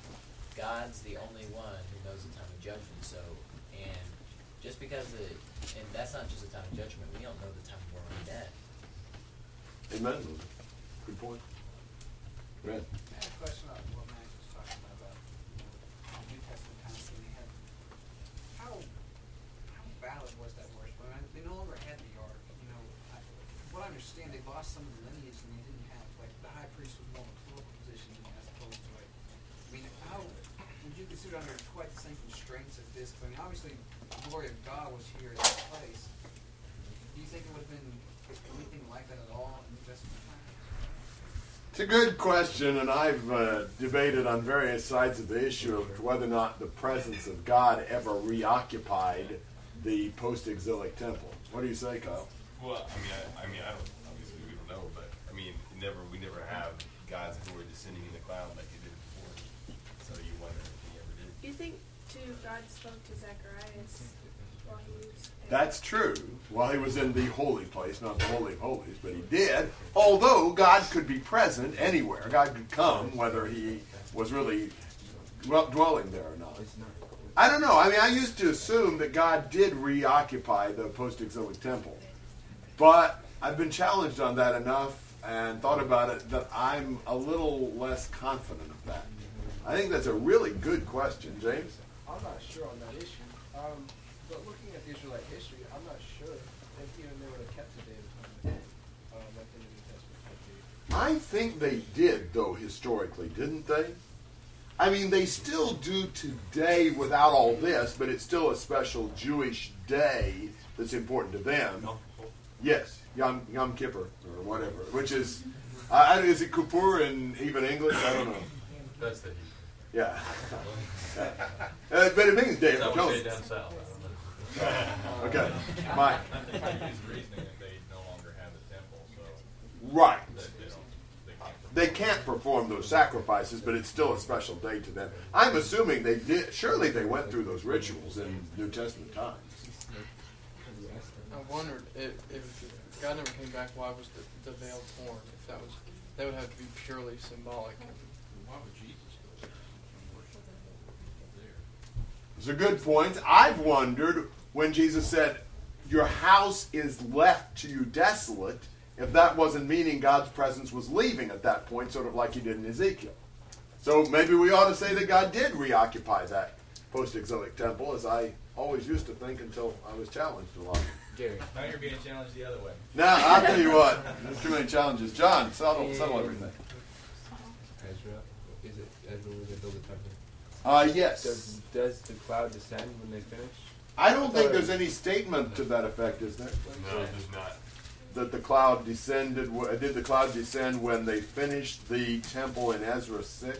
God's 0.55 1.01
the 1.01 1.17
only 1.17 1.45
one 1.49 1.81
who 1.89 1.97
knows 2.05 2.21
the 2.21 2.33
time 2.37 2.45
of 2.45 2.59
judgment. 2.61 3.01
So, 3.01 3.17
and 3.73 4.07
just 4.61 4.79
because 4.79 5.07
it, 5.15 5.37
and 5.75 5.85
that's 5.93 6.13
not 6.13 6.29
just 6.29 6.45
the 6.45 6.51
time 6.53 6.63
of 6.71 6.77
judgment. 6.77 7.09
We 7.17 7.25
don't 7.25 7.39
know 7.41 7.49
the 7.49 7.67
time 7.67 7.81
we're 7.89 8.03
on 8.05 8.21
death. 8.25 8.53
Amen. 9.97 10.21
Good 11.05 11.19
point. 11.19 11.41
Red. 12.63 12.85
understand 23.93 24.33
they 24.33 24.41
lost 24.49 24.73
some 24.73 24.81
of 24.81 24.93
the 24.97 25.05
lineage 25.05 25.37
and 25.37 25.53
they 25.53 25.61
didn't 25.69 25.85
have 25.93 26.07
like 26.17 26.33
the 26.41 26.49
high 26.49 26.65
priest 26.73 26.97
was 26.97 27.05
more 27.13 27.21
of 27.21 27.29
a 27.29 27.41
political 27.45 27.73
position 27.85 28.09
as 28.25 28.45
opposed 28.57 28.81
to 28.81 28.89
like 28.97 29.05
I 29.05 29.69
mean 29.69 29.85
how 30.09 30.17
would 30.17 30.95
you 30.97 31.05
consider 31.05 31.37
under 31.37 31.53
quite 31.77 31.93
the 31.93 32.01
same 32.01 32.17
constraints 32.25 32.81
as 32.81 32.87
this? 32.97 33.13
I 33.21 33.29
mean 33.29 33.37
obviously 33.37 33.77
the 33.77 34.17
glory 34.33 34.49
of 34.49 34.57
God 34.65 34.89
was 34.89 35.05
here 35.21 35.29
in 35.29 35.37
this 35.37 35.61
place. 35.69 36.09
Do 36.09 37.21
you 37.21 37.29
think 37.29 37.45
it 37.45 37.53
would 37.53 37.69
have 37.69 37.69
been 37.69 37.93
anything 38.57 38.81
like 38.89 39.05
that 39.13 39.21
at 39.21 39.29
all 39.29 39.61
in 39.69 39.77
the 39.77 39.85
Testament? 39.85 40.17
It's 41.69 41.81
a 41.81 41.85
good 41.85 42.17
question, 42.17 42.77
and 42.77 42.89
I've 42.89 43.31
uh, 43.31 43.65
debated 43.79 44.25
on 44.25 44.41
various 44.41 44.85
sides 44.85 45.19
of 45.19 45.27
the 45.27 45.45
issue 45.45 45.77
of 45.77 46.01
whether 46.01 46.25
or 46.25 46.33
not 46.33 46.59
the 46.59 46.65
presence 46.65 47.25
of 47.25 47.45
God 47.45 47.85
ever 47.89 48.13
reoccupied 48.13 49.39
the 49.83 50.09
post 50.17 50.47
exilic 50.47 50.95
temple. 50.97 51.29
What 51.51 51.61
do 51.61 51.67
you 51.67 51.75
say, 51.75 51.99
Kyle? 51.99 52.27
Well, 52.63 52.87
I 52.87 52.95
mean, 53.03 53.11
I, 53.11 53.43
I 53.43 53.45
mean, 53.51 53.59
I 53.59 53.71
don't 53.75 53.89
obviously 54.07 54.39
we 54.47 54.55
don't 54.55 54.69
know, 54.79 54.87
but 54.95 55.11
I 55.29 55.35
mean, 55.35 55.51
never 55.81 55.99
we 56.11 56.17
never 56.17 56.39
have 56.47 56.71
God's 57.09 57.37
glory 57.47 57.65
descending 57.69 58.03
in 58.07 58.13
the 58.13 58.19
cloud 58.19 58.47
like 58.55 58.65
He 58.71 58.79
did 58.79 58.95
before. 59.03 59.75
So 60.07 60.13
you 60.23 60.31
wonder 60.39 60.55
if 60.63 60.71
He 60.87 60.97
ever 60.97 61.11
did. 61.19 61.41
Do 61.41 61.47
you 61.47 61.53
think 61.53 61.75
too? 62.07 62.31
God 62.41 62.63
spoke 62.69 63.03
to 63.03 63.11
Zacharias 63.19 64.13
while 64.65 64.79
he 64.87 64.95
was. 64.95 65.29
there. 65.49 65.59
That's 65.59 65.81
true. 65.81 66.13
While 66.49 66.71
he 66.71 66.77
was 66.77 66.95
in 66.95 67.11
the 67.11 67.25
holy 67.35 67.65
place, 67.65 68.01
not 68.01 68.17
the 68.17 68.25
holy 68.25 68.53
of 68.53 68.59
holies, 68.59 68.95
but 69.03 69.13
he 69.13 69.21
did. 69.29 69.69
Although 69.95 70.51
God 70.51 70.83
could 70.89 71.07
be 71.07 71.19
present 71.19 71.75
anywhere, 71.79 72.25
God 72.29 72.55
could 72.55 72.71
come, 72.71 73.15
whether 73.15 73.45
he 73.45 73.79
was 74.13 74.31
really 74.31 74.69
dwelling 75.43 76.09
there 76.11 76.23
or 76.31 76.37
not. 76.39 76.57
I 77.35 77.49
don't 77.49 77.61
know. 77.61 77.77
I 77.77 77.89
mean, 77.89 77.99
I 77.99 78.07
used 78.07 78.37
to 78.37 78.49
assume 78.51 78.99
that 78.99 79.11
God 79.11 79.49
did 79.49 79.73
reoccupy 79.73 80.71
the 80.71 80.83
post-exilic 80.83 81.59
temple, 81.59 81.97
but 82.83 83.23
I've 83.41 83.57
been 83.57 83.71
challenged 83.71 84.19
on 84.19 84.35
that 84.35 84.61
enough 84.61 85.15
and 85.25 85.61
thought 85.61 85.81
about 85.81 86.09
it 86.09 86.29
that 86.31 86.49
I'm 86.53 86.99
a 87.07 87.15
little 87.15 87.71
less 87.77 88.09
confident 88.09 88.69
of 88.69 88.85
that. 88.87 89.05
I 89.65 89.73
think 89.77 89.89
that's 89.89 90.07
a 90.07 90.13
really 90.13 90.51
good 90.51 90.85
question, 90.85 91.33
James. 91.41 91.77
I'm 92.09 92.21
not 92.21 92.41
sure 92.41 92.67
on 92.67 92.77
that 92.81 93.01
issue. 93.01 93.23
Um, 93.55 93.85
but 94.27 94.39
looking 94.39 94.75
at 94.75 94.85
the 94.85 94.91
Israelite 94.91 95.23
history, 95.33 95.59
I'm 95.73 95.85
not 95.85 95.95
sure 96.19 96.35
if 96.35 96.99
even 96.99 97.11
they 97.21 97.31
would 97.31 97.39
have 97.39 97.55
kept 97.55 97.73
the 97.77 97.83
Day 97.83 97.97
of 97.97 98.49
Atonement 98.51 98.63
um, 99.13 99.21
like 99.37 99.47
in 99.55 99.61
the 99.63 99.71
New 99.71 99.83
Testament 99.87 101.15
I 101.15 101.19
think 101.19 101.59
they 101.61 101.83
did, 101.95 102.33
though, 102.33 102.53
historically, 102.53 103.29
didn't 103.29 103.65
they? 103.65 103.91
I 104.77 104.89
mean, 104.89 105.09
they 105.09 105.25
still 105.25 105.75
do 105.75 106.07
today 106.07 106.91
without 106.91 107.31
all 107.31 107.55
this, 107.55 107.95
but 107.97 108.09
it's 108.09 108.25
still 108.25 108.49
a 108.49 108.57
special 108.57 109.09
Jewish 109.15 109.71
day 109.87 110.49
that's 110.77 110.91
important 110.91 111.31
to 111.31 111.39
them. 111.39 111.87
Yes, 112.63 113.01
Yom, 113.17 113.45
Yom 113.51 113.75
Kippur, 113.75 114.07
or 114.25 114.43
whatever, 114.43 114.71
which 114.91 115.11
is, 115.11 115.43
uh, 115.91 116.21
is 116.23 116.41
it 116.41 116.53
Kippur 116.53 117.01
in 117.01 117.35
even 117.41 117.65
English? 117.65 117.95
I 117.97 118.13
don't 118.13 118.29
know. 118.29 118.35
That's 119.01 119.19
the 119.19 119.29
Hebrew. 119.29 119.41
Yeah. 119.93 120.19
Uh, 121.91 122.09
but 122.15 122.27
it 122.27 122.35
means 122.35 122.57
Day 122.57 122.77
of 122.77 122.93
Atonement. 122.93 123.25
down 123.25 123.43
south. 123.43 123.73
I. 124.61 124.87
Okay, 125.25 125.51
Mike. 125.95 126.19
I 126.33 126.51
think 126.51 126.63
I 126.63 126.71
use 126.87 126.97
reasoning 127.07 127.37
that 127.37 127.59
they 127.59 127.73
no 127.91 127.97
longer 128.09 128.33
have 128.39 128.51
the 128.53 128.73
temple, 128.73 129.05
so. 129.15 129.23
Right. 129.91 130.19
They 130.35 130.43
they 131.25 131.33
can't. 131.39 131.73
They 131.73 131.87
can't 131.87 132.25
perform 132.25 132.69
those 132.69 132.87
sacrifices, 132.87 133.61
but 133.61 133.73
it's 133.75 133.89
still 133.89 134.13
a 134.13 134.19
special 134.19 134.55
day 134.55 134.79
to 134.79 134.91
them. 134.91 135.09
I'm 135.33 135.55
assuming 135.55 136.03
they 136.03 136.15
did. 136.15 136.53
Surely 136.53 136.89
they 136.89 137.05
went 137.05 137.31
through 137.31 137.43
those 137.45 137.63
rituals 137.65 138.17
in 138.17 138.39
New 138.57 138.69
Testament 138.69 139.13
times. 139.13 139.37
I 141.49 141.53
wondered 141.53 141.83
if, 141.95 142.11
if 142.31 143.01
God 143.01 143.17
never 143.17 143.29
came 143.31 143.49
back, 143.49 143.69
why 143.75 143.89
was 143.89 144.07
the, 144.09 144.49
the 144.49 144.57
veil 144.57 144.79
torn? 144.97 145.17
If 145.17 145.47
that 145.47 145.61
was, 145.61 145.71
that 146.17 146.25
would 146.25 146.35
have 146.35 146.49
to 146.49 146.57
be 146.57 146.69
purely 146.85 147.17
symbolic. 147.17 147.75
Why 148.47 148.55
would 148.63 148.73
Jesus 148.75 148.95
go 149.41 149.47
and 149.47 150.17
worship 150.17 150.41
there? 151.35 151.45
It's 152.37 152.47
a 152.47 152.53
good 152.53 152.81
point. 152.81 153.19
I've 153.27 153.59
wondered 153.59 154.29
when 154.53 154.73
Jesus 154.73 155.05
said, 155.05 155.41
Your 155.89 156.05
house 156.05 156.69
is 156.71 157.01
left 157.05 157.57
to 157.59 157.67
you 157.67 157.85
desolate, 157.85 158.61
if 158.97 159.11
that 159.13 159.35
wasn't 159.35 159.67
meaning 159.67 159.99
God's 159.99 160.29
presence 160.29 160.71
was 160.71 160.89
leaving 160.89 161.31
at 161.31 161.43
that 161.43 161.65
point, 161.65 161.91
sort 161.91 162.07
of 162.07 162.15
like 162.15 162.33
he 162.33 162.39
did 162.39 162.57
in 162.57 162.65
Ezekiel. 162.65 163.13
So 163.81 164.03
maybe 164.05 164.35
we 164.35 164.51
ought 164.51 164.69
to 164.69 164.75
say 164.75 164.93
that 164.93 165.07
God 165.07 165.31
did 165.31 165.55
reoccupy 165.55 166.27
that 166.27 166.53
post 166.91 167.15
exilic 167.15 167.55
temple, 167.57 167.93
as 167.93 168.05
I 168.05 168.31
always 168.55 168.87
used 168.87 169.07
to 169.07 169.13
think 169.13 169.41
until 169.41 169.73
I 169.91 169.97
was 169.97 170.09
challenged 170.09 170.55
a 170.57 170.61
lot. 170.61 170.79
Gary. 171.15 171.37
Now 171.55 171.65
you're 171.65 171.77
being 171.77 171.95
challenged 172.03 172.33
the 172.35 172.45
other 172.45 172.57
way. 172.63 172.71
Now, 172.95 173.15
I'll 173.19 173.41
tell 173.41 173.59
you 173.59 173.71
what, 173.71 173.99
there's 174.23 174.41
too 174.41 174.49
many 174.49 174.65
challenges. 174.67 175.13
John, 175.13 175.51
settle, 175.53 175.93
settle 175.93 176.19
everything. 176.19 176.51
Ezra, 177.81 178.13
is 178.63 178.77
it 178.77 178.87
Ezra 179.07 179.31
where 179.31 179.45
they 179.45 179.55
build 179.55 179.73
the 179.73 179.79
temple? 179.87 180.09
Uh, 180.65 180.89
yes. 180.93 181.23
Does, 181.23 181.61
does 181.73 182.01
the 182.01 182.13
cloud 182.13 182.51
descend 182.51 182.89
when 183.01 183.11
they 183.11 183.19
finish? 183.19 183.45
I 183.97 184.11
don't 184.13 184.33
think 184.33 184.51
there's 184.51 184.69
any 184.71 184.87
statement 184.87 185.55
to 185.57 185.63
that 185.65 185.85
effect, 185.85 186.21
is 186.21 186.35
there? 186.37 186.49
No, 186.91 186.97
there's 186.97 187.31
not. 187.31 187.57
That 188.15 188.31
the 188.31 188.39
cloud 188.39 188.85
descended. 188.85 189.51
uh, 189.55 189.75
Did 189.75 189.93
the 189.93 190.01
cloud 190.01 190.33
descend 190.33 190.81
when 190.81 191.05
they 191.05 191.21
finished 191.21 191.87
the 191.89 192.19
temple 192.21 192.71
in 192.71 192.83
Ezra 192.83 193.23
six? 193.23 193.59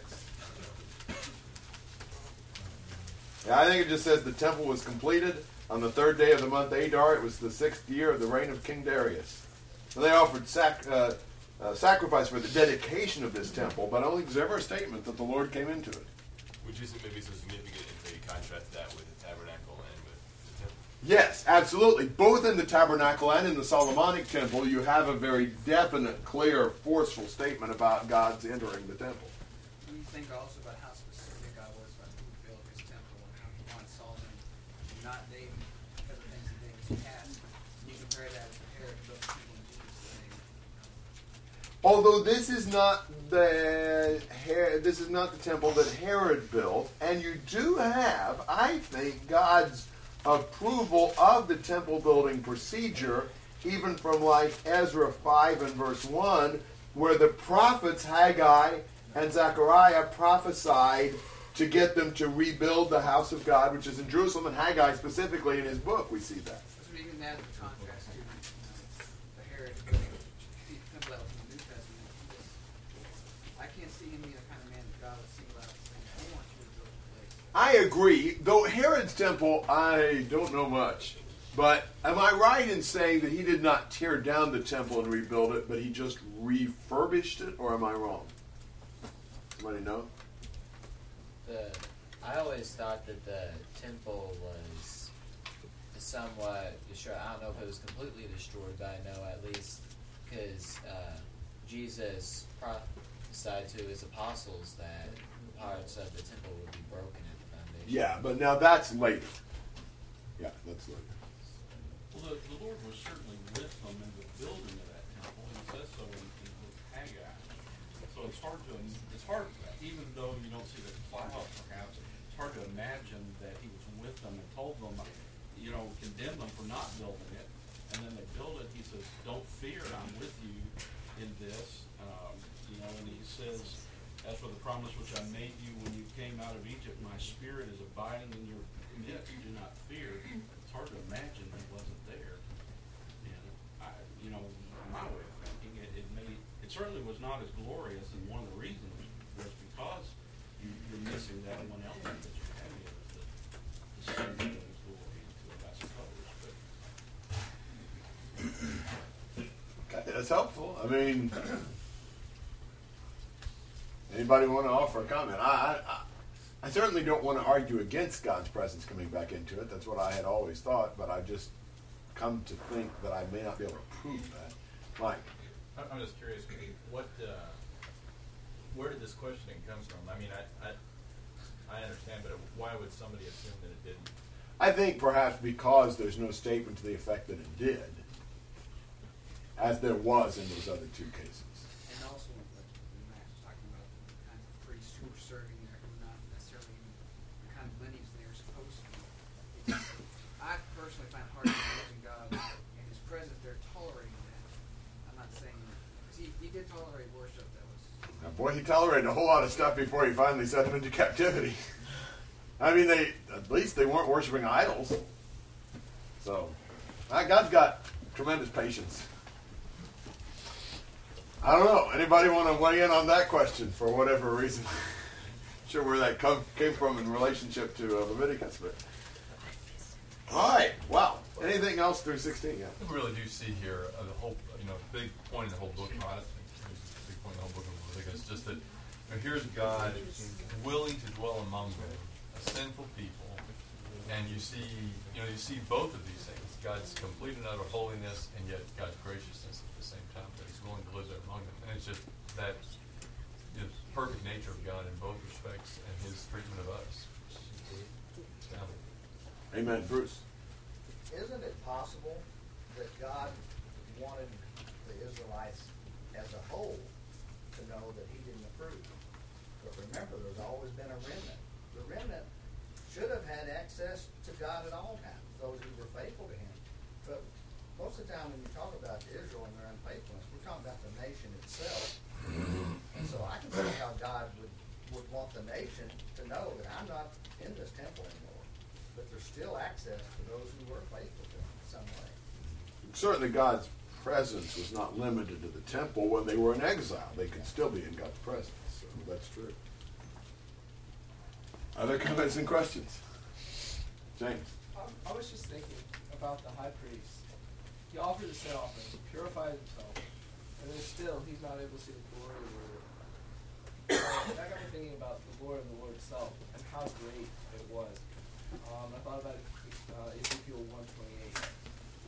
Yeah, 3.46 3.60
I 3.60 3.66
think 3.66 3.86
it 3.86 3.90
just 3.90 4.04
says 4.06 4.24
the 4.24 4.32
temple 4.32 4.66
was 4.66 4.84
completed 4.84 5.44
on 5.74 5.82
the 5.82 5.90
third 5.90 6.20
day 6.20 6.32
of 6.32 6.40
the 6.40 6.48
month 6.48 6.72
Adar. 6.72 7.16
It 7.16 7.24
was 7.24 7.40
the 7.40 7.50
sixth 7.50 7.90
year 7.90 8.12
of 8.12 8.20
the 8.20 8.28
reign 8.28 8.52
of 8.52 8.64
King 8.64 8.84
Darius. 8.84 9.46
And 9.96 10.04
they 10.04 10.12
offered 10.12 10.48
sac- 10.48 10.86
uh, 10.88 11.14
uh, 11.60 11.74
sacrifice 11.74 12.28
for 12.28 12.40
the 12.40 12.48
dedication 12.50 13.24
of 13.24 13.34
this 13.34 13.50
temple, 13.50 13.88
but 13.90 13.98
I 13.98 14.02
don't 14.02 14.18
think 14.18 14.28
there's 14.28 14.38
ever 14.38 14.58
a 14.58 14.62
statement 14.62 15.04
that 15.06 15.18
the 15.18 15.24
Lord 15.24 15.52
came 15.52 15.70
into 15.70 15.90
it. 15.90 16.06
Which 16.68 16.80
isn't 16.80 17.04
maybe 17.04 17.22
so 17.22 17.32
significant 17.34 17.74
if 17.74 18.04
they 18.04 18.32
contrast 18.32 18.72
that 18.74 18.94
with 18.94 19.06
the 19.18 19.26
tabernacle 19.26 19.74
and 19.82 19.98
with 20.06 20.20
the 20.46 20.60
temple. 20.60 20.78
Yes, 21.04 21.44
absolutely. 21.48 22.06
Both 22.06 22.46
in 22.46 22.56
the 22.56 22.66
tabernacle 22.66 23.32
and 23.32 23.48
in 23.48 23.56
the 23.56 23.64
Solomonic 23.64 24.28
temple, 24.30 24.68
you 24.68 24.82
have 24.82 25.10
a 25.10 25.14
very 25.14 25.48
definite, 25.66 26.24
clear, 26.24 26.70
forceful 26.70 27.26
statement 27.26 27.72
about 27.72 28.08
God's 28.08 28.46
entering 28.46 28.86
the 28.86 28.94
temple. 28.94 29.28
When 29.88 29.98
you 29.98 30.04
think 30.14 30.28
also 30.32 30.60
about 30.62 30.78
how 30.86 30.94
specific 30.94 31.56
God 31.56 31.70
was 31.82 31.90
about 31.98 32.14
who 32.14 32.30
built 32.46 32.62
his 32.72 32.86
temple 32.86 33.18
and 33.26 33.34
how 33.42 33.50
he 33.58 33.62
wanted 33.74 33.90
Solomon 33.90 34.34
and 34.96 35.04
not 35.04 35.22
David 35.30 35.52
because 36.00 36.18
of 36.18 36.28
things 36.32 36.48
that 36.48 36.60
David's 36.64 37.04
past, 37.04 37.40
and 37.44 37.92
you 37.92 37.96
compare 38.00 38.32
that 38.32 38.48
to 38.48 38.60
Herod 38.80 38.98
built 39.04 39.20
the 39.20 39.36
temple 39.36 39.56
in 39.60 39.64
Jesus' 39.68 40.16
name. 40.16 40.36
Although 41.84 42.24
this 42.24 42.50
is 42.50 42.72
not 42.72 43.06
the 43.30 44.22
this 44.82 45.00
is 45.00 45.10
not 45.10 45.32
the 45.32 45.38
temple 45.38 45.72
that 45.72 45.90
Herod 45.96 46.50
built, 46.52 46.92
and 47.02 47.22
you 47.22 47.36
do 47.50 47.76
have, 47.76 48.42
I 48.48 48.78
think, 48.80 49.28
God's 49.28 49.88
approval 50.26 51.14
of 51.20 51.48
the 51.48 51.58
temple 51.58 52.00
building 52.00 52.42
procedure, 52.42 53.28
even 53.66 53.96
from 53.96 54.24
like 54.24 54.54
Ezra 54.66 55.12
five 55.12 55.62
and 55.62 55.74
verse 55.74 56.06
one, 56.06 56.62
where 56.94 57.18
the 57.18 57.28
prophets 57.28 58.06
Haggai 58.06 58.80
and 59.16 59.32
Zechariah 59.32 60.06
prophesied 60.06 61.14
to 61.56 61.66
get 61.68 61.96
them 61.96 62.14
to 62.14 62.30
rebuild 62.30 62.90
the 62.90 63.02
house 63.02 63.32
of 63.32 63.46
God, 63.46 63.76
which 63.76 63.88
is 63.88 64.00
in 64.00 64.10
Jerusalem, 64.10 64.48
and 64.48 64.56
Haggai 64.56 64.96
specifically 64.96 65.60
in 65.60 65.66
his 65.66 65.78
book 65.78 66.10
we 66.12 66.20
see 66.20 66.40
that. 66.40 66.64
So 66.82 66.98
even 66.98 67.20
that 67.20 67.38
in 67.38 67.46
contrast 67.60 68.10
to 68.10 68.18
you 68.18 68.24
know, 68.24 68.34
the 69.38 69.44
Herod 69.54 69.76
building 69.86 70.08
the 70.10 70.74
temple 70.98 71.14
that 71.14 71.22
was 71.22 71.30
in 71.30 71.38
the 71.46 71.54
New 71.54 71.62
Testament, 71.62 72.10
he 72.90 73.06
was, 73.06 73.22
I 73.62 73.68
can't 73.70 73.94
see 73.94 74.10
him 74.10 74.26
being 74.26 74.34
the 74.34 74.42
kind 74.50 74.66
of 74.66 74.70
man 74.74 74.82
that 74.82 74.98
God 75.06 75.14
would 75.14 75.30
single 75.30 75.62
out 75.62 75.70
and 75.70 75.78
say, 75.94 76.02
I 76.02 76.26
want 76.34 76.50
you 76.58 76.66
to 76.66 76.74
build 76.74 76.90
the 76.90 77.06
place. 77.14 77.34
I 77.56 77.74
agree. 77.74 78.38
Though 78.42 78.64
Herod's 78.64 79.14
temple, 79.14 79.66
I 79.70 80.26
don't 80.30 80.52
know 80.54 80.68
much. 80.68 81.18
But 81.56 81.88
am 82.04 82.18
I 82.18 82.32
right 82.32 82.68
in 82.68 82.82
saying 82.82 83.20
that 83.22 83.32
he 83.32 83.44
did 83.44 83.62
not 83.62 83.92
tear 83.92 84.18
down 84.18 84.52
the 84.52 84.60
temple 84.60 85.00
and 85.00 85.08
rebuild 85.08 85.56
it, 85.56 85.70
but 85.70 85.80
he 85.80 85.92
just 85.92 86.18
refurbished 86.40 87.42
it, 87.42 87.54
or 87.60 87.76
am 87.76 87.84
I 87.84 87.94
wrong? 87.94 88.26
Somebody 89.58 89.84
know? 89.84 90.06
The 91.48 91.70
I 92.26 92.36
always 92.38 92.72
thought 92.72 93.06
that 93.06 93.24
the 93.26 93.50
temple 93.80 94.36
was 94.42 95.12
somewhat 95.98 96.78
destroyed. 96.90 97.18
I 97.18 97.34
don't 97.34 97.44
know 97.44 97.50
if 97.50 97.62
it 97.62 97.68
was 97.68 97.80
completely 97.80 98.28
destroyed, 98.34 98.76
but 98.80 98.88
I 98.88 99.12
know 99.12 99.24
at 99.26 99.44
least 99.46 99.82
because 100.30 100.80
uh, 100.90 101.18
Jesus 101.68 102.46
prophesied 102.62 103.68
to 103.70 103.84
his 103.84 104.04
apostles 104.04 104.76
that 104.80 105.10
parts 105.60 105.98
of 105.98 106.16
the 106.16 106.22
temple 106.22 106.52
would 106.62 106.72
be 106.72 106.80
broken. 106.90 107.23
Yeah, 107.88 108.18
but 108.22 108.40
now 108.40 108.56
that's 108.56 108.96
later. 108.96 109.28
Yeah, 110.40 110.50
that's 110.66 110.88
later. 110.88 111.14
Well, 112.16 112.34
the, 112.34 112.40
the 112.40 112.58
Lord 112.64 112.78
was 112.86 112.96
certainly 113.02 113.38
with 113.54 113.74
them 113.84 113.96
in 114.00 114.12
the 114.18 114.28
building 114.40 114.76
of 114.80 114.88
that 114.94 115.06
temple. 115.20 115.44
He 115.50 115.64
says 115.78 115.90
so 115.98 116.04
in, 116.08 116.26
in 116.46 116.52
Haggai. 116.94 117.36
So 118.16 118.26
it's 118.30 118.40
hard 118.40 118.62
to, 118.70 118.74
it's 119.14 119.26
hard, 119.26 119.46
even 119.82 120.06
though 120.16 120.34
you 120.42 120.50
don't 120.54 120.66
see 120.70 120.82
the 120.86 120.96
cloud 121.12 121.46
perhaps, 121.68 122.00
it's 122.00 122.38
hard 122.40 122.54
to 122.56 122.64
imagine 122.74 123.24
that 123.44 123.58
he 123.60 123.68
was 123.68 123.84
with 124.08 124.16
them 124.24 124.34
and 124.34 124.48
told 124.56 124.80
them, 124.80 124.96
you 125.60 125.72
know, 125.72 125.86
condemned 126.02 126.40
them 126.40 126.52
for 126.56 126.66
not 126.70 126.88
building 127.00 127.34
it. 127.36 127.48
And 127.94 128.06
then 128.08 128.14
they 128.18 128.28
build 128.38 128.58
it. 128.64 128.68
He 128.74 128.82
says, 128.82 129.04
don't 129.28 129.46
fear, 129.62 129.84
I'm 129.86 130.12
with 130.18 130.34
you 130.42 130.56
in 131.22 131.30
this. 131.38 131.86
Um, 132.02 132.34
you 132.72 132.82
know, 132.82 132.90
and 132.90 133.06
he 133.06 133.22
says, 133.22 133.62
as 134.28 134.40
for 134.40 134.48
the 134.48 134.60
promise 134.64 134.92
which 134.98 135.14
I 135.20 135.24
made 135.36 135.54
you 135.62 135.72
when 135.84 135.94
you 135.94 136.03
came 136.18 136.40
out 136.46 136.54
of 136.54 136.62
Egypt, 136.70 137.02
my 137.02 137.18
spirit 137.18 137.66
is 137.74 137.82
abiding 137.82 138.30
in 138.38 138.46
your 138.46 138.62
midst. 139.02 139.34
Do 139.34 139.50
not 139.58 139.74
fear. 139.90 140.22
It's 140.22 140.74
hard 140.74 140.86
to 140.88 140.94
imagine 141.10 141.50
he 141.50 141.66
wasn't 141.74 141.98
there. 142.06 142.38
And 143.26 143.42
I, 143.82 143.90
you 144.22 144.30
know, 144.30 144.38
my 144.94 145.02
way 145.10 145.26
of 145.26 145.34
thinking, 145.42 145.74
it, 145.82 145.90
it 145.98 146.06
it 146.62 146.70
certainly 146.72 147.02
was 147.02 147.20
not 147.20 147.42
as 147.42 147.50
glorious, 147.58 148.06
and 148.14 148.30
one 148.30 148.46
of 148.46 148.50
the 148.54 148.60
reasons 148.62 148.94
was 149.38 149.50
because 149.74 150.06
you, 150.62 150.70
you're 150.90 151.02
missing 151.12 151.42
that 151.50 151.58
one 151.68 151.82
element 151.82 152.22
that 152.22 152.34
you 152.38 152.46
have 152.62 152.70
here, 152.78 152.94
the, 153.10 153.26
the 154.06 154.14
of 154.54 154.78
glory 154.86 155.22
to 155.34 155.46
it, 155.50 155.66
I 155.66 155.74
suppose, 155.82 156.14
but. 159.98 160.06
That's 160.14 160.30
helpful. 160.30 160.78
I 160.84 160.86
mean, 160.88 161.32
anybody 164.16 164.48
want 164.48 164.66
to 164.66 164.72
offer 164.72 165.02
a 165.02 165.06
comment? 165.06 165.38
I, 165.40 165.78
I, 165.88 166.02
I 166.64 166.70
certainly 166.70 167.04
don't 167.04 167.24
want 167.24 167.38
to 167.40 167.46
argue 167.46 167.80
against 167.80 168.24
God's 168.24 168.48
presence 168.48 168.86
coming 168.86 169.10
back 169.10 169.34
into 169.34 169.60
it. 169.60 169.70
That's 169.70 169.86
what 169.86 170.00
I 170.00 170.12
had 170.14 170.24
always 170.24 170.62
thought, 170.62 170.98
but 170.98 171.10
I 171.10 171.22
just 171.22 171.50
come 172.16 172.42
to 172.46 172.54
think 172.74 172.90
that 173.04 173.12
I 173.12 173.26
may 173.34 173.42
not 173.42 173.58
be 173.58 173.66
able 173.66 173.76
to 173.76 173.98
prove 173.98 174.32
that. 174.32 174.54
Mike, 175.02 175.18
I'm, 175.92 176.00
just 176.00 176.18
curious, 176.18 176.44
what, 176.90 177.10
uh, 177.22 177.32
where 178.76 178.90
did 178.90 179.02
this 179.02 179.14
questioning 179.14 179.58
come 179.68 179.80
from? 179.88 180.00
I 180.10 180.18
mean, 180.18 180.30
I, 180.32 180.68
I, 180.70 181.80
I 181.80 181.84
understand, 181.84 182.22
but 182.24 182.38
why 182.56 182.72
would 182.80 182.94
somebody 182.94 183.26
assume 183.26 183.54
that 183.62 183.68
it 183.68 183.84
didn't? 183.84 184.10
I 184.60 184.72
think 184.72 185.00
perhaps 185.00 185.38
because 185.42 185.98
there's 185.98 186.18
no 186.18 186.32
statement 186.32 186.78
to 186.78 186.84
the 186.86 186.94
effect 186.94 187.28
that 187.28 187.40
it 187.40 187.60
did, 187.60 187.92
as 189.58 189.80
there 189.82 189.96
was 189.96 190.38
in 190.38 190.48
those 190.56 190.70
other 190.70 190.88
two 190.96 191.10
cases. 191.12 191.44
And 191.98 192.06
also, 192.06 192.30
like, 192.54 192.70
when 192.94 193.06
Max 193.12 193.26
was 193.34 193.42
talking 193.42 193.66
about 193.74 193.88
the 194.08 194.16
kinds 194.30 194.46
of 194.46 194.54
priests 194.70 194.94
who 194.96 195.10
were 195.10 195.20
serving 195.20 195.58
there, 195.66 195.78
who 195.82 195.90
were 195.90 196.04
not 196.06 196.18
necessarily 196.38 196.70
in 196.78 196.86
the 196.86 197.52
kind 197.58 197.66
of 197.66 197.74
lineage 197.82 198.10
they 198.14 198.28
were 198.30 198.38
supposed 198.38 198.78
to 198.78 198.88
be. 198.94 199.02
It's, 199.74 199.90
I 200.38 200.62
personally 200.78 201.10
find 201.10 201.26
it 201.26 201.34
hard 201.34 201.48
to 201.50 201.58
imagine 201.58 202.00
God 202.06 202.28
in 202.78 202.84
His 202.88 203.02
presence 203.10 203.40
there 203.42 203.58
tolerating 203.74 204.14
that. 204.14 204.54
I'm 205.10 205.18
not 205.18 205.32
saying 205.34 205.58
because 206.06 206.18
he, 206.22 206.28
he 206.40 206.50
did 206.54 206.70
tolerate 206.70 207.10
worship 207.18 207.46
that 207.46 207.66
was. 207.68 207.82
Now, 208.22 208.33
boy, 208.44 208.52
he 208.54 208.62
tolerated 208.62 209.06
a 209.06 209.14
whole 209.14 209.26
lot 209.26 209.42
of 209.42 209.52
stuff 209.52 209.74
before 209.74 210.06
he 210.06 210.12
finally 210.12 210.46
sent 210.46 210.66
them 210.66 210.76
into 210.76 210.90
captivity. 210.90 211.54
I 212.60 212.74
mean, 212.74 212.88
they 212.88 213.14
at 213.34 213.50
least 213.50 213.78
they 213.78 213.86
weren't 213.86 214.10
worshiping 214.10 214.44
idols. 214.44 214.94
So, 216.26 216.50
God's 217.10 217.50
got 217.50 217.86
tremendous 218.16 218.50
patience. 218.50 219.08
I 221.42 221.58
don't 221.58 221.66
know. 221.66 221.90
Anybody 221.94 222.28
want 222.28 222.48
to 222.54 222.62
weigh 222.62 222.82
in 222.82 222.92
on 222.92 223.08
that 223.08 223.30
question 223.30 223.72
for 223.72 223.88
whatever 223.88 224.32
reason? 224.32 224.66
sure 225.70 225.84
where 225.84 226.00
that 226.00 226.20
come, 226.20 226.44
came 226.58 226.74
from 226.74 227.00
in 227.00 227.10
relationship 227.10 227.78
to 227.78 227.98
uh, 227.98 228.06
Leviticus, 228.06 228.60
but 228.62 228.76
all 230.34 230.50
right. 230.50 230.72
Wow. 230.90 231.20
Anything 231.42 231.80
else 231.80 232.02
through 232.02 232.18
sixteen? 232.18 232.60
Yeah. 232.60 232.66
We 232.90 232.94
really 232.94 233.14
do 233.14 233.26
see 233.26 233.54
here 233.62 233.86
the 233.98 234.20
whole, 234.20 234.36
you 234.60 234.68
know, 234.68 234.76
big 234.92 235.10
point 235.32 235.46
in 235.46 235.54
the 235.54 235.60
whole 235.60 235.74
book. 235.78 235.92
I 235.92 235.96
think 235.96 236.04
the 236.04 237.12
big 237.12 237.24
point 237.24 237.36
in 237.36 237.40
the 237.40 237.42
whole 237.42 237.52
book 237.56 237.66
of 238.24 238.30
Leviticus, 238.30 238.30
just 238.30 238.46
that 238.46 238.56
you 238.56 238.62
know, 239.12 239.18
here's 239.22 239.46
God 239.54 239.94
willing 240.64 240.96
to 240.96 241.10
dwell 241.14 241.44
among 241.48 241.70
them, 241.72 241.98
a 242.38 242.50
sinful 242.50 242.88
people, 242.98 243.30
and 244.12 244.28
you 244.30 244.40
see, 244.40 244.64
you 245.16 245.22
know, 245.22 245.28
you 245.28 245.38
see 245.38 245.60
both 245.70 245.94
of 245.94 246.02
these 246.06 246.24
things: 246.28 246.58
God's 246.64 246.94
complete 246.94 247.38
and 247.38 247.46
utter 247.48 247.68
holiness, 247.72 248.30
and 248.38 248.50
yet 248.50 248.62
God's 248.78 248.96
graciousness 249.04 249.62
at 249.62 249.74
the 249.80 249.86
same 249.86 250.08
time. 250.16 250.28
That 250.38 250.48
He's 250.48 250.62
willing 250.64 250.84
to 250.92 250.98
live 250.98 251.08
there 251.10 251.22
among 251.28 251.42
them, 251.44 251.58
and 251.68 251.78
it's 251.78 251.88
just 251.88 252.02
that 252.38 252.56
you 253.56 253.62
know, 253.62 253.70
perfect 253.94 254.24
nature 254.26 254.52
of 254.52 254.62
God 254.66 254.86
in 254.88 254.96
both 255.00 255.18
respects, 255.28 255.80
and 255.84 255.96
His 256.08 256.26
treatment 256.32 256.60
of 256.66 256.74
us. 256.80 257.08
Amen, 259.54 259.86
Bruce. 259.88 260.18
Isn't 261.14 261.44
it 261.46 261.54
possible 261.64 262.18
that 262.76 262.90
God 263.00 263.30
wanted 264.02 264.26
the 264.90 264.98
Israelites 265.06 265.62
as 266.18 266.26
a 266.34 266.42
whole 266.50 266.80
to 267.54 267.62
know 267.70 267.86
that 267.94 268.08
He 268.10 268.18
didn't 268.26 268.42
approve? 268.58 268.82
But 269.62 269.78
remember, 269.94 270.18
there's 270.26 270.42
always 270.42 270.74
been 270.74 270.90
a 270.90 270.98
remnant. 271.06 271.40
The 271.78 271.86
remnant 271.86 272.26
should 272.90 273.14
have 273.14 273.26
had 273.30 273.46
access 273.54 274.10
to 274.26 274.32
God 274.42 274.66
at 274.66 274.74
all 274.74 274.98
times, 275.06 275.22
those 275.38 275.62
who 275.62 275.70
were 275.78 275.90
faithful 275.94 276.26
to 276.26 276.38
Him. 276.38 276.54
But 277.06 277.22
most 277.78 278.02
of 278.02 278.10
the 278.10 278.18
time, 278.18 278.34
when 278.34 278.42
you 278.42 278.50
talk 278.58 278.74
about 278.82 279.06
Israel 279.14 279.46
and 279.46 279.54
their 279.62 279.70
unfaithfulness, 279.70 280.26
we're 280.34 280.42
talking 280.42 280.66
about 280.66 280.82
the 280.82 280.94
nation 280.98 281.30
itself. 281.46 282.02
And 282.98 283.06
so 283.06 283.22
I 283.22 283.38
can 283.38 283.54
see 283.54 283.70
how 283.78 283.94
God 284.02 284.34
would, 284.42 284.54
would 284.98 285.08
want 285.14 285.30
the 285.38 285.46
nation 285.46 285.86
to 286.18 286.22
know 286.26 286.58
that 286.58 286.70
I'm 286.74 286.90
not 286.90 287.14
in 287.42 287.54
this 287.54 287.70
temple 287.78 288.06
anymore. 288.10 288.46
But 288.98 289.10
there's 289.14 289.26
still 289.26 289.58
access 289.62 290.02
to 290.02 290.22
those 290.30 290.50
who 290.58 290.74
were 290.74 290.82
faithful 290.90 291.26
to 291.30 291.38
Him 291.38 291.54
in 291.62 291.68
some 291.70 291.86
way. 292.02 292.10
Certainly, 292.94 293.30
God's 293.30 293.70
presence 294.04 294.58
was 294.58 294.74
not 294.74 294.98
limited 294.98 295.42
to 295.42 295.50
the 295.50 295.62
temple 295.62 296.08
when 296.08 296.26
they 296.26 296.38
were 296.38 296.54
in 296.54 296.62
exile. 296.62 297.10
They 297.18 297.28
could 297.28 297.46
still 297.46 297.70
be 297.70 297.82
in 297.82 297.94
God's 297.94 298.18
presence. 298.20 298.52
So 298.70 298.86
that's 299.08 299.28
true. 299.30 299.54
Other 301.74 301.98
comments 301.98 302.38
and 302.38 302.46
questions? 302.46 303.02
James. 304.20 304.46
Um, 304.78 304.94
I 305.10 305.12
was 305.18 305.32
just 305.32 305.48
thinking 305.50 305.74
about 306.14 306.38
the 306.46 306.54
high 306.54 306.70
priest. 306.78 307.26
He 307.92 307.98
offered 307.98 308.30
the 308.30 308.38
sin 308.38 308.54
offering, 308.54 308.86
he 308.94 309.02
purified 309.10 309.58
himself, 309.58 309.94
and 310.62 310.70
then 310.70 310.78
still 310.78 311.18
he's 311.26 311.42
not 311.42 311.58
able 311.58 311.74
to 311.74 311.82
see 311.82 311.98
the 311.98 312.06
glory 312.14 312.38
of 312.38 312.46
the 312.46 312.62
Lord. 312.62 312.86
Uh, 313.90 314.38
that 314.38 314.54
got 314.54 314.62
me 314.62 314.70
thinking 314.70 314.96
about 315.02 315.18
the 315.26 315.34
glory 315.42 315.66
of 315.66 315.68
the 315.74 315.78
Lord 315.82 315.98
itself 315.98 316.30
and 316.54 316.62
how 316.70 316.86
great 317.02 317.26
it 317.26 317.66
was. 317.74 317.94
Um, 318.70 318.94
I 318.94 319.00
thought 319.02 319.26
about 319.26 319.38
uh, 319.98 320.14
Ezekiel 320.14 320.62
128, 320.78 321.42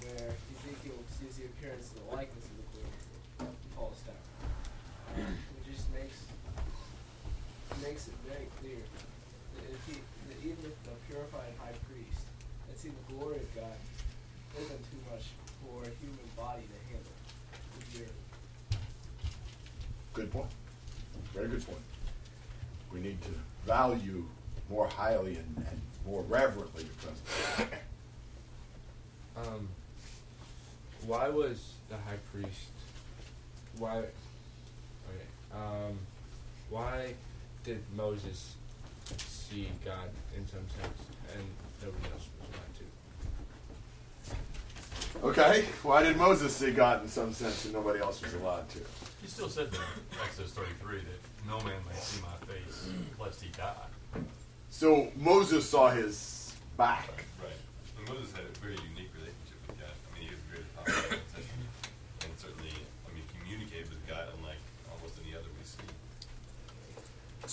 where 0.05 0.29
Ezekiel 0.29 1.01
sees 1.17 1.41
the 1.41 1.49
appearance 1.49 1.89
of 1.89 2.05
the 2.05 2.07
likeness 2.13 2.45
of 2.45 2.55
the 2.61 2.67
glory 2.69 2.85
of 2.85 3.01
the 3.01 3.49
Lord. 3.49 3.57
Falls 3.73 4.01
down. 4.05 4.21
Um, 5.25 5.41
it 5.57 5.65
just 5.65 5.89
makes 5.89 6.21
makes 7.81 8.07
it 8.07 8.15
very 8.29 8.45
clear 8.61 8.77
if 9.71 9.81
he, 9.87 9.99
even 10.47 10.63
if 10.65 10.75
the 10.83 10.95
purified 11.09 11.53
high 11.59 11.75
priest 11.89 12.25
had 12.67 12.77
seen 12.77 12.93
the 13.07 13.13
glory 13.13 13.37
of 13.37 13.55
God, 13.55 13.73
it 13.73 14.59
would 14.59 14.69
have 14.69 14.77
been 14.77 14.87
too 14.91 15.03
much 15.11 15.25
for 15.61 15.83
a 15.83 15.91
human 16.01 16.27
body 16.35 16.61
to 16.61 16.93
handle. 16.93 17.11
Good 20.13 20.31
point. 20.31 20.47
Very 21.33 21.49
good 21.49 21.65
point. 21.65 21.79
We 22.93 23.01
need 23.01 23.21
to 23.23 23.31
value 23.65 24.23
more 24.69 24.87
highly 24.87 25.35
and, 25.35 25.57
and 25.57 25.81
more 26.05 26.21
reverently 26.23 26.83
your 26.83 26.93
presence. 26.93 27.71
Um, 29.37 29.67
why 31.05 31.27
was 31.27 31.73
the 31.89 31.97
high 31.97 32.19
priest? 32.31 32.69
Why? 33.77 33.97
Okay. 33.97 35.25
Um, 35.53 35.99
why 36.69 37.15
did 37.65 37.83
Moses 37.97 38.55
see 39.17 39.69
God 39.83 40.09
in 40.35 40.47
some 40.47 40.67
sense, 40.81 40.99
and 41.33 41.43
nobody 41.83 42.05
else 42.13 42.27
was 42.39 42.49
allowed 42.49 42.73
to? 42.75 42.85
Okay, 45.23 45.65
why 45.83 46.03
did 46.03 46.17
Moses 46.17 46.55
see 46.55 46.71
God 46.71 47.01
in 47.03 47.07
some 47.07 47.33
sense 47.33 47.65
and 47.65 47.73
nobody 47.73 47.99
else 47.99 48.21
was 48.21 48.33
allowed 48.33 48.67
to? 48.69 48.79
He 49.21 49.27
still 49.27 49.49
said 49.49 49.71
that 49.71 49.79
in 50.11 50.17
Exodus 50.23 50.51
33 50.51 50.97
that 50.99 51.47
no 51.47 51.57
man 51.59 51.79
may 51.89 51.95
see 51.99 52.21
my 52.21 52.35
face 52.45 52.89
lest 53.19 53.41
he 53.41 53.49
die. 53.57 53.73
So 54.69 55.07
Moses 55.15 55.67
saw 55.67 55.89
his 55.89 56.53
back. 56.77 57.09
Right. 57.41 57.55
And 57.97 58.07
Moses 58.09 58.33
had 58.35 58.43
a 58.43 58.59
very 58.59 58.75
unique 58.91 59.09
relationship 59.15 59.57
with 59.67 59.79
God. 59.79 59.95
I 59.95 60.19
mean, 60.19 60.27
he 60.27 60.35
was 60.35 60.43
very 60.51 60.67
powerful 60.75 61.15
in 61.15 61.23
the 61.23 61.31
Testament, 61.31 61.71
and 62.27 62.31
certainly, 62.37 62.75
I 63.07 63.09
mean, 63.15 63.23
communicated 63.39 63.89
with 63.89 64.03
God 64.05 64.27
unlike 64.37 64.59
almost 64.91 65.15
any 65.23 65.33
other 65.33 65.47
we 65.55 65.63
see. 65.63 65.87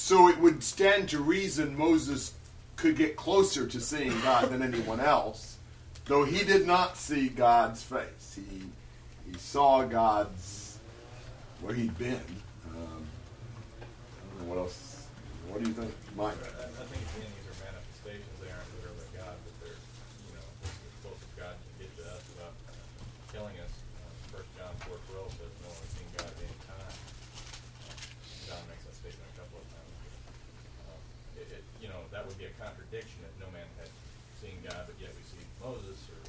So 0.03 0.27
it 0.29 0.37
would 0.41 0.65
stand 0.65 1.11
to 1.11 1.21
reason 1.21 1.79
Moses 1.79 2.35
could 2.75 2.97
get 2.97 3.15
closer 3.15 3.69
to 3.69 3.81
seeing 3.81 4.21
God 4.23 4.51
than 4.51 4.61
anyone 4.61 4.99
else, 4.99 5.59
though 6.07 6.25
he 6.25 6.43
did 6.45 6.67
not 6.67 6.97
see 6.97 7.29
God's 7.29 7.85
face. 7.85 8.35
He 8.35 8.67
he 9.31 9.39
saw 9.39 9.85
God's 9.85 10.81
where 11.61 11.73
he'd 11.73 11.97
been. 11.97 12.19
Um, 12.67 13.07
I 13.79 13.85
don't 14.27 14.43
know 14.43 14.51
what 14.51 14.59
else. 14.59 15.07
What 15.49 15.63
do 15.63 15.71
you 15.71 15.75
think, 15.75 15.95
Mike? 16.17 16.35
I, 16.35 16.67
I 16.67 16.85
think 16.91 17.07
again 17.15 17.31
these 17.39 17.47
are 17.47 17.63
manifestations. 17.63 18.37
They 18.43 18.51
aren't 18.51 18.67
literally 18.83 19.07
God, 19.15 19.39
but 19.39 19.55
they're 19.63 19.79
you 20.27 20.35
know 20.35 20.47
this 20.67 20.75
is 20.75 20.83
as 20.83 20.95
close 21.07 21.23
as 21.23 21.33
God 21.39 21.55
can 21.55 21.73
get 21.79 21.91
to 22.03 22.05
us 22.11 22.27
without 22.35 22.59
killing 23.31 23.55
us. 23.63 23.71
Uh, 24.03 24.35
First 24.35 24.51
John 24.59 24.75
four 24.83 24.99
twelve 25.15 25.31
says 25.39 25.55
no 25.63 25.71
one 25.71 25.79
has 25.79 25.95
seen 25.95 26.11
God 26.19 26.27
at 26.27 26.43
any 26.43 26.59
time. 26.67 26.91
Uh, 26.91 28.51
John 28.51 28.63
makes 28.67 28.83
that 28.83 28.99
statement 28.99 29.31
a 29.31 29.37
couple 29.39 29.63
of 29.63 29.67
times. 29.71 29.79
Uh, 30.91 30.99
it, 31.39 31.47
it, 31.49 31.65
you 31.81 31.89
know 31.89 32.03
that 32.11 32.27
would 32.27 32.37
be 32.37 32.47
a 32.51 32.55
contradiction 32.59 33.23
if 33.25 33.35
no 33.39 33.49
man 33.55 33.67
had 33.79 33.91
seen 34.43 34.55
God, 34.67 34.85
but 34.87 34.97
yet 34.99 35.15
we 35.15 35.23
see 35.25 35.41
Moses 35.63 35.99
or 36.11 36.21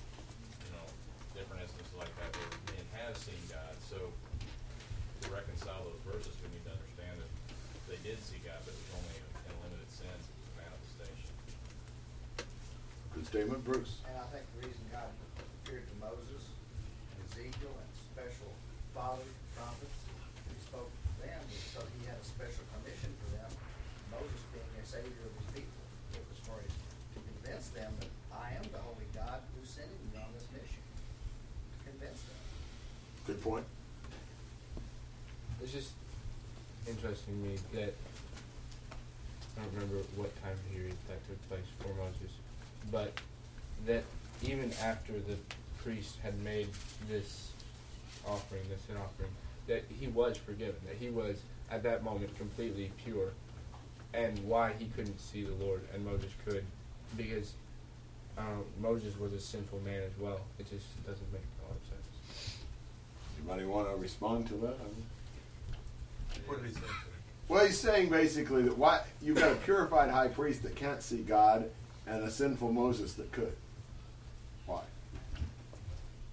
you 0.68 0.72
know 0.78 0.86
different 1.34 1.66
instances 1.66 1.96
like 1.98 2.12
that 2.22 2.30
where 2.38 2.50
men 2.76 2.86
have 3.02 3.16
seen 3.18 3.40
God. 3.50 3.74
So 3.88 3.98
to 4.00 5.28
reconcile 5.32 5.80
those 5.88 6.04
verses, 6.04 6.36
we 6.44 6.52
need 6.56 6.66
to 6.68 6.74
understand 6.76 7.16
that 7.20 7.32
they 7.88 8.00
did 8.02 8.18
see 8.24 8.40
God, 8.42 8.58
but 8.66 8.74
it 8.74 8.80
was 8.80 8.92
only 8.98 9.16
in 9.22 9.52
a 9.54 9.58
limited 9.68 9.92
sense. 9.92 10.24
It 10.24 10.36
was 10.40 10.50
a 10.50 10.58
manifestation. 10.66 11.32
Good 13.14 13.23
statement, 13.34 13.66
Bruce. 13.66 13.98
And 14.06 14.14
I 14.14 14.30
think 14.30 14.46
the 14.54 14.70
reason 14.70 14.78
God 14.94 15.10
appeared 15.66 15.90
to 15.90 15.96
Moses 15.98 16.54
and 16.54 17.18
Ezekiel 17.26 17.74
and 17.74 17.90
special 18.14 18.54
fathers, 18.94 19.26
prophets, 19.58 19.98
he 20.54 20.58
spoke 20.62 20.86
to 20.86 21.12
them 21.26 21.42
was 21.42 21.66
so 21.74 21.82
he 21.98 22.06
had 22.06 22.14
a 22.14 22.28
special 22.30 22.62
commission 22.78 23.10
for 23.26 23.34
them. 23.34 23.50
Moses 24.14 24.38
being 24.54 24.70
a 24.78 24.86
savior 24.86 25.26
of 25.26 25.34
his 25.34 25.50
people. 25.50 25.82
It 26.14 26.22
was 26.30 26.46
for 26.46 26.62
his, 26.62 26.78
to 26.78 27.20
convince 27.26 27.74
them 27.74 27.90
that 28.06 28.14
I 28.30 28.54
am 28.54 28.70
the 28.70 28.78
holy 28.86 29.10
God 29.18 29.42
who's 29.58 29.66
sending 29.66 29.98
you 30.14 30.22
on 30.22 30.30
this 30.38 30.46
mission. 30.54 30.86
To 30.86 31.78
convince 31.90 32.22
them. 32.30 32.38
Good 33.26 33.42
point. 33.42 33.66
It's 35.58 35.74
just 35.74 35.98
interesting 36.86 37.34
to 37.34 37.42
me 37.50 37.58
that 37.82 37.98
I 39.58 39.66
don't 39.66 39.74
remember 39.74 40.06
what 40.22 40.30
time 40.46 40.62
period 40.70 40.94
that 41.10 41.18
took 41.26 41.42
place 41.50 41.66
for 41.82 41.98
Moses, 41.98 42.30
but 42.92 43.14
that 43.86 44.04
even 44.44 44.72
after 44.82 45.14
the 45.14 45.36
priest 45.84 46.18
had 46.24 46.42
made 46.44 46.68
this 47.10 47.52
offering, 48.28 48.62
this 48.70 48.82
sin 48.88 48.96
offering, 48.98 49.30
that 49.68 49.84
he 50.00 50.08
was 50.08 50.38
forgiven, 50.38 50.76
that 50.86 50.96
he 50.98 51.10
was 51.10 51.38
at 51.72 51.84
that 51.84 52.04
moment 52.04 52.36
completely 52.38 52.92
pure, 53.04 53.30
and 54.14 54.38
why 54.46 54.74
he 54.78 54.86
couldn't 54.96 55.20
see 55.20 55.44
the 55.44 55.54
Lord 55.64 55.82
and 55.94 56.06
Moses 56.06 56.32
could, 56.46 56.64
because 57.18 57.54
um, 58.38 58.64
Moses 58.82 59.18
was 59.20 59.34
a 59.34 59.40
sinful 59.40 59.80
man 59.80 60.02
as 60.04 60.18
well. 60.20 60.42
It 60.60 60.70
just 60.70 60.86
doesn't 61.06 61.32
make 61.32 61.42
a 61.42 61.68
lot 61.68 61.76
of 61.76 61.90
sense. 61.90 62.58
Anybody 63.38 63.66
want 63.66 63.90
to 63.90 63.96
respond 63.96 64.48
to 64.48 64.54
that? 64.56 64.76
What 66.46 66.62
did 66.62 66.70
he 66.70 66.76
say? 66.76 66.82
Well, 67.48 67.66
he's 67.66 67.80
saying 67.80 68.10
basically 68.10 68.64
that 68.64 68.78
why 68.78 69.02
you've 69.22 69.38
got 69.38 69.52
a 69.52 69.56
purified 69.56 70.10
high 70.10 70.30
priest 70.30 70.64
that 70.64 70.76
can't 70.76 71.02
see 71.04 71.18
God 71.18 71.70
and 72.08 72.24
a 72.24 72.32
sinful 72.32 72.72
Moses 72.72 73.14
that 73.14 73.32
could. 73.32 73.56
Why? 74.66 74.82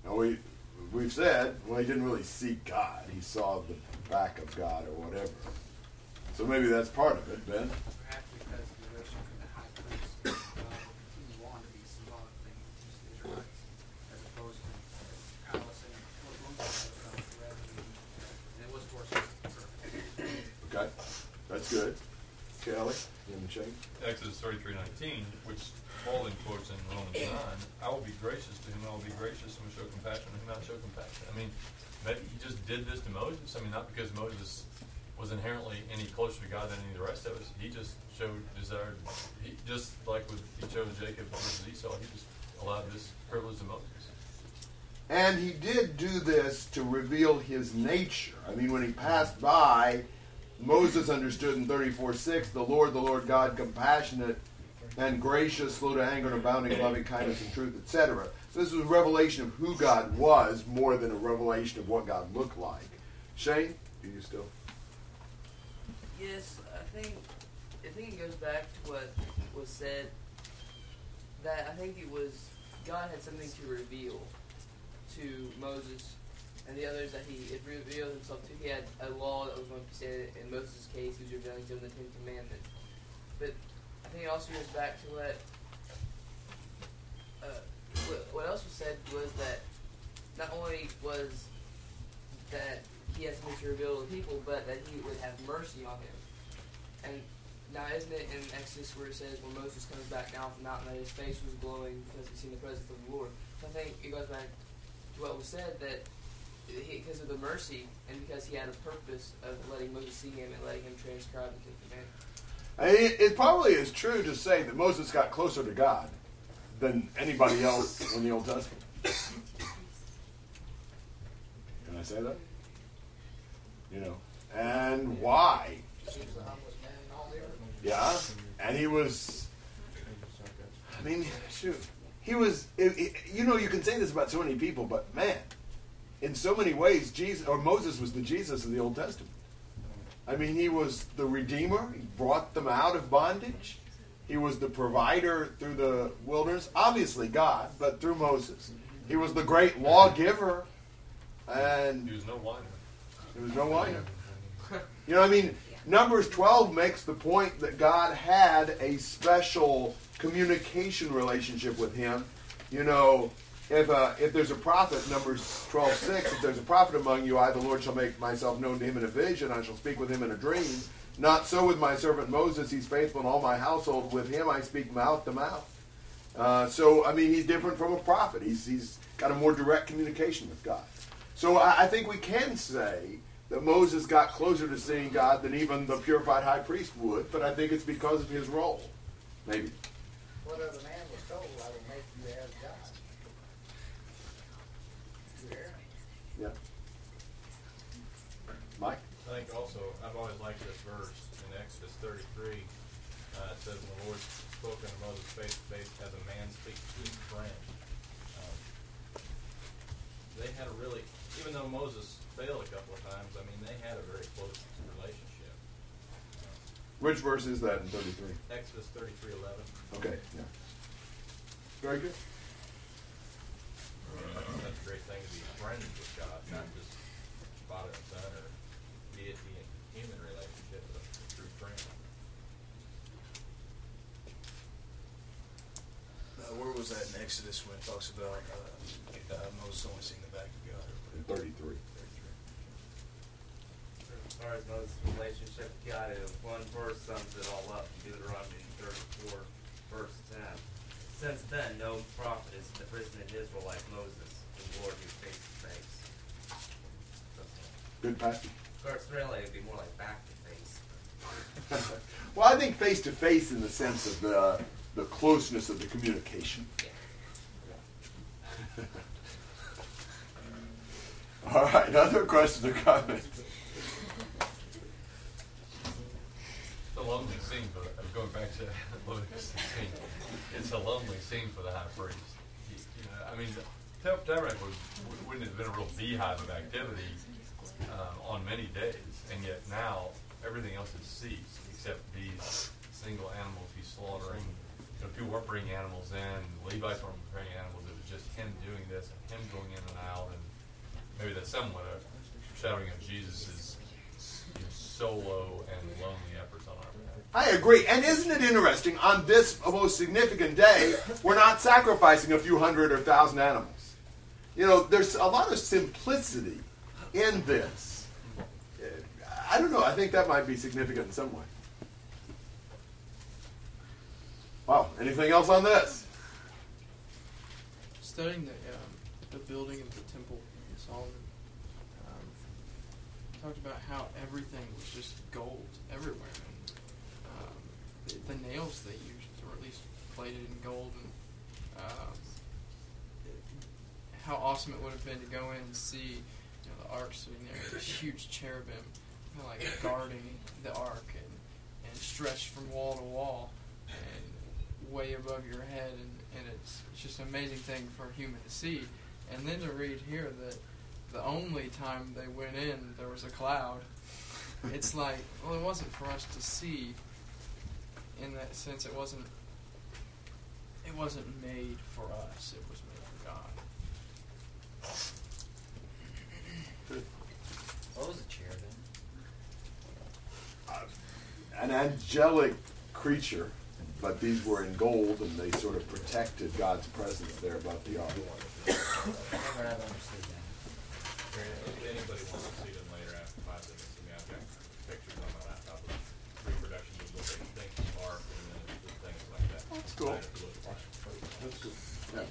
Now 0.04 0.14
we 0.16 0.38
we've 0.92 1.12
said 1.12 1.54
well 1.66 1.78
he 1.80 1.86
didn't 1.86 2.04
really 2.04 2.22
see 2.22 2.58
God; 2.64 3.04
he 3.12 3.20
saw 3.20 3.60
the 3.60 3.74
back 4.10 4.38
of 4.38 4.54
God 4.56 4.84
or 4.86 5.06
whatever. 5.06 5.30
So 6.34 6.44
maybe 6.46 6.66
that's 6.66 6.88
part 6.88 7.12
of 7.16 7.28
it, 7.30 7.44
Ben. 7.46 7.70
Perhaps 8.08 8.26
because 8.32 8.66
the 8.80 8.88
relationship 8.96 9.26
with 9.28 9.40
the 9.44 9.50
high 9.54 9.70
priest 9.76 10.08
uh, 10.24 10.32
will 10.56 10.72
continue 10.72 11.60
to 11.60 11.68
be 11.70 11.84
symbolic 11.84 12.34
thing 12.42 12.56
to 12.80 12.86
Israelites, 13.12 13.60
as 14.14 14.20
opposed 14.24 14.56
to 14.56 14.68
Alice 15.52 15.78
saying, 15.84 16.00
well, 16.24 16.36
Moses 16.48 16.80
has 16.80 16.96
done 17.04 17.14
it 17.20 17.28
forever, 17.28 17.60
and 18.56 18.64
it 18.64 18.70
was 18.72 18.84
for 18.88 19.04
a 19.04 19.06
specific 19.06 19.42
purpose. 19.52 20.00
Okay, 20.72 20.88
that's 21.50 21.68
good. 21.70 21.92
Kelly, 22.64 22.96
Shane. 23.51 23.74
Exodus 24.07 24.38
thirty-three 24.40 24.74
nineteen, 24.74 25.26
which 25.44 25.74
Paul 26.07 26.24
then 26.24 26.32
quotes 26.46 26.70
in 26.70 26.76
Romans 26.94 27.18
nine, 27.18 27.61
I 27.82 27.88
will 27.90 28.01
be 28.01 28.14
gracious 28.22 28.57
to 28.62 28.70
whom 28.72 28.88
I 28.88 28.90
will 28.94 29.05
be 29.05 29.12
gracious 29.18 29.59
and 29.59 29.66
will 29.66 29.74
show 29.74 29.90
compassion 29.90 30.24
to 30.30 30.38
whom 30.38 30.51
I 30.51 30.57
will 30.57 30.66
show 30.66 30.78
compassion. 30.78 31.26
I 31.26 31.36
mean, 31.36 31.51
maybe 32.07 32.20
he 32.30 32.38
just 32.38 32.64
did 32.66 32.86
this 32.86 33.01
to 33.01 33.11
Moses. 33.11 33.57
I 33.59 33.61
mean, 33.61 33.70
not 33.74 33.90
because 33.92 34.14
Moses 34.14 34.64
was 35.18 35.32
inherently 35.32 35.76
any 35.92 36.05
closer 36.05 36.40
to 36.40 36.48
God 36.48 36.70
than 36.70 36.78
any 36.80 36.92
of 36.94 36.98
the 37.03 37.05
rest 37.05 37.26
of 37.26 37.36
us. 37.36 37.51
He 37.59 37.68
just 37.68 37.94
showed 38.16 38.40
desire. 38.59 38.94
He 39.42 39.53
just 39.66 39.92
like 40.07 40.30
with 40.30 40.40
he 40.61 40.66
chose 40.72 40.88
Jacob 40.98 41.28
versus 41.28 41.66
Esau. 41.68 41.92
He 42.01 42.07
just 42.12 42.24
allowed 42.62 42.90
this 42.92 43.11
privilege 43.28 43.59
to 43.59 43.64
Moses. 43.64 43.84
And 45.11 45.38
he 45.40 45.51
did 45.51 45.96
do 45.96 46.20
this 46.20 46.66
to 46.66 46.84
reveal 46.84 47.40
his 47.40 47.74
nature. 47.74 48.36
I 48.48 48.55
mean, 48.55 48.70
when 48.72 48.86
he 48.86 48.92
passed 48.92 49.40
by, 49.40 50.05
Moses 50.61 51.08
understood 51.08 51.56
in 51.56 51.66
34 51.66 52.14
6, 52.14 52.50
the 52.50 52.62
Lord, 52.62 52.92
the 52.92 53.00
Lord 53.00 53.26
God, 53.26 53.56
compassionate 53.56 54.38
and 54.98 55.20
gracious, 55.20 55.76
slow 55.76 55.94
to 55.94 56.04
anger, 56.04 56.28
and 56.28 56.36
abounding 56.36 56.72
in 56.72 56.80
loving 56.80 57.04
kindness 57.04 57.40
and 57.40 57.52
truth, 57.52 57.74
etc. 57.82 58.28
So 58.52 58.61
this 58.61 58.72
was 58.72 58.82
a 58.82 58.88
revelation 58.88 59.44
of 59.44 59.50
who 59.54 59.76
God 59.76 60.16
was 60.18 60.64
more 60.66 60.96
than 60.96 61.11
a 61.11 61.14
revelation 61.14 61.80
of 61.80 61.88
what 61.88 62.06
God 62.06 62.34
looked 62.34 62.58
like. 62.58 62.82
Shane, 63.36 63.74
do 64.02 64.08
you 64.08 64.20
still? 64.20 64.46
Yes, 66.20 66.61
I 66.74 67.00
think 67.00 67.14
I 67.84 67.88
think 67.88 68.14
it 68.14 68.18
goes 68.18 68.34
back 68.34 68.66
to 68.84 68.90
what 68.90 69.11
was 69.54 69.68
said 69.68 70.08
that 71.42 71.68
I 71.72 71.76
think 71.76 71.96
it 71.98 72.11
was 72.11 72.48
God 72.84 73.11
had 73.11 73.22
something 73.22 73.48
to 73.48 73.66
reveal 73.66 74.20
to 75.16 75.50
Moses 75.58 76.14
and 76.70 76.78
the 76.78 76.86
others 76.86 77.10
that 77.10 77.22
he 77.26 77.42
revealed 77.66 78.14
himself 78.14 78.46
to. 78.46 78.54
He 78.62 78.70
had 78.70 78.84
a 79.02 79.10
law 79.18 79.46
that 79.46 79.58
was 79.58 79.66
going 79.66 79.82
to 79.82 79.90
be 79.90 79.94
said 79.94 80.30
in 80.38 80.50
Moses' 80.50 80.86
case, 80.94 81.18
he 81.18 81.26
was 81.26 81.32
revealing 81.34 81.66
to 81.66 81.72
him 81.74 81.80
the 81.82 81.90
Ten 81.90 82.06
Commandments. 82.22 82.70
But 83.42 83.54
I 84.06 84.08
think 84.14 84.24
it 84.24 84.30
also 84.30 84.54
goes 84.54 84.70
back 84.70 85.02
to 85.02 85.06
what 85.10 85.36
uh, 87.42 87.58
what, 88.32 88.46
else 88.46 88.62
was 88.62 88.72
said 88.72 88.96
was 89.12 89.32
that 89.32 89.66
not 90.38 90.54
only 90.54 90.86
was 91.02 91.50
that 92.54 92.86
he 93.18 93.26
something 93.26 93.58
to 93.58 93.68
reveal 93.74 93.96
to 93.96 94.06
the 94.06 94.14
people, 94.14 94.40
but 94.46 94.66
that 94.68 94.78
he 94.86 95.00
would 95.02 95.18
have 95.18 95.34
mercy 95.46 95.82
on 95.82 95.98
him. 95.98 96.18
And 97.02 97.14
now, 97.74 97.86
isn't 97.90 98.12
it 98.12 98.28
in 98.30 98.42
Exodus 98.54 98.94
where 98.96 99.08
it 99.08 99.14
says 99.14 99.42
when 99.42 99.54
Moses 99.58 99.86
comes 99.86 100.04
back 100.06 100.32
down 100.32 100.52
from 100.54 100.62
the 100.62 100.68
mountain 100.70 100.92
that 100.92 100.98
his 101.00 101.10
face 101.10 101.40
was 101.42 101.54
glowing 101.58 101.98
because 102.06 102.30
he's 102.30 102.38
seen 102.38 102.50
the 102.52 102.62
presence 102.62 102.86
of 102.86 102.96
the 103.06 103.16
Lord? 103.16 103.30
So 103.60 103.66
I 103.66 103.70
think 103.70 103.98
it 104.04 104.12
goes 104.12 104.26
back 104.26 104.46
to 104.46 105.22
what 105.22 105.36
was 105.36 105.46
said 105.46 105.80
that 105.80 106.06
because 106.88 107.20
of 107.20 107.28
the 107.28 107.38
mercy 107.38 107.86
and 108.08 108.26
because 108.26 108.46
he 108.46 108.56
had 108.56 108.68
a 108.68 108.88
purpose 108.88 109.32
of 109.42 109.56
letting 109.70 109.92
Moses 109.92 110.14
see 110.14 110.30
him 110.30 110.52
and 110.52 110.64
letting 110.64 110.82
him 110.82 110.94
transcribe 111.02 111.50
the 111.52 111.60
Ten 111.64 111.74
Commandments. 111.88 113.20
It, 113.20 113.20
it 113.20 113.36
probably 113.36 113.72
is 113.72 113.92
true 113.92 114.22
to 114.22 114.34
say 114.34 114.62
that 114.62 114.76
Moses 114.76 115.10
got 115.10 115.30
closer 115.30 115.62
to 115.62 115.70
God 115.70 116.08
than 116.78 117.08
anybody 117.18 117.62
else 117.62 118.14
in 118.14 118.24
the 118.24 118.30
Old 118.30 118.46
Testament. 118.46 118.82
Can 121.86 121.98
I 121.98 122.02
say 122.02 122.22
that? 122.22 122.36
You 123.92 124.00
know, 124.00 124.16
and 124.54 125.20
why? 125.20 125.76
Yeah, 127.82 128.16
and 128.60 128.76
he 128.76 128.86
was. 128.86 129.48
I 130.98 131.02
mean, 131.02 131.26
shoot, 131.50 131.76
he 132.20 132.34
was. 132.34 132.66
You 132.78 133.44
know, 133.44 133.56
you 133.56 133.68
can 133.68 133.82
say 133.82 133.98
this 133.98 134.12
about 134.12 134.30
so 134.30 134.38
many 134.42 134.54
people, 134.54 134.84
but 134.84 135.12
man, 135.14 135.36
in 136.22 136.34
so 136.34 136.54
many 136.54 136.74
ways, 136.74 137.10
Jesus 137.10 137.46
or 137.46 137.58
Moses 137.58 138.00
was 138.00 138.12
the 138.12 138.20
Jesus 138.20 138.64
of 138.64 138.72
the 138.72 138.78
Old 138.78 138.96
Testament. 138.96 139.30
I 140.28 140.36
mean, 140.36 140.54
he 140.54 140.68
was 140.68 141.04
the 141.16 141.26
redeemer. 141.26 141.92
He 141.94 142.02
brought 142.16 142.54
them 142.54 142.68
out 142.68 142.94
of 142.94 143.10
bondage. 143.10 143.78
He 144.28 144.36
was 144.36 144.58
the 144.60 144.68
provider 144.68 145.54
through 145.58 145.74
the 145.74 146.12
wilderness. 146.24 146.70
Obviously, 146.74 147.26
God, 147.26 147.70
but 147.78 148.00
through 148.00 148.14
Moses. 148.14 148.70
He 149.08 149.16
was 149.16 149.34
the 149.34 149.42
great 149.42 149.80
lawgiver, 149.80 150.66
and 151.48 152.08
He 152.08 152.14
was 152.14 152.26
no 152.26 152.36
whiner. 152.36 152.64
there 153.34 153.42
was 153.42 153.54
no 153.54 153.66
whiner. 153.66 154.04
You 155.08 155.16
know, 155.16 155.22
I 155.22 155.28
mean, 155.28 155.56
Numbers 155.84 156.28
12 156.28 156.72
makes 156.72 157.02
the 157.02 157.14
point 157.14 157.58
that 157.58 157.76
God 157.76 158.16
had 158.16 158.76
a 158.78 158.98
special 158.98 159.96
communication 160.18 161.12
relationship 161.12 161.76
with 161.76 161.96
him. 161.96 162.24
You 162.70 162.84
know, 162.84 163.32
if, 163.70 163.88
uh, 163.88 164.12
if 164.20 164.32
there's 164.32 164.50
a 164.50 164.56
prophet, 164.56 165.08
Numbers 165.10 165.66
12 165.70 165.92
6, 165.92 166.32
if 166.32 166.42
there's 166.42 166.58
a 166.58 166.62
prophet 166.62 166.96
among 166.96 167.24
you, 167.24 167.38
I, 167.38 167.52
the 167.52 167.60
Lord, 167.60 167.82
shall 167.82 167.94
make 167.94 168.18
myself 168.20 168.60
known 168.60 168.78
to 168.78 168.84
him 168.84 168.96
in 168.96 169.04
a 169.04 169.08
vision. 169.08 169.50
I 169.50 169.62
shall 169.62 169.76
speak 169.76 169.98
with 169.98 170.10
him 170.10 170.22
in 170.22 170.30
a 170.32 170.36
dream. 170.36 170.80
Not 171.18 171.46
so 171.46 171.66
with 171.66 171.78
my 171.78 171.96
servant 171.96 172.28
Moses. 172.28 172.70
He's 172.70 172.86
faithful 172.86 173.20
in 173.20 173.26
all 173.26 173.40
my 173.40 173.56
household. 173.56 174.12
With 174.12 174.28
him 174.28 174.48
I 174.48 174.60
speak 174.60 174.92
mouth 174.92 175.24
to 175.24 175.32
mouth. 175.32 175.66
Uh, 176.36 176.66
so, 176.66 177.04
I 177.04 177.12
mean, 177.12 177.32
he's 177.32 177.46
different 177.46 177.76
from 177.76 177.92
a 177.92 177.98
prophet. 177.98 178.42
He's, 178.42 178.66
he's 178.66 178.98
got 179.18 179.30
a 179.30 179.34
more 179.34 179.52
direct 179.52 179.86
communication 179.86 180.48
with 180.48 180.62
God. 180.62 180.82
So 181.34 181.58
I, 181.58 181.84
I 181.84 181.86
think 181.86 182.08
we 182.08 182.18
can 182.18 182.56
say 182.56 183.18
that 183.50 183.62
Moses 183.64 184.06
got 184.06 184.28
closer 184.28 184.68
to 184.68 184.78
seeing 184.78 185.10
God 185.10 185.42
than 185.42 185.54
even 185.54 185.86
the 185.86 185.96
purified 185.98 186.44
high 186.44 186.60
priest 186.60 186.92
would, 186.98 187.30
but 187.32 187.42
I 187.42 187.54
think 187.54 187.72
it's 187.72 187.84
because 187.84 188.22
of 188.22 188.30
his 188.30 188.48
role. 188.48 188.80
Maybe. 189.46 189.70
What 190.44 190.58
man 190.58 190.68
was 191.12 191.22
told, 191.28 191.46
I 191.62 191.68
will 191.68 191.84
make 191.88 192.04
you 192.18 192.28
as 192.28 192.50
God? 192.62 192.90
You 195.42 195.48
hear? 195.48 195.72
Yeah. 196.40 196.48
Mike? 198.80 198.98
I 199.30 199.38
think 199.38 199.54
also, 199.54 199.80
I've 200.04 200.16
always 200.16 200.38
liked 200.40 200.60
this 200.60 200.76
verse 200.82 201.12
in 201.48 201.60
Exodus 201.60 201.92
33. 202.02 202.48
Uh, 203.36 203.52
it 203.52 203.62
says, 203.62 203.76
"When 203.76 204.10
the 204.61 204.68
Lord 204.68 204.78
spoke 204.78 204.80
unto 204.84 204.98
Moses 205.06 205.24
face 205.32 205.54
to 205.54 205.64
face 205.74 205.90
as 206.04 206.12
a 206.12 206.22
man 206.28 206.46
speaks 206.50 206.80
to 206.80 207.00
his 207.04 207.16
friend." 207.32 207.58
Um, 208.40 208.56
they 210.40 210.50
had 210.56 210.68
a 210.68 210.74
really, 210.80 211.02
even 211.40 211.52
though 211.52 211.68
Moses 211.68 212.16
failed 212.36 212.64
a 212.64 212.70
couple 212.72 212.94
of 212.94 213.02
times, 213.08 213.36
I 213.36 213.44
mean, 213.48 213.61
they 213.64 213.76
had 213.86 213.98
a 213.98 214.04
very 214.08 214.24
close 214.36 214.56
relationship. 214.96 215.54
Which 217.00 217.18
verse 217.18 217.46
is 217.46 217.61
that 217.61 217.80
in 217.80 217.88
33? 217.88 218.34
Exodus 218.52 218.86
33:11. 218.96 219.64
Okay, 219.96 220.18
yeah. 220.36 220.42
Very 221.82 221.98
good. 222.00 222.12
That's 224.20 224.80
a 224.80 224.88
great 224.88 225.00
thing 225.08 225.16
to 225.16 225.30
be 225.32 225.40
friends 225.56 225.80
with 225.96 226.12
God, 226.18 226.40
not 226.52 226.66
just 226.76 226.92
father 227.68 227.88
and 227.88 228.04
son 228.12 228.30
or 228.36 228.44
deity 229.16 229.54
and 229.56 229.68
human 229.96 230.18
relationship, 230.20 230.82
but 230.92 231.00
a 231.00 231.34
true 231.34 231.48
friend. 231.56 231.80
Uh, 236.39 236.39
where 236.59 236.72
was 236.74 236.90
that 236.90 237.07
in 237.14 237.22
Exodus 237.22 237.62
when 237.66 237.78
it 237.78 237.84
talks 237.86 238.11
about 238.11 238.42
uh, 238.51 239.34
uh, 239.34 239.46
Moses 239.62 239.86
only 239.86 240.03
seeing 240.03 240.18
the 240.26 240.34
back 240.34 240.51
of 240.51 240.62
God? 240.66 240.82
In 241.14 241.22
33. 241.22 241.78
As 244.26 244.34
far 244.34 244.55
as 244.59 244.64
Moses' 244.66 244.98
relationship 245.14 245.70
with 245.70 245.84
God, 245.86 246.16
one 246.42 246.64
verse 246.74 246.98
sums 247.07 247.30
it 247.38 247.46
all 247.55 247.76
up 247.76 247.86
in 248.03 248.11
Deuteronomy 248.11 248.64
34, 248.82 249.38
verse 249.94 250.16
10. 250.32 250.40
Since 251.20 251.42
then, 251.53 251.78
no 251.78 252.01
prophet 252.16 252.57
has 252.57 252.66
risen 252.90 253.20
in 253.20 253.28
Israel 253.30 253.62
like 253.68 253.82
Moses, 253.92 254.30
the 254.57 254.64
Lord 254.82 254.94
who 254.96 255.07
face 255.22 255.36
to 255.36 255.53
face. 255.68 255.94
Good 258.03 258.18
passage. 258.18 258.51
Of 258.51 258.90
course, 258.90 259.07
really, 259.12 259.44
it'd 259.44 259.53
be 259.53 259.61
more 259.68 259.76
like 259.76 259.92
back 259.98 260.24
to 260.24 260.34
face. 260.48 260.80
well, 262.34 262.48
I 262.48 262.57
think 262.57 262.76
face 262.76 263.03
to 263.03 263.12
face 263.12 263.53
in 263.53 263.61
the 263.61 263.68
sense 263.68 264.07
of 264.07 264.20
the 264.22 264.59
the 264.95 265.05
closeness 265.05 265.68
of 265.68 265.80
the 265.80 265.86
communication. 265.86 266.66
All 271.53 271.64
right, 271.64 271.95
other 271.95 272.24
questions 272.24 272.64
or 272.64 272.72
comments? 272.72 273.28
It's 276.86 276.97
a 276.97 277.03
lonely 277.03 277.38
scene 277.41 277.62
for 277.74 277.80
the, 277.80 277.91
going 278.14 278.30
back 278.30 278.53
to 278.59 278.64
Leviticus 279.09 279.55
16. 279.57 279.88
It's 280.57 280.72
a 280.72 280.78
lonely 280.78 281.16
scene 281.18 281.49
for 281.57 281.62
the 281.62 281.70
high 281.70 281.86
priest. 281.97 282.18
He, 282.68 282.76
you 283.01 283.07
know, 283.07 283.32
I 283.32 283.36
mean, 283.38 283.49
the 283.55 283.62
tabernacle 284.26 284.66
would, 284.66 285.28
wouldn't 285.28 285.47
have 285.47 285.57
been 285.57 285.66
a 285.66 285.70
real 285.70 285.88
beehive 285.97 286.41
of 286.41 286.51
activity 286.51 287.03
uh, 287.93 288.28
on 288.28 288.45
many 288.45 288.68
days, 288.74 288.95
and 289.32 289.43
yet 289.45 289.62
now 289.70 290.09
everything 290.47 290.74
else 290.74 290.93
has 290.93 291.07
ceased 291.07 291.61
except 291.72 292.01
these 292.14 292.70
single 292.93 293.30
animals 293.38 293.68
he's 293.76 293.86
slaughtering. 293.86 294.43
You 295.01 295.07
know, 295.07 295.12
people 295.16 295.32
weren't 295.32 295.46
bringing 295.46 295.72
animals 295.72 296.12
in. 296.12 296.40
Levites 296.64 297.03
weren't 297.03 297.16
bringing 297.32 297.53
animals. 297.59 297.84
It 297.88 297.96
was 297.96 298.11
just 298.11 298.28
him 298.36 298.53
doing 298.66 298.84
this 298.90 299.09
and 299.09 299.40
him 299.40 299.48
going 299.53 299.72
in 299.72 299.78
and 299.78 299.98
out, 300.14 300.28
and 300.28 300.40
maybe 301.18 301.32
that's 301.32 301.48
somewhat 301.48 301.84
a 301.88 302.59
shadowing 302.61 302.88
of 302.88 303.01
Jesus' 303.01 303.76
solo 304.70 305.64
and 305.72 306.01
lonely 306.01 306.36
efforts 306.38 306.68
on 306.68 306.76
our 306.76 306.84
behalf. 307.32 307.53
I 307.53 307.57
agree. 307.57 307.86
And 307.86 308.05
isn't 308.05 308.30
it 308.30 308.42
interesting? 308.42 308.98
On 308.98 309.24
this 309.24 309.59
most 309.64 309.96
significant 309.96 310.57
day, 310.57 310.94
we're 311.22 311.36
not 311.36 311.61
sacrificing 311.61 312.32
a 312.32 312.38
few 312.38 312.59
hundred 312.59 312.92
or 312.92 312.98
thousand 312.98 313.38
animals. 313.38 313.94
You 314.57 314.66
know, 314.66 314.82
there's 314.82 315.14
a 315.14 315.24
lot 315.24 315.51
of 315.51 315.59
simplicity 315.59 316.59
in 317.14 317.42
this. 317.46 318.07
I 319.51 319.59
don't 319.59 319.72
know. 319.72 319.82
I 319.82 319.92
think 319.92 320.12
that 320.12 320.28
might 320.28 320.46
be 320.46 320.57
significant 320.57 321.07
in 321.07 321.12
some 321.12 321.32
way. 321.32 321.42
Wow. 324.70 324.86
Anything 325.00 325.32
else 325.32 325.48
on 325.48 325.64
this? 325.64 326.06
Studying 328.02 328.44
the 328.44 328.52
um, 328.52 328.92
the 329.32 329.38
building 329.38 329.80
of 329.80 329.90
the 329.96 330.12
temple 330.12 330.38
in 330.70 330.78
Solomon, 330.78 331.10
um, 332.06 333.42
talked 333.42 333.58
about 333.58 333.78
how 333.88 334.06
everything 334.22 334.62
was 334.76 334.88
just 334.94 335.14
gold 335.32 335.66
everywhere. 335.92 336.22
And, 336.46 336.72
um, 337.40 337.56
the, 338.06 338.32
the 338.32 338.48
nails 338.48 338.82
they 338.82 338.92
used 338.92 339.44
were 339.44 339.56
at 339.58 339.62
least 339.64 339.80
plated 340.14 340.38
in 340.38 340.56
gold, 340.62 340.92
and 341.02 341.10
it, 343.26 343.34
how 344.24 344.36
awesome 344.36 344.72
it 344.74 344.80
would 344.84 344.92
have 344.92 345.04
been 345.04 345.18
to 345.18 345.26
go 345.36 345.50
in 345.50 345.56
and 345.56 345.74
see 345.74 345.98
you 345.98 346.70
know, 346.70 346.84
the 346.84 346.90
ark 346.94 347.12
sitting 347.12 347.40
there, 347.52 347.60
this 347.72 347.88
huge 347.88 348.30
cherubim, 348.30 348.86
kind 349.34 349.40
of 349.40 349.46
like 349.46 349.82
guarding 349.82 350.38
the 350.62 350.72
ark, 350.74 351.12
and 351.12 351.90
and 351.90 351.96
stretched 352.00 352.50
from 352.50 352.70
wall 352.70 352.94
to 352.94 353.02
wall, 353.02 353.50
way 354.91 355.14
above 355.14 355.47
your 355.47 355.62
head, 355.62 355.93
and, 355.93 356.11
and 356.38 356.47
it's, 356.55 356.82
it's 356.93 357.03
just 357.03 357.18
an 357.20 357.28
amazing 357.28 357.59
thing 357.59 357.86
for 357.97 358.09
a 358.09 358.12
human 358.12 358.41
to 358.43 358.51
see. 358.51 358.82
And 359.32 359.47
then 359.47 359.61
to 359.61 359.70
read 359.72 360.01
here 360.11 360.32
that 360.45 360.57
the 361.12 361.24
only 361.24 361.68
time 361.68 362.14
they 362.16 362.26
went 362.28 362.57
in, 362.57 362.95
there 362.99 363.09
was 363.09 363.24
a 363.24 363.30
cloud. 363.30 363.80
It's 364.74 364.95
like, 364.95 365.16
well, 365.43 365.55
it 365.55 365.62
wasn't 365.62 365.91
for 365.91 366.05
us 366.09 366.26
to 366.36 366.43
see. 366.43 366.95
In 368.22 368.34
that 368.34 368.55
sense, 368.55 368.84
it 368.84 368.95
wasn't. 368.95 369.24
It 370.86 370.95
wasn't 370.95 371.24
made 371.43 371.78
for 371.93 372.05
us. 372.12 372.53
It 372.55 372.62
was 372.68 372.82
made 372.82 373.03
for 373.09 373.24
God. 373.26 373.51
What 377.95 378.09
was 378.09 378.20
a 378.20 378.24
cherubim? 378.28 378.76
An 381.59 381.70
angelic 381.70 382.53
creature, 382.93 383.51
but 384.01 384.20
these 384.20 384.44
were 384.44 384.64
in 384.64 384.74
gold, 384.74 385.20
and 385.20 385.30
they 385.36 385.51
sort 385.59 385.76
of 385.76 385.86
protected 385.88 386.57
God's 386.57 386.86
presence 386.88 387.34
there 387.36 387.57
above 387.57 387.82
the 387.84 388.01
ark. 388.01 388.12
Never 388.66 389.68
have 389.68 389.80
understood 389.80 390.24
that. 390.28 390.40
If 391.30 391.78
anybody 391.84 392.24
wants 392.32 392.48
to 392.48 392.55
see 392.64 392.72
them 392.74 392.88
later 392.90 393.14
after 393.16 393.40
five 393.46 393.62
minutes, 393.68 393.92
I 393.94 394.03
mean, 394.03 394.14
I've 394.18 394.28
got 394.28 394.42
pictures 394.88 395.14
on 395.20 395.30
my 395.36 395.42
laptop 395.53 395.78
of 395.84 395.94
reproductions 396.48 397.07
of 397.07 397.22
what 397.22 397.55
they 397.55 397.68
think 397.70 397.92
are, 398.03 398.18
and 398.18 398.44
then 398.51 398.64
things 399.05 399.24
like 399.30 399.46
that. 399.53 399.62
That's 399.70 399.94
cool. 399.94 400.16
Excited 400.16 400.34
to 400.34 400.42
look 400.48 400.59
at 400.64 400.80
it. 400.80 400.90
That's 401.40 401.59
good. 401.61 401.76
Yeah. 402.16 402.26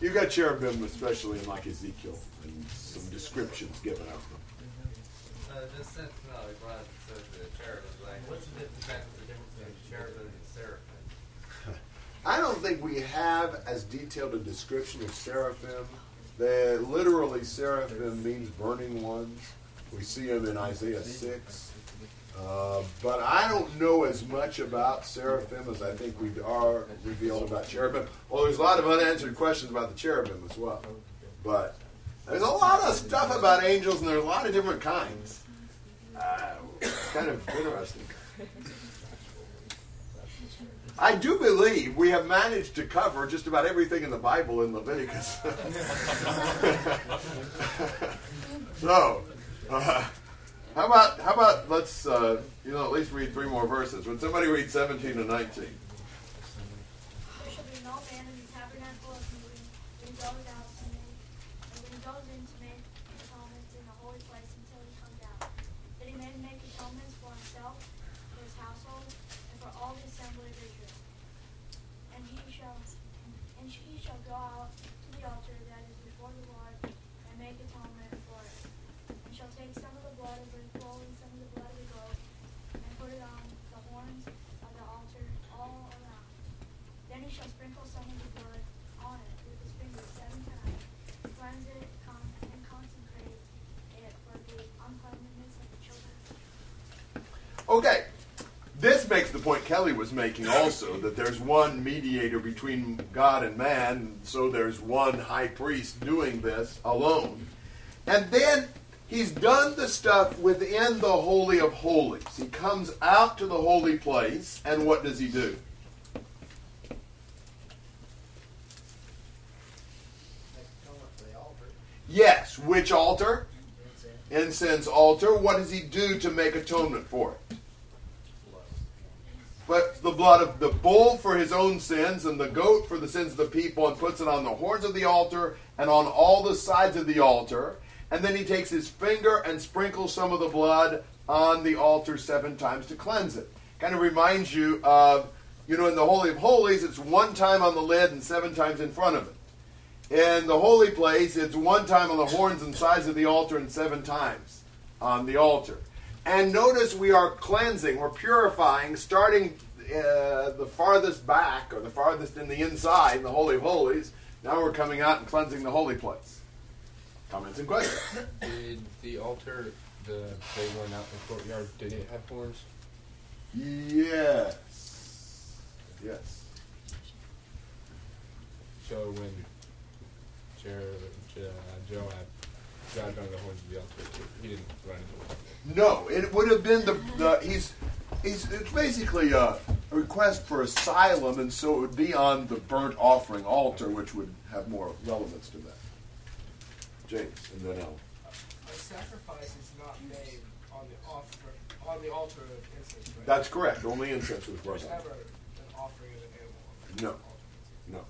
You 0.00 0.10
got 0.12 0.30
cherubim, 0.30 0.84
especially 0.84 1.38
in 1.40 1.46
like 1.48 1.66
Ezekiel, 1.66 2.18
and 2.44 2.54
some 2.70 3.08
descriptions 3.10 3.80
given 3.80 4.06
of 4.12 4.22
them. 4.28 4.42
Uh, 5.50 5.66
just 5.78 5.94
since, 5.94 6.10
no, 6.26 6.34
we 6.46 6.54
brought 6.60 6.82
up 6.82 6.88
the 7.10 7.46
cherubim, 7.56 7.94
like, 8.02 8.20
what's 8.26 8.46
the 8.52 8.66
difference, 8.66 9.06
the 9.18 9.26
difference 9.30 9.54
between 9.54 9.74
cherubim 9.86 10.26
and 10.26 10.46
seraphim? 10.50 10.92
I 12.26 12.38
don't 12.38 12.58
think 12.58 12.82
we 12.82 13.00
have 13.00 13.62
as 13.66 13.84
detailed 13.84 14.34
a 14.34 14.38
description 14.38 15.02
of 15.02 15.14
seraphim. 15.14 15.86
The 16.38 16.84
literally 16.88 17.44
seraphim 17.44 18.22
means 18.24 18.48
burning 18.50 19.02
ones. 19.02 19.52
We 19.92 20.02
see 20.02 20.26
them 20.26 20.46
in 20.46 20.56
Isaiah 20.56 21.02
six. 21.02 21.70
Uh, 22.36 22.82
but 23.02 23.20
I 23.20 23.46
don't 23.48 23.78
know 23.78 24.04
as 24.04 24.26
much 24.26 24.58
about 24.58 25.06
seraphim 25.06 25.68
as 25.70 25.82
I 25.82 25.94
think 25.94 26.20
we 26.20 26.30
are 26.42 26.86
revealed 27.04 27.44
about 27.44 27.68
cherubim. 27.68 28.08
Well, 28.28 28.44
there's 28.44 28.58
a 28.58 28.62
lot 28.62 28.78
of 28.80 28.88
unanswered 28.88 29.36
questions 29.36 29.70
about 29.70 29.90
the 29.90 29.94
cherubim 29.94 30.42
as 30.50 30.58
well. 30.58 30.82
But 31.44 31.76
there's 32.26 32.42
a 32.42 32.46
lot 32.46 32.80
of 32.82 32.94
stuff 32.94 33.36
about 33.36 33.62
angels, 33.62 34.00
and 34.00 34.08
there 34.08 34.16
are 34.16 34.20
a 34.20 34.24
lot 34.24 34.46
of 34.46 34.52
different 34.52 34.80
kinds. 34.80 35.42
Uh, 36.16 36.54
kind 37.12 37.28
of 37.28 37.48
interesting. 37.50 38.02
I 40.98 41.14
do 41.16 41.38
believe 41.38 41.96
we 41.96 42.10
have 42.10 42.26
managed 42.26 42.74
to 42.76 42.84
cover 42.84 43.26
just 43.26 43.46
about 43.46 43.66
everything 43.66 44.04
in 44.04 44.10
the 44.10 44.18
Bible 44.18 44.62
in 44.62 44.72
Leviticus. 44.72 45.38
so, 48.76 49.22
uh, 49.70 50.04
how 50.74 50.86
about 50.86 51.20
how 51.20 51.32
about 51.32 51.68
let's 51.68 52.06
uh, 52.06 52.40
you 52.64 52.72
know 52.72 52.84
at 52.84 52.92
least 52.92 53.12
read 53.12 53.32
three 53.32 53.48
more 53.48 53.66
verses. 53.66 54.06
Would 54.06 54.20
somebody 54.20 54.46
read 54.46 54.70
seventeen 54.70 55.18
and 55.18 55.28
nineteen? 55.28 55.74
There 57.42 57.50
shall 57.50 57.64
be 57.64 57.78
no 57.82 57.94
man 58.10 58.24
in 58.30 58.36
the 58.38 58.46
tabernacle 58.54 59.12
of 59.18 59.24
meeting 59.34 59.66
when 59.98 60.08
he 60.10 60.14
goes 60.14 60.46
out 60.50 60.68
to 60.78 60.84
make, 60.94 61.18
and 61.74 61.78
when 61.82 61.90
he 61.90 61.98
goes 62.06 62.22
in 62.30 62.38
to 62.38 62.54
make 62.62 62.82
atonements 63.18 63.72
in 63.74 63.82
the 63.82 63.96
holy 63.98 64.22
place 64.30 64.46
until 64.62 64.78
he 64.86 64.94
comes 65.02 65.18
out, 65.26 65.50
that 65.98 66.06
he 66.06 66.14
may 66.14 66.30
make 66.38 66.62
atonements 66.74 67.18
for 67.18 67.34
himself, 67.34 67.82
for 68.30 68.46
his 68.46 68.54
household, 68.62 69.10
and 69.10 69.56
for 69.58 69.70
all 69.78 69.94
the 69.98 70.06
assembly 70.06 70.50
of 70.50 70.58
Israel. 70.58 70.90
And 72.18 72.22
he 72.26 72.42
shall, 72.50 72.74
and 73.62 73.70
he 73.70 73.94
shall 74.02 74.18
go 74.26 74.34
out 74.34 74.74
to 74.74 75.06
the 75.14 75.22
altar 75.22 75.54
that 75.70 75.86
is 75.86 75.98
before 76.02 76.34
the 76.34 76.50
Lord, 76.50 76.74
and 76.82 77.34
make 77.38 77.54
atonement 77.62 78.10
for 78.26 78.42
it. 78.42 78.58
And 79.14 79.30
shall 79.34 79.50
take 79.54 79.70
some 79.74 79.90
of 79.94 80.02
the 80.02 80.14
blood 80.18 80.34
of 80.38 80.46
the 80.50 80.62
bull 80.78 80.98
and 81.02 81.14
some 81.18 81.30
of 81.34 81.40
the 81.42 81.50
blood 81.58 81.70
of 81.74 81.78
the 81.82 81.88
goat, 81.90 82.14
and 82.74 82.90
put 83.02 83.10
it 83.10 83.18
on 83.18 83.42
the 83.74 83.82
horns 83.90 84.22
of 84.30 84.70
the 84.78 84.84
altar 84.86 85.26
all 85.50 85.90
around. 85.90 86.26
Then 87.10 87.26
he 87.26 87.30
shall 87.34 87.50
sprinkle 87.50 87.82
some 87.82 88.06
of 88.06 88.14
the 88.14 88.30
blood 88.38 88.62
on 89.02 89.18
it 89.18 89.34
with 89.42 89.58
his 89.58 89.74
fingers 89.74 90.06
seven 90.14 90.38
times, 90.46 90.78
cleanse 91.34 91.66
it 91.66 91.82
con- 92.06 92.30
and 92.46 92.62
consecrate 92.62 93.42
it 93.98 94.14
for 94.22 94.38
the 94.54 94.62
uncleanness 94.86 95.54
of 95.58 95.66
the 95.66 95.78
children. 95.82 96.14
Okay. 97.66 98.06
This 98.80 99.08
makes 99.08 99.30
the 99.30 99.38
point 99.38 99.63
Kelly 99.74 99.92
was 99.92 100.12
making 100.12 100.46
also 100.46 100.96
that 100.98 101.16
there's 101.16 101.40
one 101.40 101.82
mediator 101.82 102.38
between 102.38 103.00
God 103.12 103.42
and 103.42 103.56
man, 103.56 104.20
so 104.22 104.48
there's 104.48 104.80
one 104.80 105.18
high 105.18 105.48
priest 105.48 105.98
doing 105.98 106.40
this 106.42 106.78
alone. 106.84 107.48
And 108.06 108.30
then 108.30 108.68
he's 109.08 109.32
done 109.32 109.74
the 109.74 109.88
stuff 109.88 110.38
within 110.38 111.00
the 111.00 111.10
Holy 111.10 111.58
of 111.58 111.72
Holies. 111.72 112.22
He 112.36 112.46
comes 112.46 112.92
out 113.02 113.36
to 113.38 113.46
the 113.46 113.56
holy 113.56 113.98
place, 113.98 114.62
and 114.64 114.86
what 114.86 115.02
does 115.02 115.18
he 115.18 115.26
do? 115.26 115.56
Yes, 122.08 122.60
which 122.60 122.92
altar? 122.92 123.48
Incense 124.30 124.86
altar. 124.86 125.34
What 125.34 125.56
does 125.56 125.72
he 125.72 125.80
do 125.80 126.20
to 126.20 126.30
make 126.30 126.54
atonement 126.54 127.08
for 127.08 127.32
it? 127.50 127.56
But 129.66 130.02
the 130.02 130.10
blood 130.10 130.42
of 130.42 130.60
the 130.60 130.68
bull 130.68 131.16
for 131.16 131.36
his 131.36 131.52
own 131.52 131.80
sins 131.80 132.26
and 132.26 132.38
the 132.38 132.48
goat 132.48 132.86
for 132.86 132.98
the 132.98 133.08
sins 133.08 133.32
of 133.32 133.38
the 133.38 133.46
people 133.46 133.88
and 133.88 133.98
puts 133.98 134.20
it 134.20 134.28
on 134.28 134.44
the 134.44 134.50
horns 134.50 134.84
of 134.84 134.94
the 134.94 135.04
altar 135.04 135.56
and 135.78 135.88
on 135.88 136.06
all 136.06 136.42
the 136.42 136.54
sides 136.54 136.96
of 136.96 137.06
the 137.06 137.20
altar. 137.20 137.76
And 138.10 138.22
then 138.22 138.36
he 138.36 138.44
takes 138.44 138.68
his 138.68 138.88
finger 138.88 139.38
and 139.38 139.60
sprinkles 139.60 140.12
some 140.12 140.32
of 140.32 140.40
the 140.40 140.48
blood 140.48 141.02
on 141.28 141.64
the 141.64 141.76
altar 141.76 142.18
seven 142.18 142.56
times 142.56 142.86
to 142.86 142.94
cleanse 142.94 143.36
it. 143.36 143.50
Kind 143.78 143.94
of 143.94 144.00
reminds 144.00 144.54
you 144.54 144.80
of, 144.84 145.28
you 145.66 145.78
know, 145.78 145.86
in 145.86 145.96
the 145.96 146.04
Holy 146.04 146.30
of 146.30 146.36
Holies, 146.36 146.84
it's 146.84 146.98
one 146.98 147.32
time 147.32 147.62
on 147.62 147.74
the 147.74 147.82
lid 147.82 148.12
and 148.12 148.22
seven 148.22 148.54
times 148.54 148.80
in 148.80 148.90
front 148.90 149.16
of 149.16 149.26
it. 149.26 149.34
In 150.10 150.46
the 150.46 150.58
holy 150.58 150.90
place, 150.90 151.36
it's 151.36 151.56
one 151.56 151.86
time 151.86 152.10
on 152.10 152.18
the 152.18 152.26
horns 152.26 152.62
and 152.62 152.76
sides 152.76 153.06
of 153.06 153.14
the 153.14 153.24
altar 153.24 153.56
and 153.56 153.70
seven 153.70 154.02
times 154.02 154.62
on 155.00 155.24
the 155.24 155.38
altar. 155.38 155.78
And 156.26 156.52
notice 156.52 156.94
we 156.94 157.10
are 157.10 157.30
cleansing, 157.32 157.98
we're 157.98 158.08
purifying, 158.08 158.96
starting 158.96 159.58
uh, 159.90 160.50
the 160.50 160.66
farthest 160.66 161.26
back 161.26 161.72
or 161.74 161.80
the 161.80 161.90
farthest 161.90 162.36
in 162.38 162.48
the 162.48 162.60
inside, 162.62 163.18
in 163.18 163.22
the 163.22 163.30
Holy 163.30 163.56
of 163.56 163.62
Holies. 163.62 164.12
Now 164.42 164.62
we're 164.62 164.72
coming 164.72 165.00
out 165.00 165.18
and 165.18 165.26
cleansing 165.26 165.62
the 165.62 165.70
holy 165.70 165.96
place. 165.96 166.40
Comments 167.30 167.58
and 167.58 167.68
questions? 167.68 168.26
Did 168.40 168.80
the 169.02 169.18
altar, 169.18 169.72
the 170.06 170.28
big 170.56 170.70
one 170.76 170.92
out 170.92 171.04
in 171.04 171.18
the 171.18 171.26
courtyard, 171.28 171.68
did 171.78 171.92
it 171.92 172.08
have 172.10 172.26
horns? 172.28 172.62
Yes. 173.54 175.56
Yes. 176.04 176.44
So 178.88 179.10
when 179.12 179.44
Jer- 180.62 180.82
Joab 181.90 182.12
got 182.94 183.06
on 183.06 183.14
the 183.14 183.38
horns 183.38 183.60
of 183.60 183.70
the 183.70 183.80
altar, 183.80 184.24
he 184.42 184.48
didn't 184.48 184.66
run 184.86 184.96
into 184.96 185.32
it. 185.32 185.76
No, 185.76 186.08
it 186.08 186.32
would 186.34 186.50
have 186.50 186.62
been 186.62 186.84
the, 186.84 186.92
the 187.16 187.40
he's 187.42 187.72
he's 188.22 188.50
it's 188.52 188.70
basically 188.72 189.32
a, 189.32 189.56
a 189.56 189.58
request 189.90 190.44
for 190.44 190.62
asylum, 190.62 191.38
and 191.40 191.52
so 191.52 191.76
it 191.76 191.80
would 191.80 191.96
be 191.96 192.14
on 192.14 192.46
the 192.46 192.56
burnt 192.56 192.96
offering 192.98 193.44
altar, 193.44 193.88
which 193.88 194.14
would 194.14 194.32
have 194.52 194.68
more 194.68 194.92
relevance 195.06 195.48
to 195.50 195.58
that. 195.58 195.76
James, 197.08 197.50
and 197.52 197.62
then 197.62 197.80
Ellen. 197.80 197.94
A 198.68 198.72
sacrifice 198.72 199.54
is 199.56 199.70
not 199.78 199.96
made 200.08 200.40
on 200.72 200.86
the 200.88 201.10
offer, 201.10 201.48
on 201.86 202.02
the 202.02 202.12
altar 202.12 202.40
of 202.40 202.78
incense, 202.78 203.16
right? 203.16 203.26
That's 203.26 203.48
correct. 203.48 203.84
Only 203.84 204.10
incense 204.10 204.46
was 204.46 204.60
brought 204.60 204.80
There's 204.80 204.90
never 204.90 205.10
an 205.10 205.74
offering 205.78 206.12
of 206.12 207.00
an 207.00 207.06
animal. 207.06 207.16
No, 207.90 207.98
no. 207.98 208.04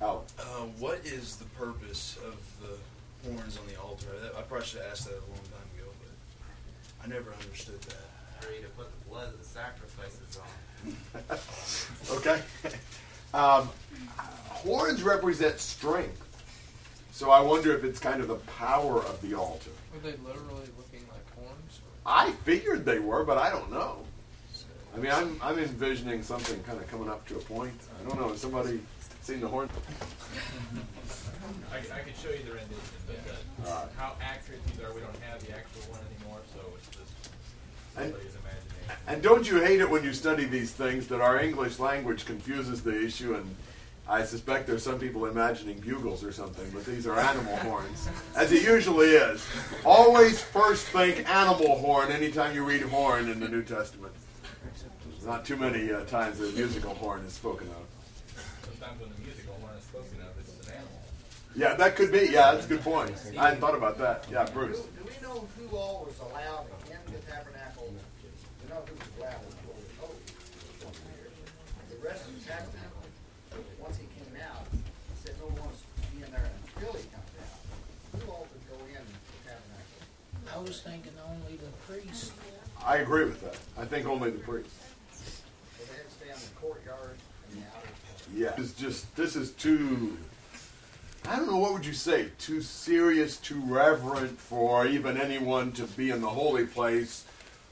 Alan. 0.00 0.24
Uh, 0.38 0.66
what 0.78 1.04
is 1.04 1.36
the 1.36 1.44
purpose 1.44 2.18
of 2.26 2.36
the 2.60 2.76
horns 3.24 3.58
on 3.58 3.66
the 3.66 3.80
altar? 3.80 4.06
I, 4.34 4.38
I 4.38 4.42
probably 4.42 4.66
should 4.66 4.82
have 4.82 4.92
asked 4.92 5.04
that 5.06 5.14
a 5.14 5.28
long 5.30 5.44
time 5.50 5.68
ago, 5.76 5.90
but 6.00 7.04
I 7.04 7.08
never 7.08 7.32
understood 7.32 7.80
that. 7.82 8.46
Ready 8.48 8.62
to 8.62 8.68
put 8.70 8.88
the 8.90 9.08
blood 9.08 9.28
of 9.28 9.38
the 9.38 9.44
sacrifices 9.44 10.38
on. 10.38 11.22
okay. 12.18 12.42
Um, 13.34 13.70
horns 14.48 15.02
represent 15.02 15.58
strength. 15.58 16.18
So 17.12 17.30
I 17.30 17.40
wonder 17.40 17.76
if 17.76 17.84
it's 17.84 18.00
kind 18.00 18.20
of 18.20 18.28
the 18.28 18.36
power 18.36 18.98
of 18.98 19.20
the 19.22 19.34
altar. 19.34 19.70
Were 19.92 20.00
they 20.00 20.16
literally 20.24 20.66
looking 20.76 21.06
like 21.08 21.34
horns? 21.36 21.80
I 22.04 22.32
figured 22.44 22.84
they 22.84 22.98
were, 22.98 23.22
but 23.24 23.38
I 23.38 23.50
don't 23.50 23.70
know. 23.70 23.98
I 24.94 24.98
mean, 24.98 25.12
I'm, 25.12 25.38
I'm 25.42 25.58
envisioning 25.58 26.22
something 26.22 26.62
kind 26.64 26.78
of 26.78 26.90
coming 26.90 27.08
up 27.08 27.26
to 27.28 27.36
a 27.36 27.40
point. 27.40 27.72
I 28.00 28.08
don't 28.08 28.20
know. 28.20 28.28
Has 28.28 28.40
somebody 28.40 28.80
seen 29.22 29.40
the 29.40 29.48
horn? 29.48 29.68
I, 31.72 31.76
I 31.76 31.98
could 32.00 32.16
show 32.22 32.30
you 32.30 32.44
the 32.44 32.52
rendition, 32.52 32.78
but 33.06 33.16
uh, 33.66 33.70
Alright. 33.70 33.88
how 33.96 34.12
accurate 34.20 34.60
these 34.66 34.80
are, 34.84 34.92
we 34.92 35.00
don't 35.00 35.16
have 35.28 35.44
the 35.44 35.52
actual 35.56 35.82
one 35.92 36.00
anymore, 36.16 36.38
so 36.54 36.60
it's 36.76 36.88
just 36.88 37.30
And- 37.96 38.10
somebody's 38.12 38.34
imagination. 38.34 39.02
And 39.06 39.22
don't 39.22 39.48
you 39.48 39.60
hate 39.60 39.80
it 39.80 39.88
when 39.88 40.04
you 40.04 40.12
study 40.12 40.44
these 40.44 40.72
things 40.72 41.06
that 41.08 41.20
our 41.20 41.40
English 41.40 41.78
language 41.78 42.24
confuses 42.26 42.82
the 42.82 43.00
issue 43.04 43.34
and 43.34 43.54
I 44.08 44.24
suspect 44.24 44.66
there's 44.66 44.82
some 44.82 44.98
people 44.98 45.26
imagining 45.26 45.78
bugles 45.78 46.24
or 46.24 46.32
something, 46.32 46.68
but 46.74 46.84
these 46.84 47.06
are 47.06 47.18
animal 47.18 47.56
horns, 47.58 48.08
as 48.36 48.50
it 48.50 48.64
usually 48.64 49.06
is. 49.10 49.46
Always 49.84 50.42
first 50.42 50.86
think 50.86 51.26
animal 51.30 51.78
horn 51.78 52.10
anytime 52.10 52.52
you 52.54 52.64
read 52.64 52.82
horn 52.82 53.28
in 53.28 53.38
the 53.38 53.48
New 53.48 53.62
Testament. 53.62 54.12
There's 55.08 55.24
not 55.24 55.44
too 55.44 55.56
many 55.56 55.92
uh, 55.92 56.04
times 56.04 56.38
that 56.40 56.48
a 56.52 56.52
musical 56.52 56.94
horn 56.94 57.22
is 57.24 57.32
spoken 57.32 57.68
of. 57.68 57.76
Sometimes 58.92 59.08
when 59.08 59.24
the 59.24 59.24
musical 59.24 59.54
horn 59.60 59.76
is 59.76 59.84
spoken 59.84 60.20
of, 60.20 60.36
it's 60.36 60.68
an 60.68 60.74
animal. 60.74 61.00
Yeah, 61.56 61.74
that 61.80 61.96
could 61.96 62.12
be. 62.12 62.28
Yeah, 62.28 62.52
that's 62.52 62.66
a 62.66 62.68
good 62.68 62.82
point. 62.82 63.12
I 63.38 63.48
hadn't 63.48 63.60
thought 63.60 63.74
about 63.76 63.96
that. 63.98 64.26
Yeah, 64.30 64.44
Bruce. 64.52 64.80
Do, 64.80 64.84
do 65.00 65.08
we 65.08 65.16
know 65.24 65.48
who 65.56 65.76
all 65.76 66.04
was 66.04 66.18
allowed 66.20 66.66
in 66.92 67.00
the 67.08 67.20
tabernacle? 67.24 67.88
We 67.88 68.68
know 68.68 68.84
who 68.84 68.92
was 68.92 69.08
allowed 69.16 69.40
in 69.48 69.48
the 69.48 69.64
holy 69.64 69.80
of 69.80 69.96
holies 69.96 70.32
once 70.84 71.00
a 71.00 71.08
year. 71.16 71.32
The 71.88 72.00
rest 72.04 72.28
of 72.28 72.36
the 72.36 72.44
tabernacle, 72.44 73.04
once 73.80 73.96
he 73.96 74.08
came 74.12 74.36
out, 74.44 74.64
he 74.72 74.80
said 75.24 75.40
no 75.40 75.48
one 75.48 75.72
was 75.72 75.80
to 75.80 75.88
be 76.12 76.20
in 76.20 76.28
there 76.32 76.52
until 76.52 76.92
he 76.92 77.08
comes 77.08 77.32
out. 77.40 77.60
Who 78.12 78.28
all 78.28 78.44
could 78.52 78.64
go 78.68 78.76
in 78.92 79.00
the 79.00 79.20
tabernacle? 79.48 80.00
I 80.52 80.58
was 80.60 80.84
thinking 80.84 81.16
only 81.24 81.56
the 81.56 81.72
priest. 81.88 82.32
I 82.84 83.00
agree 83.00 83.24
with 83.24 83.40
that. 83.40 83.56
I 83.80 83.88
think 83.88 84.04
only 84.04 84.36
the 84.36 84.44
priest. 84.44 84.76
So 85.16 85.80
they 85.80 85.96
had 85.96 86.04
to 86.04 86.12
stay 86.12 86.28
in 86.28 86.36
the 86.36 86.52
courtyard 86.60 87.16
and 87.48 87.56
the 87.56 87.64
outer. 87.72 87.88
Yeah. 88.34 88.50
This 88.56 88.66
is 88.66 88.74
just 88.74 89.16
this 89.16 89.36
is 89.36 89.50
too 89.52 90.16
I 91.28 91.36
don't 91.36 91.46
know 91.46 91.58
what 91.58 91.72
would 91.72 91.86
you 91.86 91.92
say, 91.92 92.30
too 92.38 92.60
serious, 92.60 93.36
too 93.36 93.60
reverent 93.64 94.38
for 94.38 94.86
even 94.86 95.16
anyone 95.16 95.70
to 95.72 95.84
be 95.84 96.10
in 96.10 96.20
the 96.20 96.28
holy 96.28 96.66
place 96.66 97.24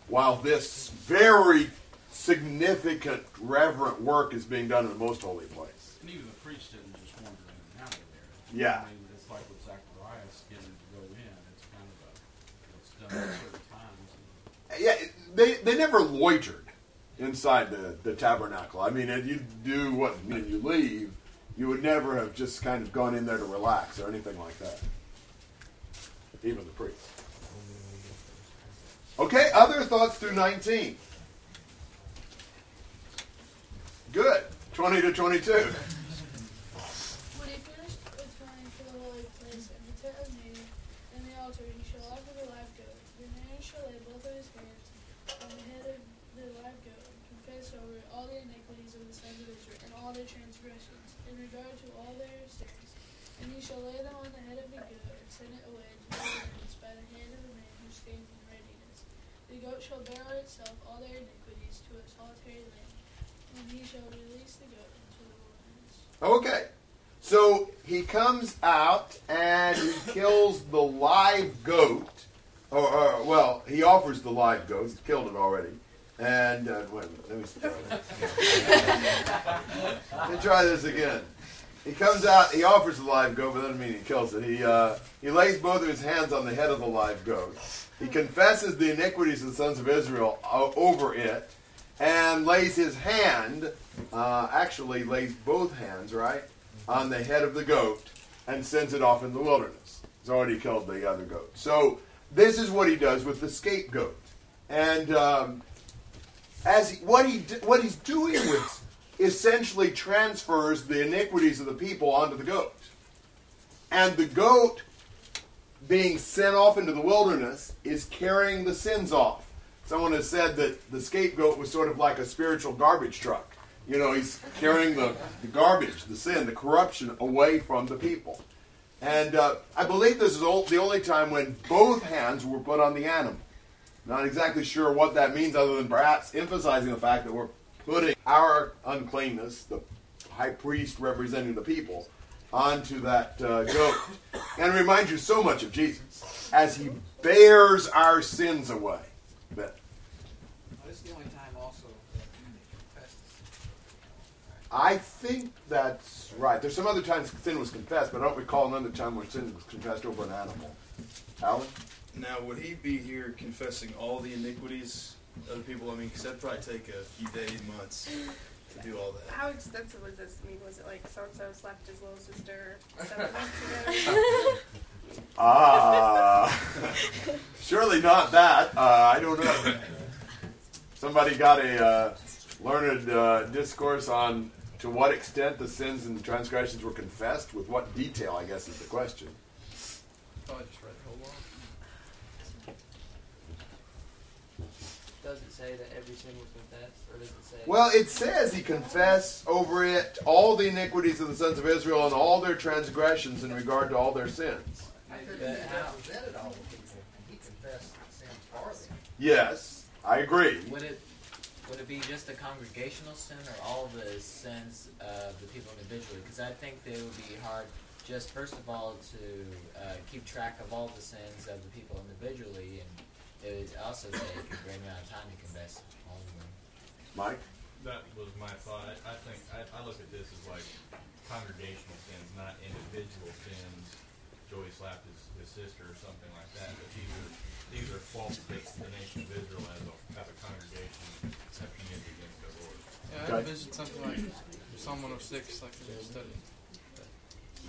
while 0.07 0.37
this 0.37 0.91
very 0.91 1.69
significant 2.13 3.25
reverent 3.41 4.01
work 4.03 4.35
is 4.35 4.45
being 4.45 4.69
done 4.69 4.85
in 4.85 4.93
the 4.93 5.05
most 5.05 5.23
holy 5.23 5.47
place. 5.47 5.97
And 6.01 6.11
even 6.11 6.27
the 6.27 6.49
priest 6.49 6.73
didn't 6.73 6.95
just 7.05 7.17
wander 7.17 7.37
in 7.49 7.81
and 7.81 7.83
out 7.83 7.95
of 7.95 8.01
there. 8.13 8.61
Yeah. 8.61 8.81
I 8.83 8.85
mean, 8.85 8.99
it's 9.17 9.29
like 9.29 9.41
with 9.49 9.61
Zacharias 9.65 10.45
getting 10.49 10.65
to 10.65 10.71
go 10.95 11.03
in. 11.11 11.35
It's 11.53 11.67
kind 11.75 11.89
of 11.91 12.07
a, 12.07 12.11
it's 12.79 12.91
done 13.01 13.11
at 13.19 13.35
certain 13.35 13.67
times. 13.73 14.81
Yeah, 14.81 14.95
they 15.35 15.55
they 15.65 15.77
never 15.77 16.01
loitered 16.01 16.70
inside 17.21 17.71
the, 17.71 17.97
the 18.03 18.15
tabernacle. 18.15 18.81
I 18.81 18.91
mean, 18.91 19.09
if 19.09 19.27
you 19.27 19.41
do 19.65 19.95
what 19.95 20.15
when 20.27 20.49
you 20.49 20.59
leave, 20.59 21.13
you 21.57 21.69
would 21.69 21.83
never 21.83 22.17
have 22.17 22.35
just 22.35 22.63
kind 22.63 22.83
of 22.83 22.93
gone 22.93 23.15
in 23.15 23.27
there 23.27 23.39
to 23.39 23.45
relax 23.45 24.01
or 24.01 24.09
anything 24.09 24.39
like 24.39 24.59
that. 24.59 24.81
Even 26.43 26.65
the 26.65 26.73
priest. 26.73 26.97
Okay, 29.19 29.51
other 29.53 29.83
thoughts 29.85 30.17
through 30.17 30.33
19. 30.33 30.97
Good. 34.13 34.43
20 34.73 35.03
to 35.03 35.13
22. 35.13 35.53
When 35.53 35.69
he 37.53 37.61
finished 37.61 38.01
atoning 38.17 38.73
for 38.81 38.89
the 38.89 38.97
holy 38.97 39.29
place 39.37 39.69
and 39.69 39.83
the 39.85 39.95
tent 40.01 40.17
of 40.25 40.33
meeting 40.41 40.65
and 41.13 41.21
the 41.29 41.37
altar, 41.45 41.69
he 41.69 41.85
shall 41.85 42.09
offer 42.09 42.33
the 42.33 42.49
live 42.49 42.73
goat. 42.81 42.97
The 43.21 43.29
man 43.29 43.61
shall 43.61 43.85
lay 43.85 44.01
both 44.09 44.25
of 44.25 44.33
his 44.33 44.49
hands 44.57 44.89
on 45.45 45.53
the 45.53 45.65
head 45.77 45.85
of 45.93 46.01
the 46.41 46.49
live 46.65 46.81
goat 46.89 47.05
and 47.05 47.21
confess 47.29 47.77
over 47.77 48.01
it 48.01 48.09
all 48.17 48.25
the 48.25 48.41
iniquities 48.41 48.97
of 48.97 49.05
the 49.05 49.13
sons 49.13 49.37
of 49.37 49.53
Israel 49.53 49.85
and 49.85 50.00
all 50.11 50.17
their 50.19 50.27
transgressions 50.27 51.15
in 51.31 51.39
regard 51.39 51.71
to 51.79 51.87
all 51.95 52.11
their 52.19 52.43
sins. 52.51 52.89
And 53.39 53.47
he 53.55 53.63
shall 53.63 53.79
lay 53.79 54.03
them 54.03 54.11
on 54.19 54.27
the 54.35 54.43
head 54.43 54.59
of 54.59 54.67
the 54.75 54.83
goat 54.83 54.91
and 54.91 55.31
send 55.31 55.55
it 55.55 55.63
away 55.71 55.87
to 55.87 56.07
the 56.11 56.19
wilderness 56.19 56.75
by 56.83 56.91
the 56.99 57.07
hand 57.15 57.31
of 57.31 57.39
the 57.47 57.55
man 57.55 57.71
who 57.79 57.95
stands 57.95 58.27
in 58.27 58.43
readiness. 58.51 59.07
The 59.55 59.63
goat 59.63 59.79
shall 59.79 60.03
bear 60.03 60.19
on 60.27 60.43
itself 60.43 60.75
all 60.83 60.99
their 60.99 61.15
iniquities 61.15 61.87
to 61.87 61.95
a 61.95 62.03
solitary 62.11 62.67
land, 62.75 62.91
and 63.55 63.71
he 63.71 63.87
shall 63.87 64.03
release 64.11 64.59
the 64.59 64.67
goat 64.75 64.91
into 64.99 65.23
the 65.31 65.39
wilderness. 65.47 65.95
Okay. 66.43 66.75
So 67.23 67.71
he 67.87 68.03
comes 68.03 68.59
out 68.67 69.15
and 69.29 69.79
he 69.79 69.95
kills 70.11 70.67
the 70.75 70.83
live 70.83 71.63
goat. 71.63 72.27
Or, 72.73 72.83
or 72.83 73.23
well, 73.23 73.63
he 73.69 73.85
offers 73.85 74.23
the 74.23 74.35
live 74.35 74.67
goat. 74.67 74.91
He's 74.91 74.99
killed 75.07 75.29
it 75.29 75.37
already. 75.39 75.71
And 76.21 76.69
uh, 76.69 76.83
wait 76.93 77.07
let 77.29 77.39
me 77.39 77.45
Let 80.13 80.31
me 80.31 80.37
try 80.43 80.65
this 80.65 80.85
again. 80.85 81.23
He 81.85 81.93
comes 81.93 82.27
out. 82.27 82.53
He 82.53 82.63
offers 82.63 82.99
the 82.99 83.05
live 83.05 83.35
goat, 83.35 83.55
but 83.55 83.63
doesn't 83.63 83.81
mean 83.81 83.95
he 83.95 84.01
kills 84.01 84.35
it. 84.35 84.45
He 84.45 84.63
uh, 84.63 84.97
he 85.23 85.31
lays 85.31 85.59
both 85.59 85.81
of 85.81 85.89
his 85.89 86.03
hands 86.03 86.33
on 86.33 86.45
the 86.45 86.55
head 86.55 86.71
of 86.71 86.81
the 86.81 86.87
live 86.87 87.25
goat. 87.25 87.57
He 87.99 88.07
confesses 88.07 88.77
the 88.77 88.93
iniquities 88.93 89.43
of 89.43 89.49
the 89.49 89.55
sons 89.55 89.79
of 89.79 89.89
Israel 89.89 90.39
over 90.77 91.15
it, 91.15 91.51
and 91.99 92.45
lays 92.45 92.77
his 92.77 92.97
hand, 92.97 93.71
uh, 94.13 94.49
actually 94.53 95.05
lays 95.05 95.35
both 95.35 95.75
hands, 95.79 96.13
right, 96.13 96.43
on 96.87 97.09
the 97.09 97.23
head 97.25 97.43
of 97.43 97.55
the 97.55 97.65
goat 97.65 98.11
and 98.47 98.65
sends 98.65 98.93
it 98.93 99.03
off 99.03 99.23
in 99.23 99.33
the 99.33 99.41
wilderness. 99.41 100.03
He's 100.23 100.31
already 100.31 100.59
killed 100.59 100.87
the 100.87 101.09
other 101.09 101.25
goat. 101.25 101.51
So 101.55 101.99
this 102.33 102.59
is 102.59 102.71
what 102.71 102.89
he 102.89 102.97
does 102.97 103.25
with 103.25 103.41
the 103.41 103.49
scapegoat. 103.49 104.17
And 104.69 105.15
um, 105.15 105.63
as 106.65 106.91
he, 106.91 107.05
what 107.05 107.27
he 107.27 107.39
what 107.65 107.83
he's 107.83 107.97
doing 107.97 108.35
with 108.35 108.87
essentially 109.19 109.91
transfers 109.91 110.85
the 110.85 111.07
iniquities 111.07 111.61
of 111.61 111.67
the 111.67 111.75
people 111.75 112.11
onto 112.11 112.37
the 112.37 112.45
goat. 112.45 112.75
And 113.91 114.17
the 114.17 114.27
goat 114.27 114.83
being 115.89 116.19
sent 116.19 116.55
off 116.55 116.79
into 116.79 116.93
the 116.93 117.01
wilderness 117.01 117.75
is 117.85 118.05
carrying 118.07 118.65
the 118.65 118.75
sins 118.75 119.13
off. 119.13 119.47
Someone 119.85 120.13
has 120.13 120.29
said 120.29 120.57
that 120.57 120.91
the 120.91 121.01
scapegoat 121.01 121.59
was 121.59 121.71
sort 121.71 121.89
of 121.89 121.99
like 121.99 122.19
a 122.19 122.25
spiritual 122.25 122.73
garbage 122.73 123.21
truck. 123.21 123.57
You 123.89 123.99
know, 123.99 124.13
he's 124.13 124.39
carrying 124.61 124.95
the, 124.95 125.17
the 125.43 125.49
garbage, 125.49 126.05
the 126.05 126.15
sin, 126.15 126.47
the 126.47 126.53
corruption 126.53 127.17
away 127.19 127.59
from 127.59 127.87
the 127.87 127.97
people. 127.97 128.41
And 129.03 129.35
uh, 129.35 129.57
I 129.77 129.85
believe 129.85 130.19
this 130.19 130.33
is 130.33 130.41
the 130.41 130.79
only 130.79 131.01
time 131.01 131.31
when 131.31 131.57
both 131.69 132.03
hands 132.03 132.45
were 132.45 132.61
put 132.61 132.79
on 132.79 132.95
the 132.95 133.07
animal. 133.07 133.41
Not 134.11 134.27
exactly 134.27 134.65
sure 134.65 134.93
what 134.93 135.15
that 135.15 135.37
means, 135.37 135.55
other 135.55 135.77
than 135.77 135.87
perhaps 135.87 136.35
emphasizing 136.35 136.91
the 136.91 136.99
fact 136.99 137.25
that 137.25 137.33
we're 137.33 137.47
putting 137.87 138.17
our 138.27 138.73
uncleanness, 138.85 139.63
the 139.63 139.81
high 140.31 140.51
priest 140.51 140.99
representing 140.99 141.55
the 141.55 141.63
people, 141.63 142.09
onto 142.53 142.99
that 143.03 143.41
uh, 143.41 143.63
goat. 143.63 143.95
And 144.59 144.75
it 144.75 144.77
reminds 144.77 145.13
you 145.13 145.17
so 145.17 145.45
much 145.45 145.63
of 145.63 145.71
Jesus 145.71 146.51
as 146.53 146.77
he 146.77 146.91
bears 147.23 147.87
our 147.87 148.21
sins 148.21 148.71
away. 148.71 148.99
But 149.55 149.79
This 150.85 150.97
is 150.97 151.03
the 151.03 151.13
only 151.13 151.27
time 151.27 151.57
also 151.57 151.87
that 152.97 153.09
I 154.73 154.99
think 154.99 155.53
that's 155.69 156.35
right. 156.37 156.61
There's 156.61 156.75
some 156.75 156.89
other 156.89 157.03
times 157.03 157.33
sin 157.45 157.61
was 157.61 157.71
confessed, 157.71 158.11
but 158.11 158.23
I 158.23 158.25
don't 158.25 158.37
recall 158.37 158.67
another 158.67 158.91
time 158.91 159.15
where 159.15 159.27
sin 159.27 159.55
was 159.55 159.63
confessed 159.63 160.05
over 160.05 160.25
an 160.25 160.33
animal. 160.33 160.75
Alan? 161.45 161.69
Now, 162.17 162.41
would 162.43 162.59
he 162.59 162.75
be 162.75 162.99
here 162.99 163.35
confessing 163.39 163.93
all 163.99 164.21
the 164.21 164.33
iniquities 164.33 165.17
of 165.51 165.59
the 165.59 165.73
people? 165.73 165.91
I 165.91 165.95
mean, 165.95 166.09
because 166.09 166.23
that'd 166.25 166.41
probably 166.41 166.61
take 166.61 166.89
a 166.89 167.03
few 167.05 167.29
days, 167.29 167.61
months 167.77 168.11
to 168.75 168.83
do 168.83 168.99
all 168.99 169.13
that. 169.13 169.33
How 169.33 169.49
extensive 169.49 170.03
was 170.03 170.15
this? 170.15 170.39
I 170.45 170.49
mean, 170.49 170.59
was 170.65 170.79
it 170.79 170.87
like 170.87 171.07
so 171.09 171.23
and 171.25 171.35
so 171.35 171.45
slapped 171.53 171.87
his 171.87 172.01
little 172.03 172.17
sister 172.17 172.77
seven 173.05 173.33
months 173.33 174.07
ago? 174.07 174.55
Ah, 175.37 176.57
surely 177.61 178.01
not 178.01 178.31
that. 178.31 178.77
Uh, 178.77 179.13
I 179.13 179.19
don't 179.19 179.43
know. 179.43 179.75
Somebody 180.95 181.35
got 181.35 181.59
a 181.59 181.85
uh, 181.85 182.17
learned 182.63 183.11
uh, 183.11 183.45
discourse 183.45 184.09
on 184.09 184.53
to 184.79 184.89
what 184.89 185.13
extent 185.13 185.59
the 185.59 185.67
sins 185.67 186.07
and 186.07 186.17
the 186.17 186.23
transgressions 186.23 186.85
were 186.85 186.93
confessed. 186.93 187.55
With 187.55 187.69
what 187.69 187.93
detail, 187.97 188.37
I 188.39 188.45
guess, 188.45 188.69
is 188.69 188.79
the 188.79 188.87
question. 188.87 189.29
Probably 190.47 190.67
just 190.71 190.83
read 190.83 190.93
the 191.05 191.09
whole 191.09 191.19
law. 191.25 191.35
Does 195.23 195.39
it 195.43 195.53
say 195.53 195.77
that 195.77 195.87
every 195.97 196.15
sin 196.15 196.33
was 196.39 196.49
confessed, 196.55 197.03
or 197.13 197.19
does 197.19 197.29
it 197.29 197.45
say? 197.45 197.57
Well, 197.67 197.91
it 197.93 198.09
says 198.09 198.55
he 198.55 198.63
confessed 198.63 199.47
over 199.47 199.85
it 199.85 200.19
all 200.25 200.57
the 200.57 200.67
iniquities 200.67 201.21
of 201.21 201.29
the 201.29 201.37
sons 201.37 201.59
of 201.59 201.67
Israel 201.67 202.07
and 202.07 202.15
all 202.15 202.41
their 202.41 202.55
transgressions 202.55 203.45
in 203.45 203.55
regard 203.55 203.91
to 203.91 203.99
all 203.99 204.13
their 204.13 204.29
sins. 204.29 204.89
He 205.11 205.15
represented 205.17 206.37
all 206.37 206.51
the 206.51 206.57
people, 206.69 206.97
and 206.97 207.25
he 207.29 207.37
confessed 207.37 207.95
the 207.95 208.15
sins 208.17 208.39
for 208.51 208.89
them. 208.89 208.99
Yes, 209.19 209.85
I 210.05 210.21
agree. 210.21 210.61
Would 210.71 210.85
it 210.85 211.01
would 211.69 211.79
it 211.79 211.87
be 211.87 212.01
just 212.01 212.29
a 212.29 212.33
congregational 212.33 213.15
sin 213.15 213.37
or 213.47 213.65
all 213.65 213.91
the 213.95 214.19
sins 214.21 214.89
of 215.01 215.39
the 215.41 215.47
people 215.49 215.73
individually? 215.79 216.21
Because 216.25 216.41
I 216.41 216.51
think 216.51 216.83
that 216.85 216.95
it 216.95 217.03
would 217.03 217.17
be 217.17 217.37
hard, 217.45 217.67
just 218.05 218.31
first 218.31 218.55
of 218.55 218.69
all, 218.69 218.97
to 219.13 219.81
uh, 219.81 219.93
keep 220.11 220.25
track 220.25 220.59
of 220.61 220.73
all 220.73 220.91
the 220.97 221.03
sins 221.03 221.47
of 221.49 221.63
the 221.63 221.69
people 221.69 222.03
individually, 222.09 222.81
and 222.81 222.91
it 223.45 223.53
would 223.57 223.73
also 223.81 224.09
take 224.13 224.37
a 224.37 224.57
great 224.65 224.81
amount 224.85 225.01
of 225.01 225.09
time 225.09 225.27
to 225.33 225.37
confess 225.41 225.81
all 226.09 226.21
of 226.21 226.29
them. 226.37 226.49
Mike? 227.17 227.43
That 227.85 228.05
was 228.13 228.29
my 228.37 228.53
thought. 228.61 228.85
I, 228.85 228.95
I 229.09 229.17
think, 229.25 229.41
I, 229.57 229.65
I 229.65 229.81
look 229.89 229.97
at 229.97 230.13
this 230.13 230.29
as 230.29 230.45
like 230.53 230.67
congregational 231.25 231.97
sins, 232.05 232.29
not 232.37 232.61
individual 232.61 233.33
sins. 233.49 233.97
Joey 234.53 234.69
slapped 234.75 235.07
his, 235.09 235.21
his 235.41 235.49
sister 235.49 235.87
or 235.89 235.97
something 235.97 236.29
like 236.37 236.51
that, 236.59 236.75
but 236.77 236.89
these 236.93 237.09
are, 237.09 237.31
these 237.73 237.89
are 237.95 238.03
faults 238.03 238.43
that 238.51 238.61
the 238.83 238.91
nation 238.93 239.25
of 239.25 239.31
Israel 239.33 239.65
as 239.73 239.81
a, 239.87 239.95
as 240.21 240.27
a 240.27 240.37
congregation 240.43 241.33
have 241.33 241.73
committed 241.79 242.05
against 242.19 242.37
their 242.43 242.53
Lord. 242.61 242.79
Yeah, 243.15 243.31
I 243.31 243.39
envision 243.41 243.71
something 243.73 244.03
like 244.03 244.21
Psalm 244.77 245.01
106, 245.07 245.63
like 245.63 245.73
we 245.81 245.95
just 245.95 246.13
studied. 246.13 246.41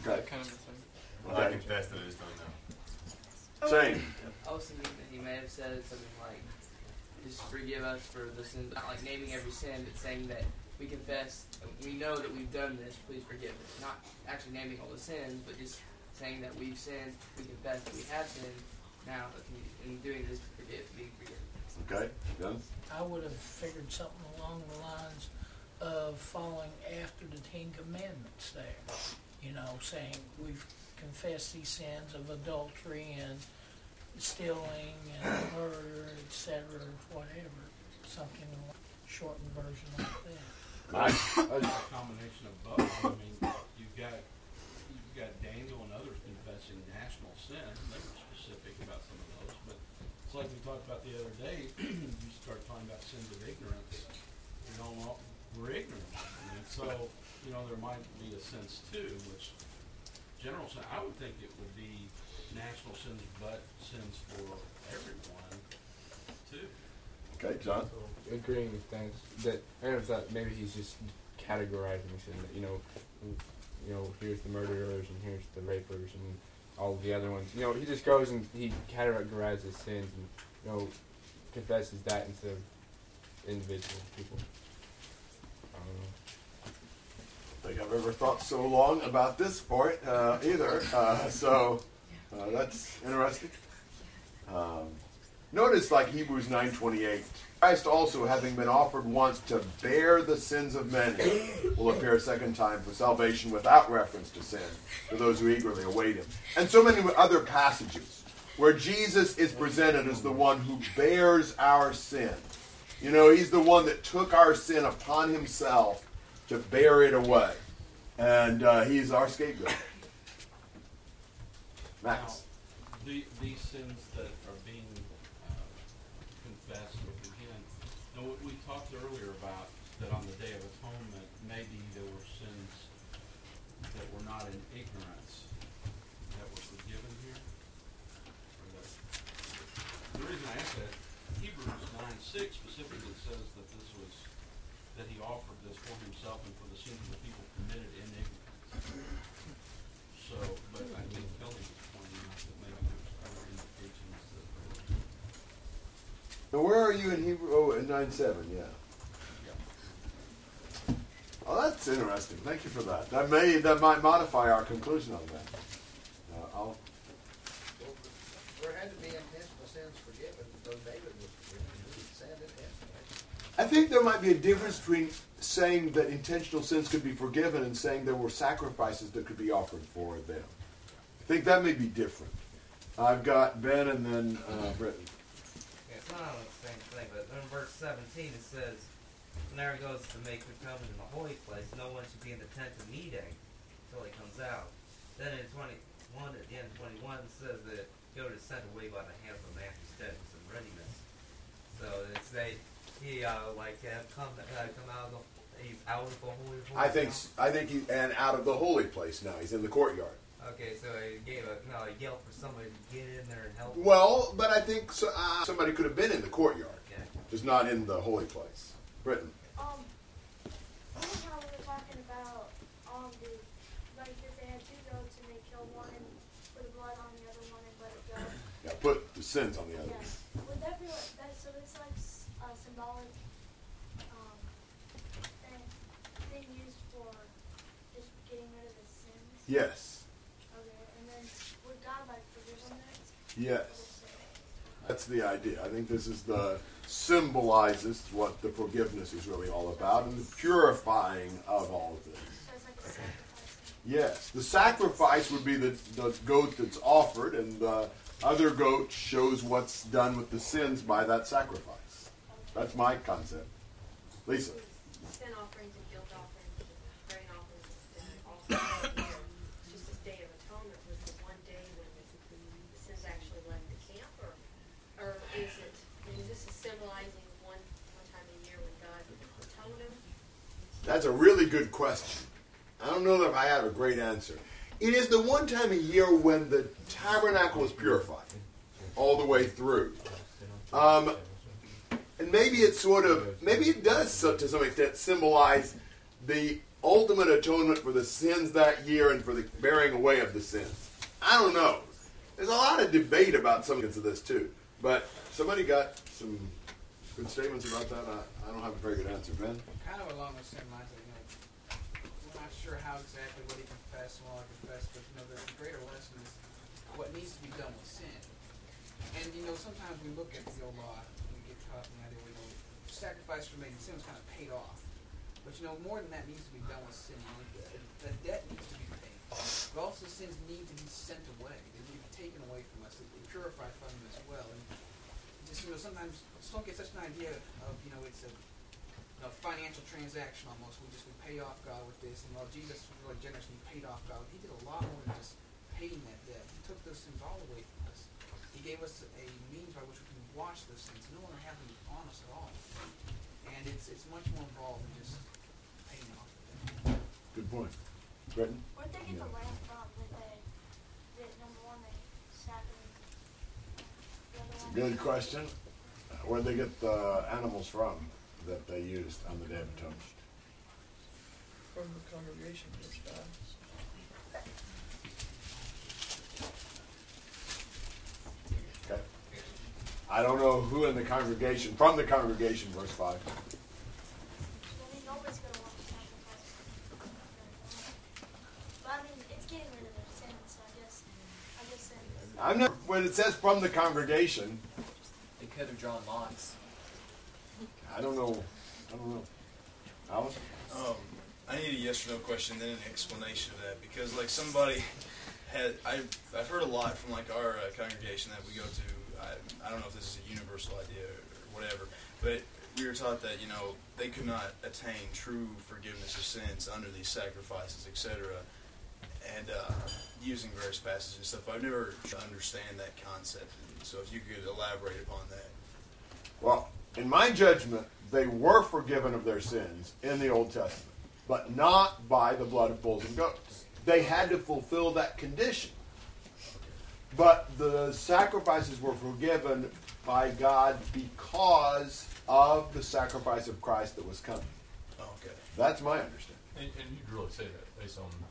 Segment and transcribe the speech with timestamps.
[0.02, 0.10] Okay.
[0.10, 0.82] That kind of a thing.
[1.24, 2.52] Well, I confess that I just don't know.
[3.62, 4.02] Oh, Same.
[4.50, 6.42] I was thinking that he may have said something like,
[7.28, 10.44] "Just forgive us for the sins," not like naming every sin, but saying that
[10.80, 11.46] we confess,
[11.84, 12.96] we know that we've done this.
[13.08, 13.82] Please forgive us.
[13.82, 15.80] Not actually naming all the sins, but just
[16.16, 17.14] saying that we've sinned.
[17.38, 18.62] We confess that we have sinned.
[19.06, 21.38] Now, if in doing this, forgive, be forgiven.
[21.90, 22.10] Okay,
[22.40, 22.62] done.
[22.92, 25.30] I would have figured something along the lines
[25.82, 26.70] of following
[27.02, 28.98] after the Ten Commandments there.
[29.44, 30.66] You know, saying we've
[31.02, 33.40] confessed these sins of adultery and
[34.18, 36.62] stealing and murder, etc.,
[37.12, 37.62] whatever.
[38.06, 40.62] Something like shortened version like that.
[40.92, 43.06] a combination of both.
[43.06, 43.36] I mean,
[43.80, 44.20] you've got
[44.92, 47.64] you've got Daniel and others confessing national sin.
[47.90, 51.36] They were specific about some of those, but it's like we talked about the other
[51.40, 51.72] day.
[51.80, 54.04] you start talking about sins of ignorance.
[54.68, 55.16] You know, well,
[55.56, 56.12] we're ignorant.
[56.20, 56.84] I mean, so
[57.48, 59.56] you know there might be a sense too, which
[60.44, 60.82] general sin.
[60.92, 62.10] I would think it would be
[62.56, 64.58] national sins, but sins for
[64.90, 65.56] everyone
[66.50, 66.68] too.
[67.38, 67.90] Okay, John.
[68.32, 69.14] agreeing with things
[69.44, 70.96] that I don't know if that maybe he's just
[71.40, 72.80] categorizing sin that you know
[73.88, 76.38] you know here's the murderers and here's the rapers and
[76.78, 80.28] all the other ones you know he just goes and he categorizes sins and
[80.66, 80.88] you know
[81.54, 82.60] confesses that instead of
[83.48, 84.71] individual people I don't know
[87.62, 90.82] think I've ever thought so long about this point uh, either.
[90.94, 91.84] Uh, so
[92.34, 93.52] uh, that's interesting.
[94.54, 94.88] Um,
[95.52, 97.24] notice, like Hebrews nine twenty eight,
[97.60, 102.20] Christ also, having been offered once to bear the sins of many, will appear a
[102.20, 104.60] second time for salvation without reference to sin
[105.10, 106.26] for those who eagerly await Him.
[106.58, 108.24] And so many other passages
[108.58, 112.34] where Jesus is presented as the one who bears our sin.
[113.02, 116.06] You know, He's the one that took our sin upon Himself
[116.52, 117.56] to bear it away.
[118.20, 119.72] And uh, he's our scapegoat.
[122.04, 122.44] Max.
[123.08, 124.84] The, these sins that are being
[125.48, 125.56] uh,
[126.44, 127.62] confessed again,
[128.20, 129.72] and what we talked earlier about
[130.04, 132.72] that on the Day of Atonement, maybe there were sins
[133.96, 135.48] that were not in ignorance
[136.36, 137.40] that were forgiven here.
[138.60, 138.92] Or that-
[140.20, 140.94] The reason I ask that,
[141.40, 144.14] Hebrews nine six specifically says that this was,
[145.00, 148.06] that he offered this for himself and for the sins of the people committed in
[148.14, 148.38] ignorance.
[150.30, 150.38] So,
[150.76, 154.48] but I think Kelly was pointing out that maybe there's other indications that.
[156.54, 157.50] Now, where are you in Hebrew?
[157.52, 158.64] Oh, in 9 7, yeah.
[161.48, 162.38] Oh, that's interesting.
[162.38, 163.10] Thank you for that.
[163.10, 165.44] That may that might modify our conclusion on that.
[166.34, 166.78] Uh, I'll,
[168.62, 171.72] There had to be intentional sins forgiven, though David was forgiven.
[173.58, 175.10] I think there might be a difference between
[175.40, 179.52] saying that intentional sins could be forgiven and saying there were sacrifices that could be
[179.52, 180.44] offered for them.
[180.44, 182.32] I think that may be different.
[182.98, 185.04] I've got Ben and then uh, Britton.
[186.12, 188.04] The same thing, but in verse 17
[188.36, 188.76] it says,
[189.56, 192.40] Whenever he goes to make atonement in the holy place, no one should be in
[192.40, 193.32] the tent of meeting
[193.88, 194.68] until he comes out.
[195.16, 198.92] Then in 21, at the end of 21, it says that Yoda is sent away
[198.92, 200.94] by the hand of who's dead with some readiness.
[201.80, 202.60] So it's they,
[203.00, 206.60] he, uh, like, uh, come, uh, come out of the, he's out of the holy
[206.68, 206.76] place.
[206.76, 207.44] I think now?
[207.44, 209.40] I think he and out of the holy place now.
[209.40, 210.20] He's in the courtyard.
[210.50, 213.58] Okay, so he gave a, no, a yell for somebody to get in there and
[213.58, 213.78] help.
[213.78, 217.04] Well, but I think so, uh, somebody could have been in the courtyard, Okay.
[217.30, 218.74] just not in the holy place.
[219.04, 219.30] Britton.
[219.60, 219.86] Um,
[220.96, 222.50] remember how we were talking about,
[222.90, 223.30] um, the,
[223.98, 226.06] like, if they had two goats and they killed one and
[226.58, 228.18] put the blood on the other one and let it go?
[228.66, 229.94] Yeah, put the sins on the other.
[229.94, 230.18] Yes.
[230.50, 233.10] Would that be like, that, so it's like s- a symbolic,
[234.10, 234.38] um,
[235.46, 235.62] thing,
[236.34, 237.10] thing used for
[237.94, 239.38] just getting rid of the sins?
[239.48, 240.04] Yes.
[240.54, 241.24] Okay, and then
[241.66, 243.02] would God like forgive them that?
[243.42, 244.02] Yes.
[244.88, 245.64] That's the idea.
[245.64, 250.36] I think this is the symbolizes what the forgiveness is really all about and the
[250.36, 252.20] purifying of all of this.
[253.84, 257.90] Yes, the sacrifice would be the, the goat that's offered, and the
[258.24, 262.12] other goat shows what's done with the sins by that sacrifice.
[262.54, 263.48] That's my concept.
[264.28, 264.52] Lisa.
[265.10, 266.70] Sin offerings and guilt offerings, and
[267.10, 268.54] grain offerings, and also
[269.74, 273.82] just this day of atonement was the one day when the sins actually left the
[273.90, 274.30] camp, or,
[275.02, 275.74] or is it,
[276.22, 277.58] is this symbolizing one,
[277.98, 279.02] one time a year when God
[279.42, 279.94] atoned them?
[280.92, 282.28] That's a really good question.
[282.84, 284.38] I don't know if I have a great answer.
[284.82, 288.26] It is the one time a year when the tabernacle is purified,
[288.98, 289.94] all the way through.
[290.74, 291.16] Um,
[292.20, 295.76] and maybe it sort of, maybe it does to some extent symbolize
[296.28, 300.42] the ultimate atonement for the sins that year and for the bearing away of the
[300.42, 300.90] sins.
[301.22, 301.80] I don't know.
[302.36, 304.52] There's a lot of debate about some of this too.
[304.82, 306.38] But somebody got some
[307.16, 308.04] good statements about that.
[308.10, 309.58] I, I don't have a very good answer, Ben.
[309.88, 310.90] Kind of along the same lines.
[310.94, 311.24] You know,
[312.28, 315.26] we're not sure how exactly what he confessed and all he confessed, but you know,
[315.30, 316.32] the greater lesson is
[316.96, 318.20] what needs to be done with sin.
[319.20, 321.94] And you know, sometimes we look at the old law and we get caught in
[322.00, 322.52] the idea you know,
[322.88, 324.80] sacrifice for making sin was kind of paid off.
[325.42, 327.18] But you know, more than that needs to be done with sin.
[327.58, 329.18] The, the debt needs to be paid.
[329.74, 331.56] But also, sins need to be sent away.
[331.56, 333.00] They need to be taken away from us.
[333.00, 334.44] They purified from them as well.
[334.44, 334.62] And
[335.50, 337.34] just you know, sometimes just don't get such an idea
[337.66, 338.32] of you know, it's a
[339.22, 340.82] you know, financial transaction almost.
[340.82, 343.54] We just we pay off God with this, and while Jesus was really generous and
[343.54, 345.38] he paid off God, he did a lot more than just
[345.78, 346.42] paying that debt.
[346.42, 348.10] He took those sins all away from us.
[348.58, 351.06] He gave us a means by which we can wash those sins.
[351.14, 352.50] No longer have them on us at all.
[353.46, 355.22] And it's it's much more involved than just
[355.86, 356.98] paying off the debt.
[357.38, 357.74] Good point.
[358.34, 358.58] Britton?
[358.74, 360.34] Where'd they get the lamb from that they,
[361.22, 361.94] that number one, they
[362.34, 363.06] sacrificed?
[363.78, 365.46] The It's a good question.
[366.26, 368.02] Where'd they get the animals from
[368.48, 370.02] that they used on the Day of Atonement?
[371.74, 374.42] From the congregation, verse 5.
[378.90, 379.02] Okay.
[380.10, 383.08] I don't know who in the congregation, from the congregation, verse 5.
[383.08, 383.16] I
[384.94, 386.48] mean, nobody's gonna want to sacrifice.
[388.84, 391.04] But I mean, it's getting rid of their sins, so I guess,
[391.58, 392.04] I guess then.
[392.42, 394.60] I'm not, when it says from the congregation,
[395.42, 396.56] They could have drawn lots.
[397.96, 398.44] I don't know.
[398.94, 399.24] I don't know.
[400.12, 400.38] Alice?
[400.76, 400.96] Um,
[401.50, 404.84] I need a yes or no question, then an explanation of that because like somebody
[405.52, 406.08] had I've
[406.38, 409.22] I've heard a lot from like our uh, congregation that we go to.
[409.22, 411.88] I, I don't know if this is a universal idea or whatever,
[412.22, 412.42] but
[412.78, 416.88] we were taught that you know they could not attain true forgiveness of sins under
[416.90, 418.28] these sacrifices, etc.
[419.38, 419.74] And uh,
[420.24, 421.42] using various passages and stuff.
[421.46, 421.94] But I've never
[422.24, 423.52] understand that concept.
[423.78, 425.50] And so if you could elaborate upon that.
[426.42, 430.92] Well, in my judgment, they were forgiven of their sins in the Old Testament,
[431.28, 433.66] but not by the blood of bulls and goats.
[433.86, 435.72] They had to fulfill that condition.
[437.18, 439.70] But the sacrifices were forgiven
[440.06, 444.42] by God because of the sacrifice of Christ that was coming.
[445.00, 445.36] Okay.
[445.58, 446.38] That's my understanding.
[446.58, 448.31] And, and you could really say that based on Romans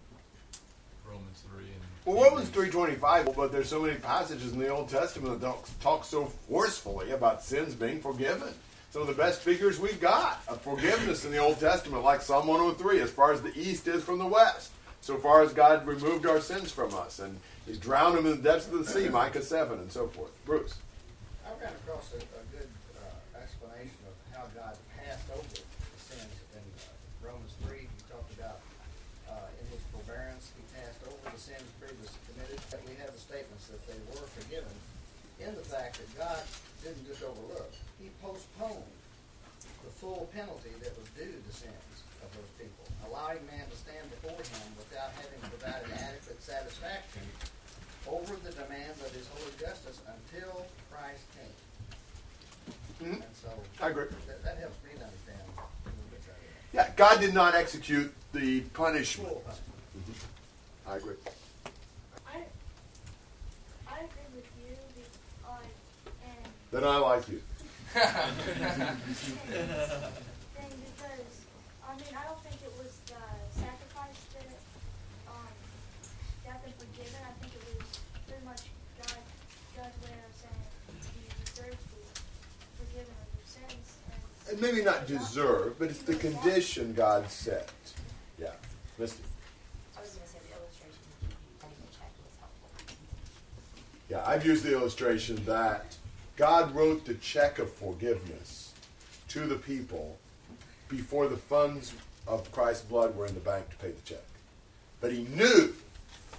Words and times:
3 2.04 2.12
and. 2.12 2.20
Well, 2.20 2.30
Romans 2.30 2.50
3.25, 2.50 3.34
but 3.36 3.52
there's 3.52 3.68
so 3.68 3.80
many 3.80 3.96
passages 3.96 4.52
in 4.52 4.58
the 4.58 4.68
Old 4.68 4.88
Testament 4.88 5.40
that 5.40 5.46
don't 5.46 5.80
talk 5.80 6.04
so 6.04 6.26
forcefully 6.48 7.10
about 7.12 7.42
sins 7.42 7.74
being 7.74 8.00
forgiven. 8.00 8.48
Some 8.90 9.02
of 9.02 9.08
the 9.08 9.14
best 9.14 9.40
figures 9.40 9.78
we've 9.78 10.00
got 10.00 10.42
of 10.48 10.60
forgiveness 10.62 11.24
in 11.24 11.30
the 11.30 11.38
Old 11.38 11.60
Testament, 11.60 12.02
like 12.02 12.22
Psalm 12.22 12.48
103, 12.48 13.00
as 13.00 13.10
far 13.10 13.32
as 13.32 13.40
the 13.40 13.56
east 13.56 13.86
is 13.86 14.02
from 14.02 14.18
the 14.18 14.26
west, 14.26 14.72
so 15.00 15.16
far 15.16 15.42
as 15.42 15.52
God 15.52 15.86
removed 15.86 16.26
our 16.26 16.40
sins 16.40 16.72
from 16.72 16.92
us, 16.94 17.20
and 17.20 17.38
He's 17.66 17.78
drowned 17.78 18.18
them 18.18 18.26
in 18.26 18.42
the 18.42 18.42
depths 18.42 18.66
of 18.66 18.74
the 18.74 18.84
sea, 18.84 19.08
Micah 19.08 19.42
7, 19.42 19.78
and 19.78 19.92
so 19.92 20.08
forth. 20.08 20.32
Bruce. 20.44 20.74
I've 21.46 21.54
ran 21.62 21.70
across 21.86 22.10
a 22.14 22.18
good 22.50 22.66
uh, 22.98 23.38
explanation 23.38 23.94
of 24.10 24.14
how 24.34 24.50
God 24.58 24.74
passed 24.98 25.22
over 25.30 25.46
the 25.46 26.00
sins 26.02 26.34
in 26.50 26.64
uh, 26.82 26.90
Romans 27.22 27.54
three, 27.62 27.86
he 27.86 28.00
talked 28.10 28.32
about, 28.34 28.58
uh, 29.30 29.46
in 29.62 29.70
his 29.70 29.78
forbearance, 29.94 30.50
he 30.58 30.66
passed 30.74 30.98
over 31.06 31.30
the 31.30 31.38
sins 31.38 31.62
previously 31.78 32.18
committed. 32.26 32.58
That 32.74 32.82
we 32.90 32.98
have 32.98 33.14
the 33.14 33.22
statements 33.22 33.70
that 33.70 33.78
they 33.86 33.98
were 34.10 34.26
forgiven 34.34 34.74
in 35.38 35.54
the 35.54 35.62
fact 35.62 36.02
that 36.02 36.10
God 36.18 36.42
didn't 36.82 37.06
just 37.06 37.22
overlook, 37.22 37.70
he 38.02 38.08
postponed 38.24 38.88
the 39.84 39.92
full 40.00 40.26
penalty 40.34 40.72
that 40.82 40.92
was 40.96 41.06
due 41.14 41.28
to 41.28 41.42
the 41.46 41.54
sins 41.54 41.94
of 42.24 42.28
those 42.34 42.50
people, 42.56 42.84
allowing 43.08 43.40
man 43.46 43.64
to 43.68 43.76
stand 43.76 44.04
before 44.10 44.36
him 44.36 44.66
without 44.76 45.12
having 45.16 45.40
provided 45.48 45.88
adequate 45.92 46.40
satisfaction 46.42 47.22
over 48.08 48.32
the 48.44 48.52
demands 48.56 48.96
of 49.04 49.12
his 49.12 49.28
holy 49.36 49.52
justice 49.60 50.00
until 50.08 50.64
Christ 50.88 51.24
came. 51.36 51.56
Mhm. 53.00 53.20
And 53.20 53.36
so 53.36 53.52
I 53.82 53.88
agree. 53.88 54.04
That, 54.26 54.44
that 54.44 54.58
helps 54.58 54.76
me 54.84 54.90
understand 54.92 55.40
a 55.56 55.88
little 55.88 56.10
bit 56.10 56.20
better. 56.26 56.38
Yeah, 56.72 56.90
God 56.96 57.20
did 57.20 57.32
not 57.34 57.54
execute 57.54 58.12
the 58.32 58.60
punishment. 58.74 59.28
Full 59.30 59.40
punishment. 59.40 59.74
Mhm. 59.98 60.92
I 60.92 60.96
agree. 60.96 61.14
I 62.26 62.36
I 63.88 63.98
agree 64.00 64.28
with 64.34 64.46
you, 64.58 64.76
be- 64.94 65.48
like, 65.48 65.74
and 66.24 66.52
Then 66.70 66.84
I 66.84 66.96
like 66.98 67.28
you. 67.28 67.40
thing 67.90 68.06
because 70.86 71.32
I 71.82 71.90
mean 71.98 72.14
I 72.14 72.22
don't 72.28 72.38
think 72.46 72.62
it 72.62 72.72
was 72.78 72.92
the 73.10 73.18
sacrifice 73.50 74.20
that 74.38 74.46
um 75.26 75.50
got 76.46 76.62
them 76.62 76.72
forgiven. 76.78 77.18
I 77.26 77.32
think 77.42 77.50
it 77.58 77.64
was 77.66 77.98
pretty 78.28 78.44
much 78.44 78.62
God 79.02 79.18
God's 79.74 79.96
way 80.06 80.14
of 80.22 80.32
saying 80.38 80.64
you 81.18 81.26
deserve 81.42 81.74
to 81.74 81.86
be 81.90 82.02
forgiven 82.78 83.10
of 83.10 83.28
your 83.34 83.46
sins. 83.50 83.88
And 84.06 84.49
And 84.49 84.49
maybe 84.60 84.82
not 84.82 85.06
deserve, 85.06 85.78
but 85.78 85.90
it's 85.90 86.02
the 86.02 86.14
condition 86.14 86.92
God 86.94 87.30
set. 87.30 87.70
Yeah. 88.38 88.50
Misty. 88.98 89.22
I 89.96 90.00
was 90.00 90.10
gonna 90.10 90.26
say 90.26 90.38
the 90.48 90.56
illustration 90.58 90.98
of 91.22 91.62
writing 91.62 91.78
a 91.82 91.96
check 91.96 92.10
was 92.24 92.38
helpful. 92.38 92.96
Yeah, 94.08 94.24
I've 94.26 94.44
used 94.44 94.64
the 94.64 94.72
illustration 94.72 95.42
that 95.46 95.96
God 96.36 96.74
wrote 96.74 97.04
the 97.04 97.14
check 97.14 97.58
of 97.58 97.72
forgiveness 97.72 98.72
to 99.28 99.46
the 99.46 99.56
people 99.56 100.18
before 100.88 101.28
the 101.28 101.36
funds 101.36 101.94
of 102.26 102.50
Christ's 102.52 102.84
blood 102.84 103.16
were 103.16 103.26
in 103.26 103.34
the 103.34 103.40
bank 103.40 103.70
to 103.70 103.76
pay 103.76 103.90
the 103.90 104.00
check. 104.02 104.24
But 105.00 105.12
he 105.12 105.24
knew 105.34 105.74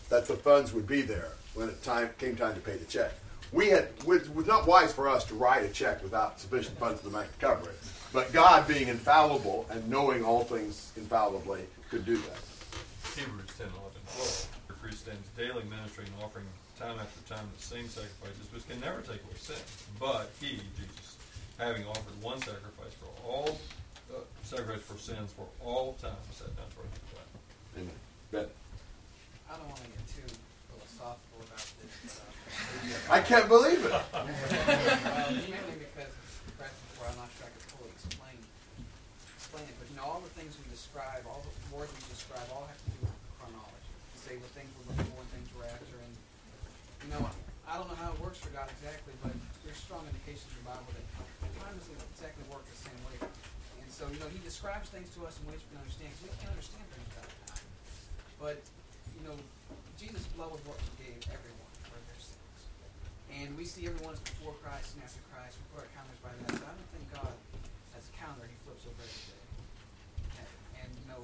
that 0.09 0.27
the 0.27 0.35
funds 0.35 0.73
would 0.73 0.87
be 0.87 1.01
there 1.01 1.29
when 1.53 1.69
it 1.69 1.81
time 1.83 2.09
came 2.17 2.35
time 2.35 2.55
to 2.55 2.61
pay 2.61 2.75
the 2.75 2.85
check. 2.85 3.13
We 3.51 3.67
had 3.67 3.89
it 4.07 4.35
was 4.35 4.47
not 4.47 4.65
wise 4.65 4.93
for 4.93 5.09
us 5.09 5.25
to 5.25 5.35
write 5.35 5.63
a 5.63 5.69
check 5.69 6.01
without 6.03 6.39
sufficient 6.39 6.77
funds 6.77 7.03
in 7.03 7.11
the 7.11 7.17
bank 7.17 7.31
to 7.31 7.45
cover 7.45 7.69
it. 7.69 7.77
But 8.13 8.31
God, 8.33 8.67
being 8.67 8.87
infallible 8.87 9.65
and 9.69 9.87
knowing 9.89 10.23
all 10.23 10.43
things 10.43 10.91
infallibly, 10.95 11.61
could 11.89 12.05
do 12.05 12.17
that. 12.17 12.39
Hebrews 13.15 13.51
10, 13.57 13.67
11, 13.67 13.91
12. 14.15 14.47
The 14.67 14.73
priest 14.73 14.99
stands 14.99 15.27
daily 15.35 15.63
ministering 15.69 16.07
and 16.15 16.23
offering 16.23 16.45
time 16.79 16.97
after 16.99 17.33
time 17.33 17.45
the 17.55 17.63
same 17.63 17.87
sacrifices, 17.87 18.47
which 18.53 18.67
can 18.67 18.79
never 18.79 19.01
take 19.01 19.23
away 19.23 19.35
sin. 19.35 19.59
But 19.99 20.31
he, 20.39 20.59
Jesus, 20.75 21.17
having 21.57 21.85
offered 21.85 22.21
one 22.21 22.39
sacrifice 22.39 22.95
for 22.99 23.11
all, 23.27 23.59
uh, 24.11 24.19
sacrifice 24.43 24.81
for 24.81 24.97
sins 24.97 25.31
for 25.33 25.47
all 25.63 25.93
time, 26.01 26.19
sat 26.31 26.55
down 26.55 26.67
for 26.75 26.83
his 26.83 27.01
Amen. 27.77 27.91
Ben. 28.31 28.45
I 29.49 29.55
don't 29.55 29.67
want 29.67 29.77
to 29.77 29.87
get 29.87 30.07
too 30.07 30.35
philosophical 30.67 30.99
about 30.99 31.19
this. 31.19 31.30
I 33.09 33.19
can't 33.19 33.47
believe 33.47 33.83
it. 33.83 33.91
well, 33.91 35.31
mainly 35.35 35.75
because 35.83 36.11
before 36.57 37.07
I'm 37.09 37.17
not 37.19 37.29
sure 37.35 37.47
I 37.47 37.51
could 37.51 37.67
fully 37.75 37.91
explain 37.91 38.37
explain 39.51 39.67
it. 39.67 39.75
But 39.75 39.91
you 39.91 39.95
know, 39.99 40.07
all 40.07 40.23
the 40.23 40.31
things 40.39 40.55
we 40.55 40.63
describe, 40.71 41.27
all 41.27 41.43
the 41.43 41.51
words 41.75 41.91
we 41.91 42.03
describe, 42.07 42.47
all 42.55 42.71
have 42.71 42.79
to 42.79 42.89
do 42.95 42.99
with 43.03 43.15
chronology. 43.35 43.91
Say 44.15 44.39
what 44.39 44.47
things 44.55 44.71
we're 44.79 44.95
looking 44.95 45.11
for 45.11 45.19
and 45.19 45.31
things 45.35 45.51
we're 45.51 45.67
after. 45.67 45.95
And 45.99 46.13
you 47.03 47.09
know, 47.11 47.21
I 47.67 47.75
don't 47.75 47.91
know 47.91 47.99
how 47.99 48.15
it 48.15 48.19
works 48.23 48.39
for 48.39 48.51
God 48.55 48.71
exactly, 48.71 49.11
but 49.19 49.35
there's 49.67 49.79
strong 49.79 50.07
indications 50.07 50.47
in 50.55 50.63
the 50.63 50.71
Bible 50.71 50.87
that 50.95 51.03
time 51.59 51.75
doesn't 51.75 51.99
exactly 52.15 52.47
work 52.47 52.63
the 52.63 52.79
same 52.79 52.99
way. 53.11 53.17
And 53.27 53.89
so, 53.91 54.07
you 54.07 54.23
know, 54.23 54.31
He 54.31 54.39
describes 54.39 54.87
things 54.87 55.11
to 55.19 55.27
us 55.27 55.35
in 55.43 55.51
ways 55.51 55.59
we 55.67 55.75
can 55.75 55.83
understand. 55.83 56.15
Because 56.15 56.31
we 56.31 56.39
can't 56.39 56.53
understand 56.55 56.85
things 56.95 57.07
without 57.11 57.31
time. 57.51 57.65
But 58.39 58.57
you 59.19 59.23
know, 59.27 59.35
Jesus' 59.99 60.31
was 60.39 60.63
what 60.63 60.79
everyone 60.79 60.91
for 61.03 61.09
their 61.09 61.59
sins. 61.59 61.70
And 63.39 63.55
we 63.55 63.63
see 63.63 63.87
everyone 63.87 64.13
as 64.13 64.21
before 64.21 64.53
Christ 64.59 64.95
and 64.99 65.03
after 65.07 65.23
Christ. 65.31 65.55
We 65.57 65.63
put 65.71 65.87
our 65.87 65.91
counters 65.95 66.19
by 66.19 66.31
that. 66.35 66.51
But 66.59 66.67
I 66.67 66.73
don't 66.75 66.91
think 66.91 67.05
God 67.15 67.33
has 67.95 68.03
a 68.09 68.13
calendar 68.19 68.45
he 68.45 68.57
flips 68.67 68.83
over 68.85 68.99
every 68.99 69.23
day. 69.31 69.43
And, 70.35 70.49
and 70.83 70.89
you 70.99 71.05
know, 71.07 71.21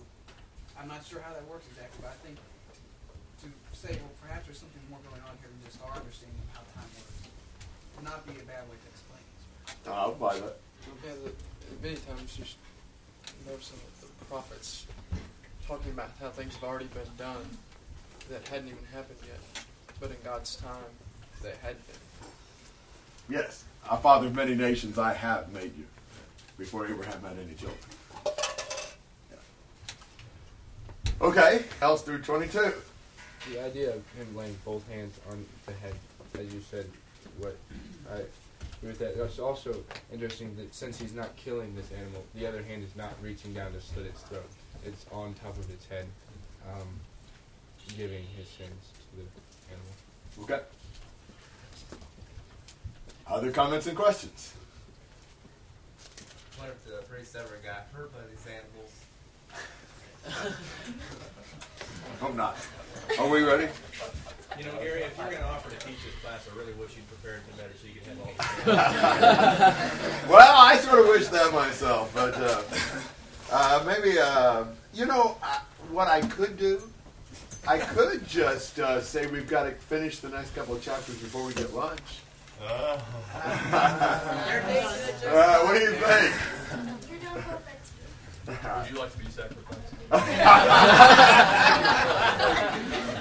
I'm 0.79 0.87
not 0.87 1.03
sure 1.03 1.19
how 1.19 1.35
that 1.35 1.43
works 1.51 1.67
exactly, 1.67 1.99
but 2.01 2.15
I 2.15 2.19
think 2.23 2.37
to 3.43 3.47
say, 3.75 3.93
well, 4.01 4.13
perhaps 4.23 4.49
there's 4.49 4.57
something 4.57 4.81
more 4.89 5.03
going 5.05 5.21
on 5.29 5.35
here 5.43 5.51
than 5.51 5.61
just 5.67 5.77
our 5.85 5.93
understanding 5.93 6.41
of 6.47 6.57
how 6.57 6.63
time 6.73 6.89
works 6.97 7.21
would 7.95 8.05
not 8.07 8.25
be 8.25 8.33
a 8.39 8.45
bad 8.49 8.65
way 8.65 8.77
to 8.81 8.87
explain 8.89 9.21
it. 9.21 9.37
I'll 9.91 10.17
buy 10.17 10.41
that. 10.41 10.57
Yeah, 11.05 11.13
the, 11.21 11.31
many 11.83 11.99
times 12.01 12.33
you 12.39 12.45
s- 12.47 12.57
notice 13.45 13.69
some 13.73 13.77
of 13.83 13.93
the 14.01 14.25
prophets 14.25 14.87
talking 15.67 15.91
about 15.91 16.11
how 16.19 16.29
things 16.29 16.55
have 16.55 16.63
already 16.63 16.89
been 16.97 17.11
done 17.17 17.45
that 18.29 18.47
hadn't 18.47 18.69
even 18.73 18.85
happened 18.93 19.19
yet, 19.21 19.41
but 19.99 20.09
in 20.09 20.17
God's 20.23 20.55
time 20.55 20.89
they 21.41 21.53
had 21.61 21.75
been. 21.87 21.95
Yes, 23.29 23.63
our 23.89 23.97
father 23.97 24.27
of 24.27 24.35
many 24.35 24.55
nations, 24.55 24.97
I 24.97 25.13
have 25.13 25.51
made 25.51 25.77
you 25.77 25.85
before 26.57 26.87
Abraham 26.87 27.21
had 27.21 27.37
any 27.37 27.53
children. 27.53 27.77
Yeah. 29.31 29.37
Okay, 31.21 31.63
else 31.81 32.01
through 32.01 32.21
22. 32.21 32.73
The 33.51 33.63
idea 33.63 33.89
of 33.89 34.03
him 34.17 34.35
laying 34.35 34.57
both 34.65 34.87
hands 34.89 35.17
on 35.29 35.45
the 35.65 35.73
head, 35.73 35.93
as 36.39 36.53
you 36.53 36.61
said, 36.61 36.85
what 37.37 37.55
I 38.11 38.15
agree 38.77 38.89
with 38.89 38.99
that. 38.99 39.21
It's 39.21 39.39
also 39.39 39.83
interesting 40.11 40.55
that 40.57 40.73
since 40.73 40.99
he's 40.99 41.13
not 41.13 41.35
killing 41.35 41.75
this 41.75 41.91
animal, 41.91 42.23
the 42.35 42.47
other 42.47 42.63
hand 42.63 42.83
is 42.83 42.95
not 42.95 43.13
reaching 43.21 43.53
down 43.53 43.73
to 43.73 43.81
slit 43.81 44.05
its 44.07 44.21
throat. 44.21 44.49
It's 44.85 45.05
on 45.11 45.33
top 45.35 45.57
of 45.57 45.69
its 45.69 45.85
head, 45.87 46.07
um, 46.73 46.87
giving 47.97 48.23
his 48.37 48.47
sins 48.47 48.91
to 48.93 49.17
the 49.17 49.25
animal. 49.73 49.93
Okay. 50.43 50.63
Other 53.29 53.51
comments 53.51 53.87
and 53.87 53.97
questions? 53.97 54.53
What 56.57 56.69
if 56.69 56.85
the 56.85 57.05
priest 57.07 57.35
ever 57.35 57.59
got 57.63 57.87
hurt 57.93 58.13
by 58.13 58.21
these 58.31 58.45
animals? 58.47 58.93
Hope 62.21 62.35
not. 62.35 62.57
Are 63.19 63.29
we 63.29 63.43
ready? 63.43 63.67
You 64.57 64.63
know, 64.63 64.71
Gary, 64.79 65.01
if 65.01 65.17
you're 65.17 65.27
going 65.27 65.37
to 65.37 65.45
offer 65.45 65.69
to 65.69 65.85
teach 65.85 65.97
this 66.03 66.15
class, 66.23 66.47
I 66.51 66.57
really 66.57 66.73
wish 66.73 66.95
you'd 66.95 67.07
prepared 67.09 67.41
it 67.47 67.57
better 67.57 67.73
so 67.79 67.87
you 67.87 67.99
could 67.99 68.07
have 68.07 68.19
all 68.21 68.33
the. 70.25 70.29
well, 70.31 70.57
I 70.57 70.77
sort 70.77 70.99
of 70.99 71.07
wish 71.07 71.27
that 71.27 71.53
myself, 71.53 72.11
but 72.13 72.33
uh, 72.37 72.63
uh, 73.51 73.83
maybe, 73.85 74.17
uh, 74.19 74.63
you 74.93 75.05
know, 75.05 75.37
uh, 75.43 75.59
what 75.91 76.07
I 76.07 76.21
could 76.21 76.57
do, 76.57 76.81
I 77.67 77.77
could 77.77 78.25
just 78.27 78.79
uh, 78.79 79.01
say 79.01 79.27
we've 79.27 79.49
got 79.49 79.63
to 79.63 79.71
finish 79.71 80.19
the 80.19 80.29
next 80.29 80.55
couple 80.55 80.75
of 80.75 80.81
chapters 80.81 81.17
before 81.17 81.45
we 81.45 81.53
get 81.53 81.73
lunch. 81.73 82.21
Uh, 82.59 82.99
uh, 83.73 85.59
what 85.63 85.73
do 85.73 85.79
you 85.79 85.91
think? 85.91 86.33
Would 88.47 88.89
you 88.89 88.97
like 88.97 89.11
to 89.11 89.17
be 89.17 89.25
sacrificed? 89.29 89.93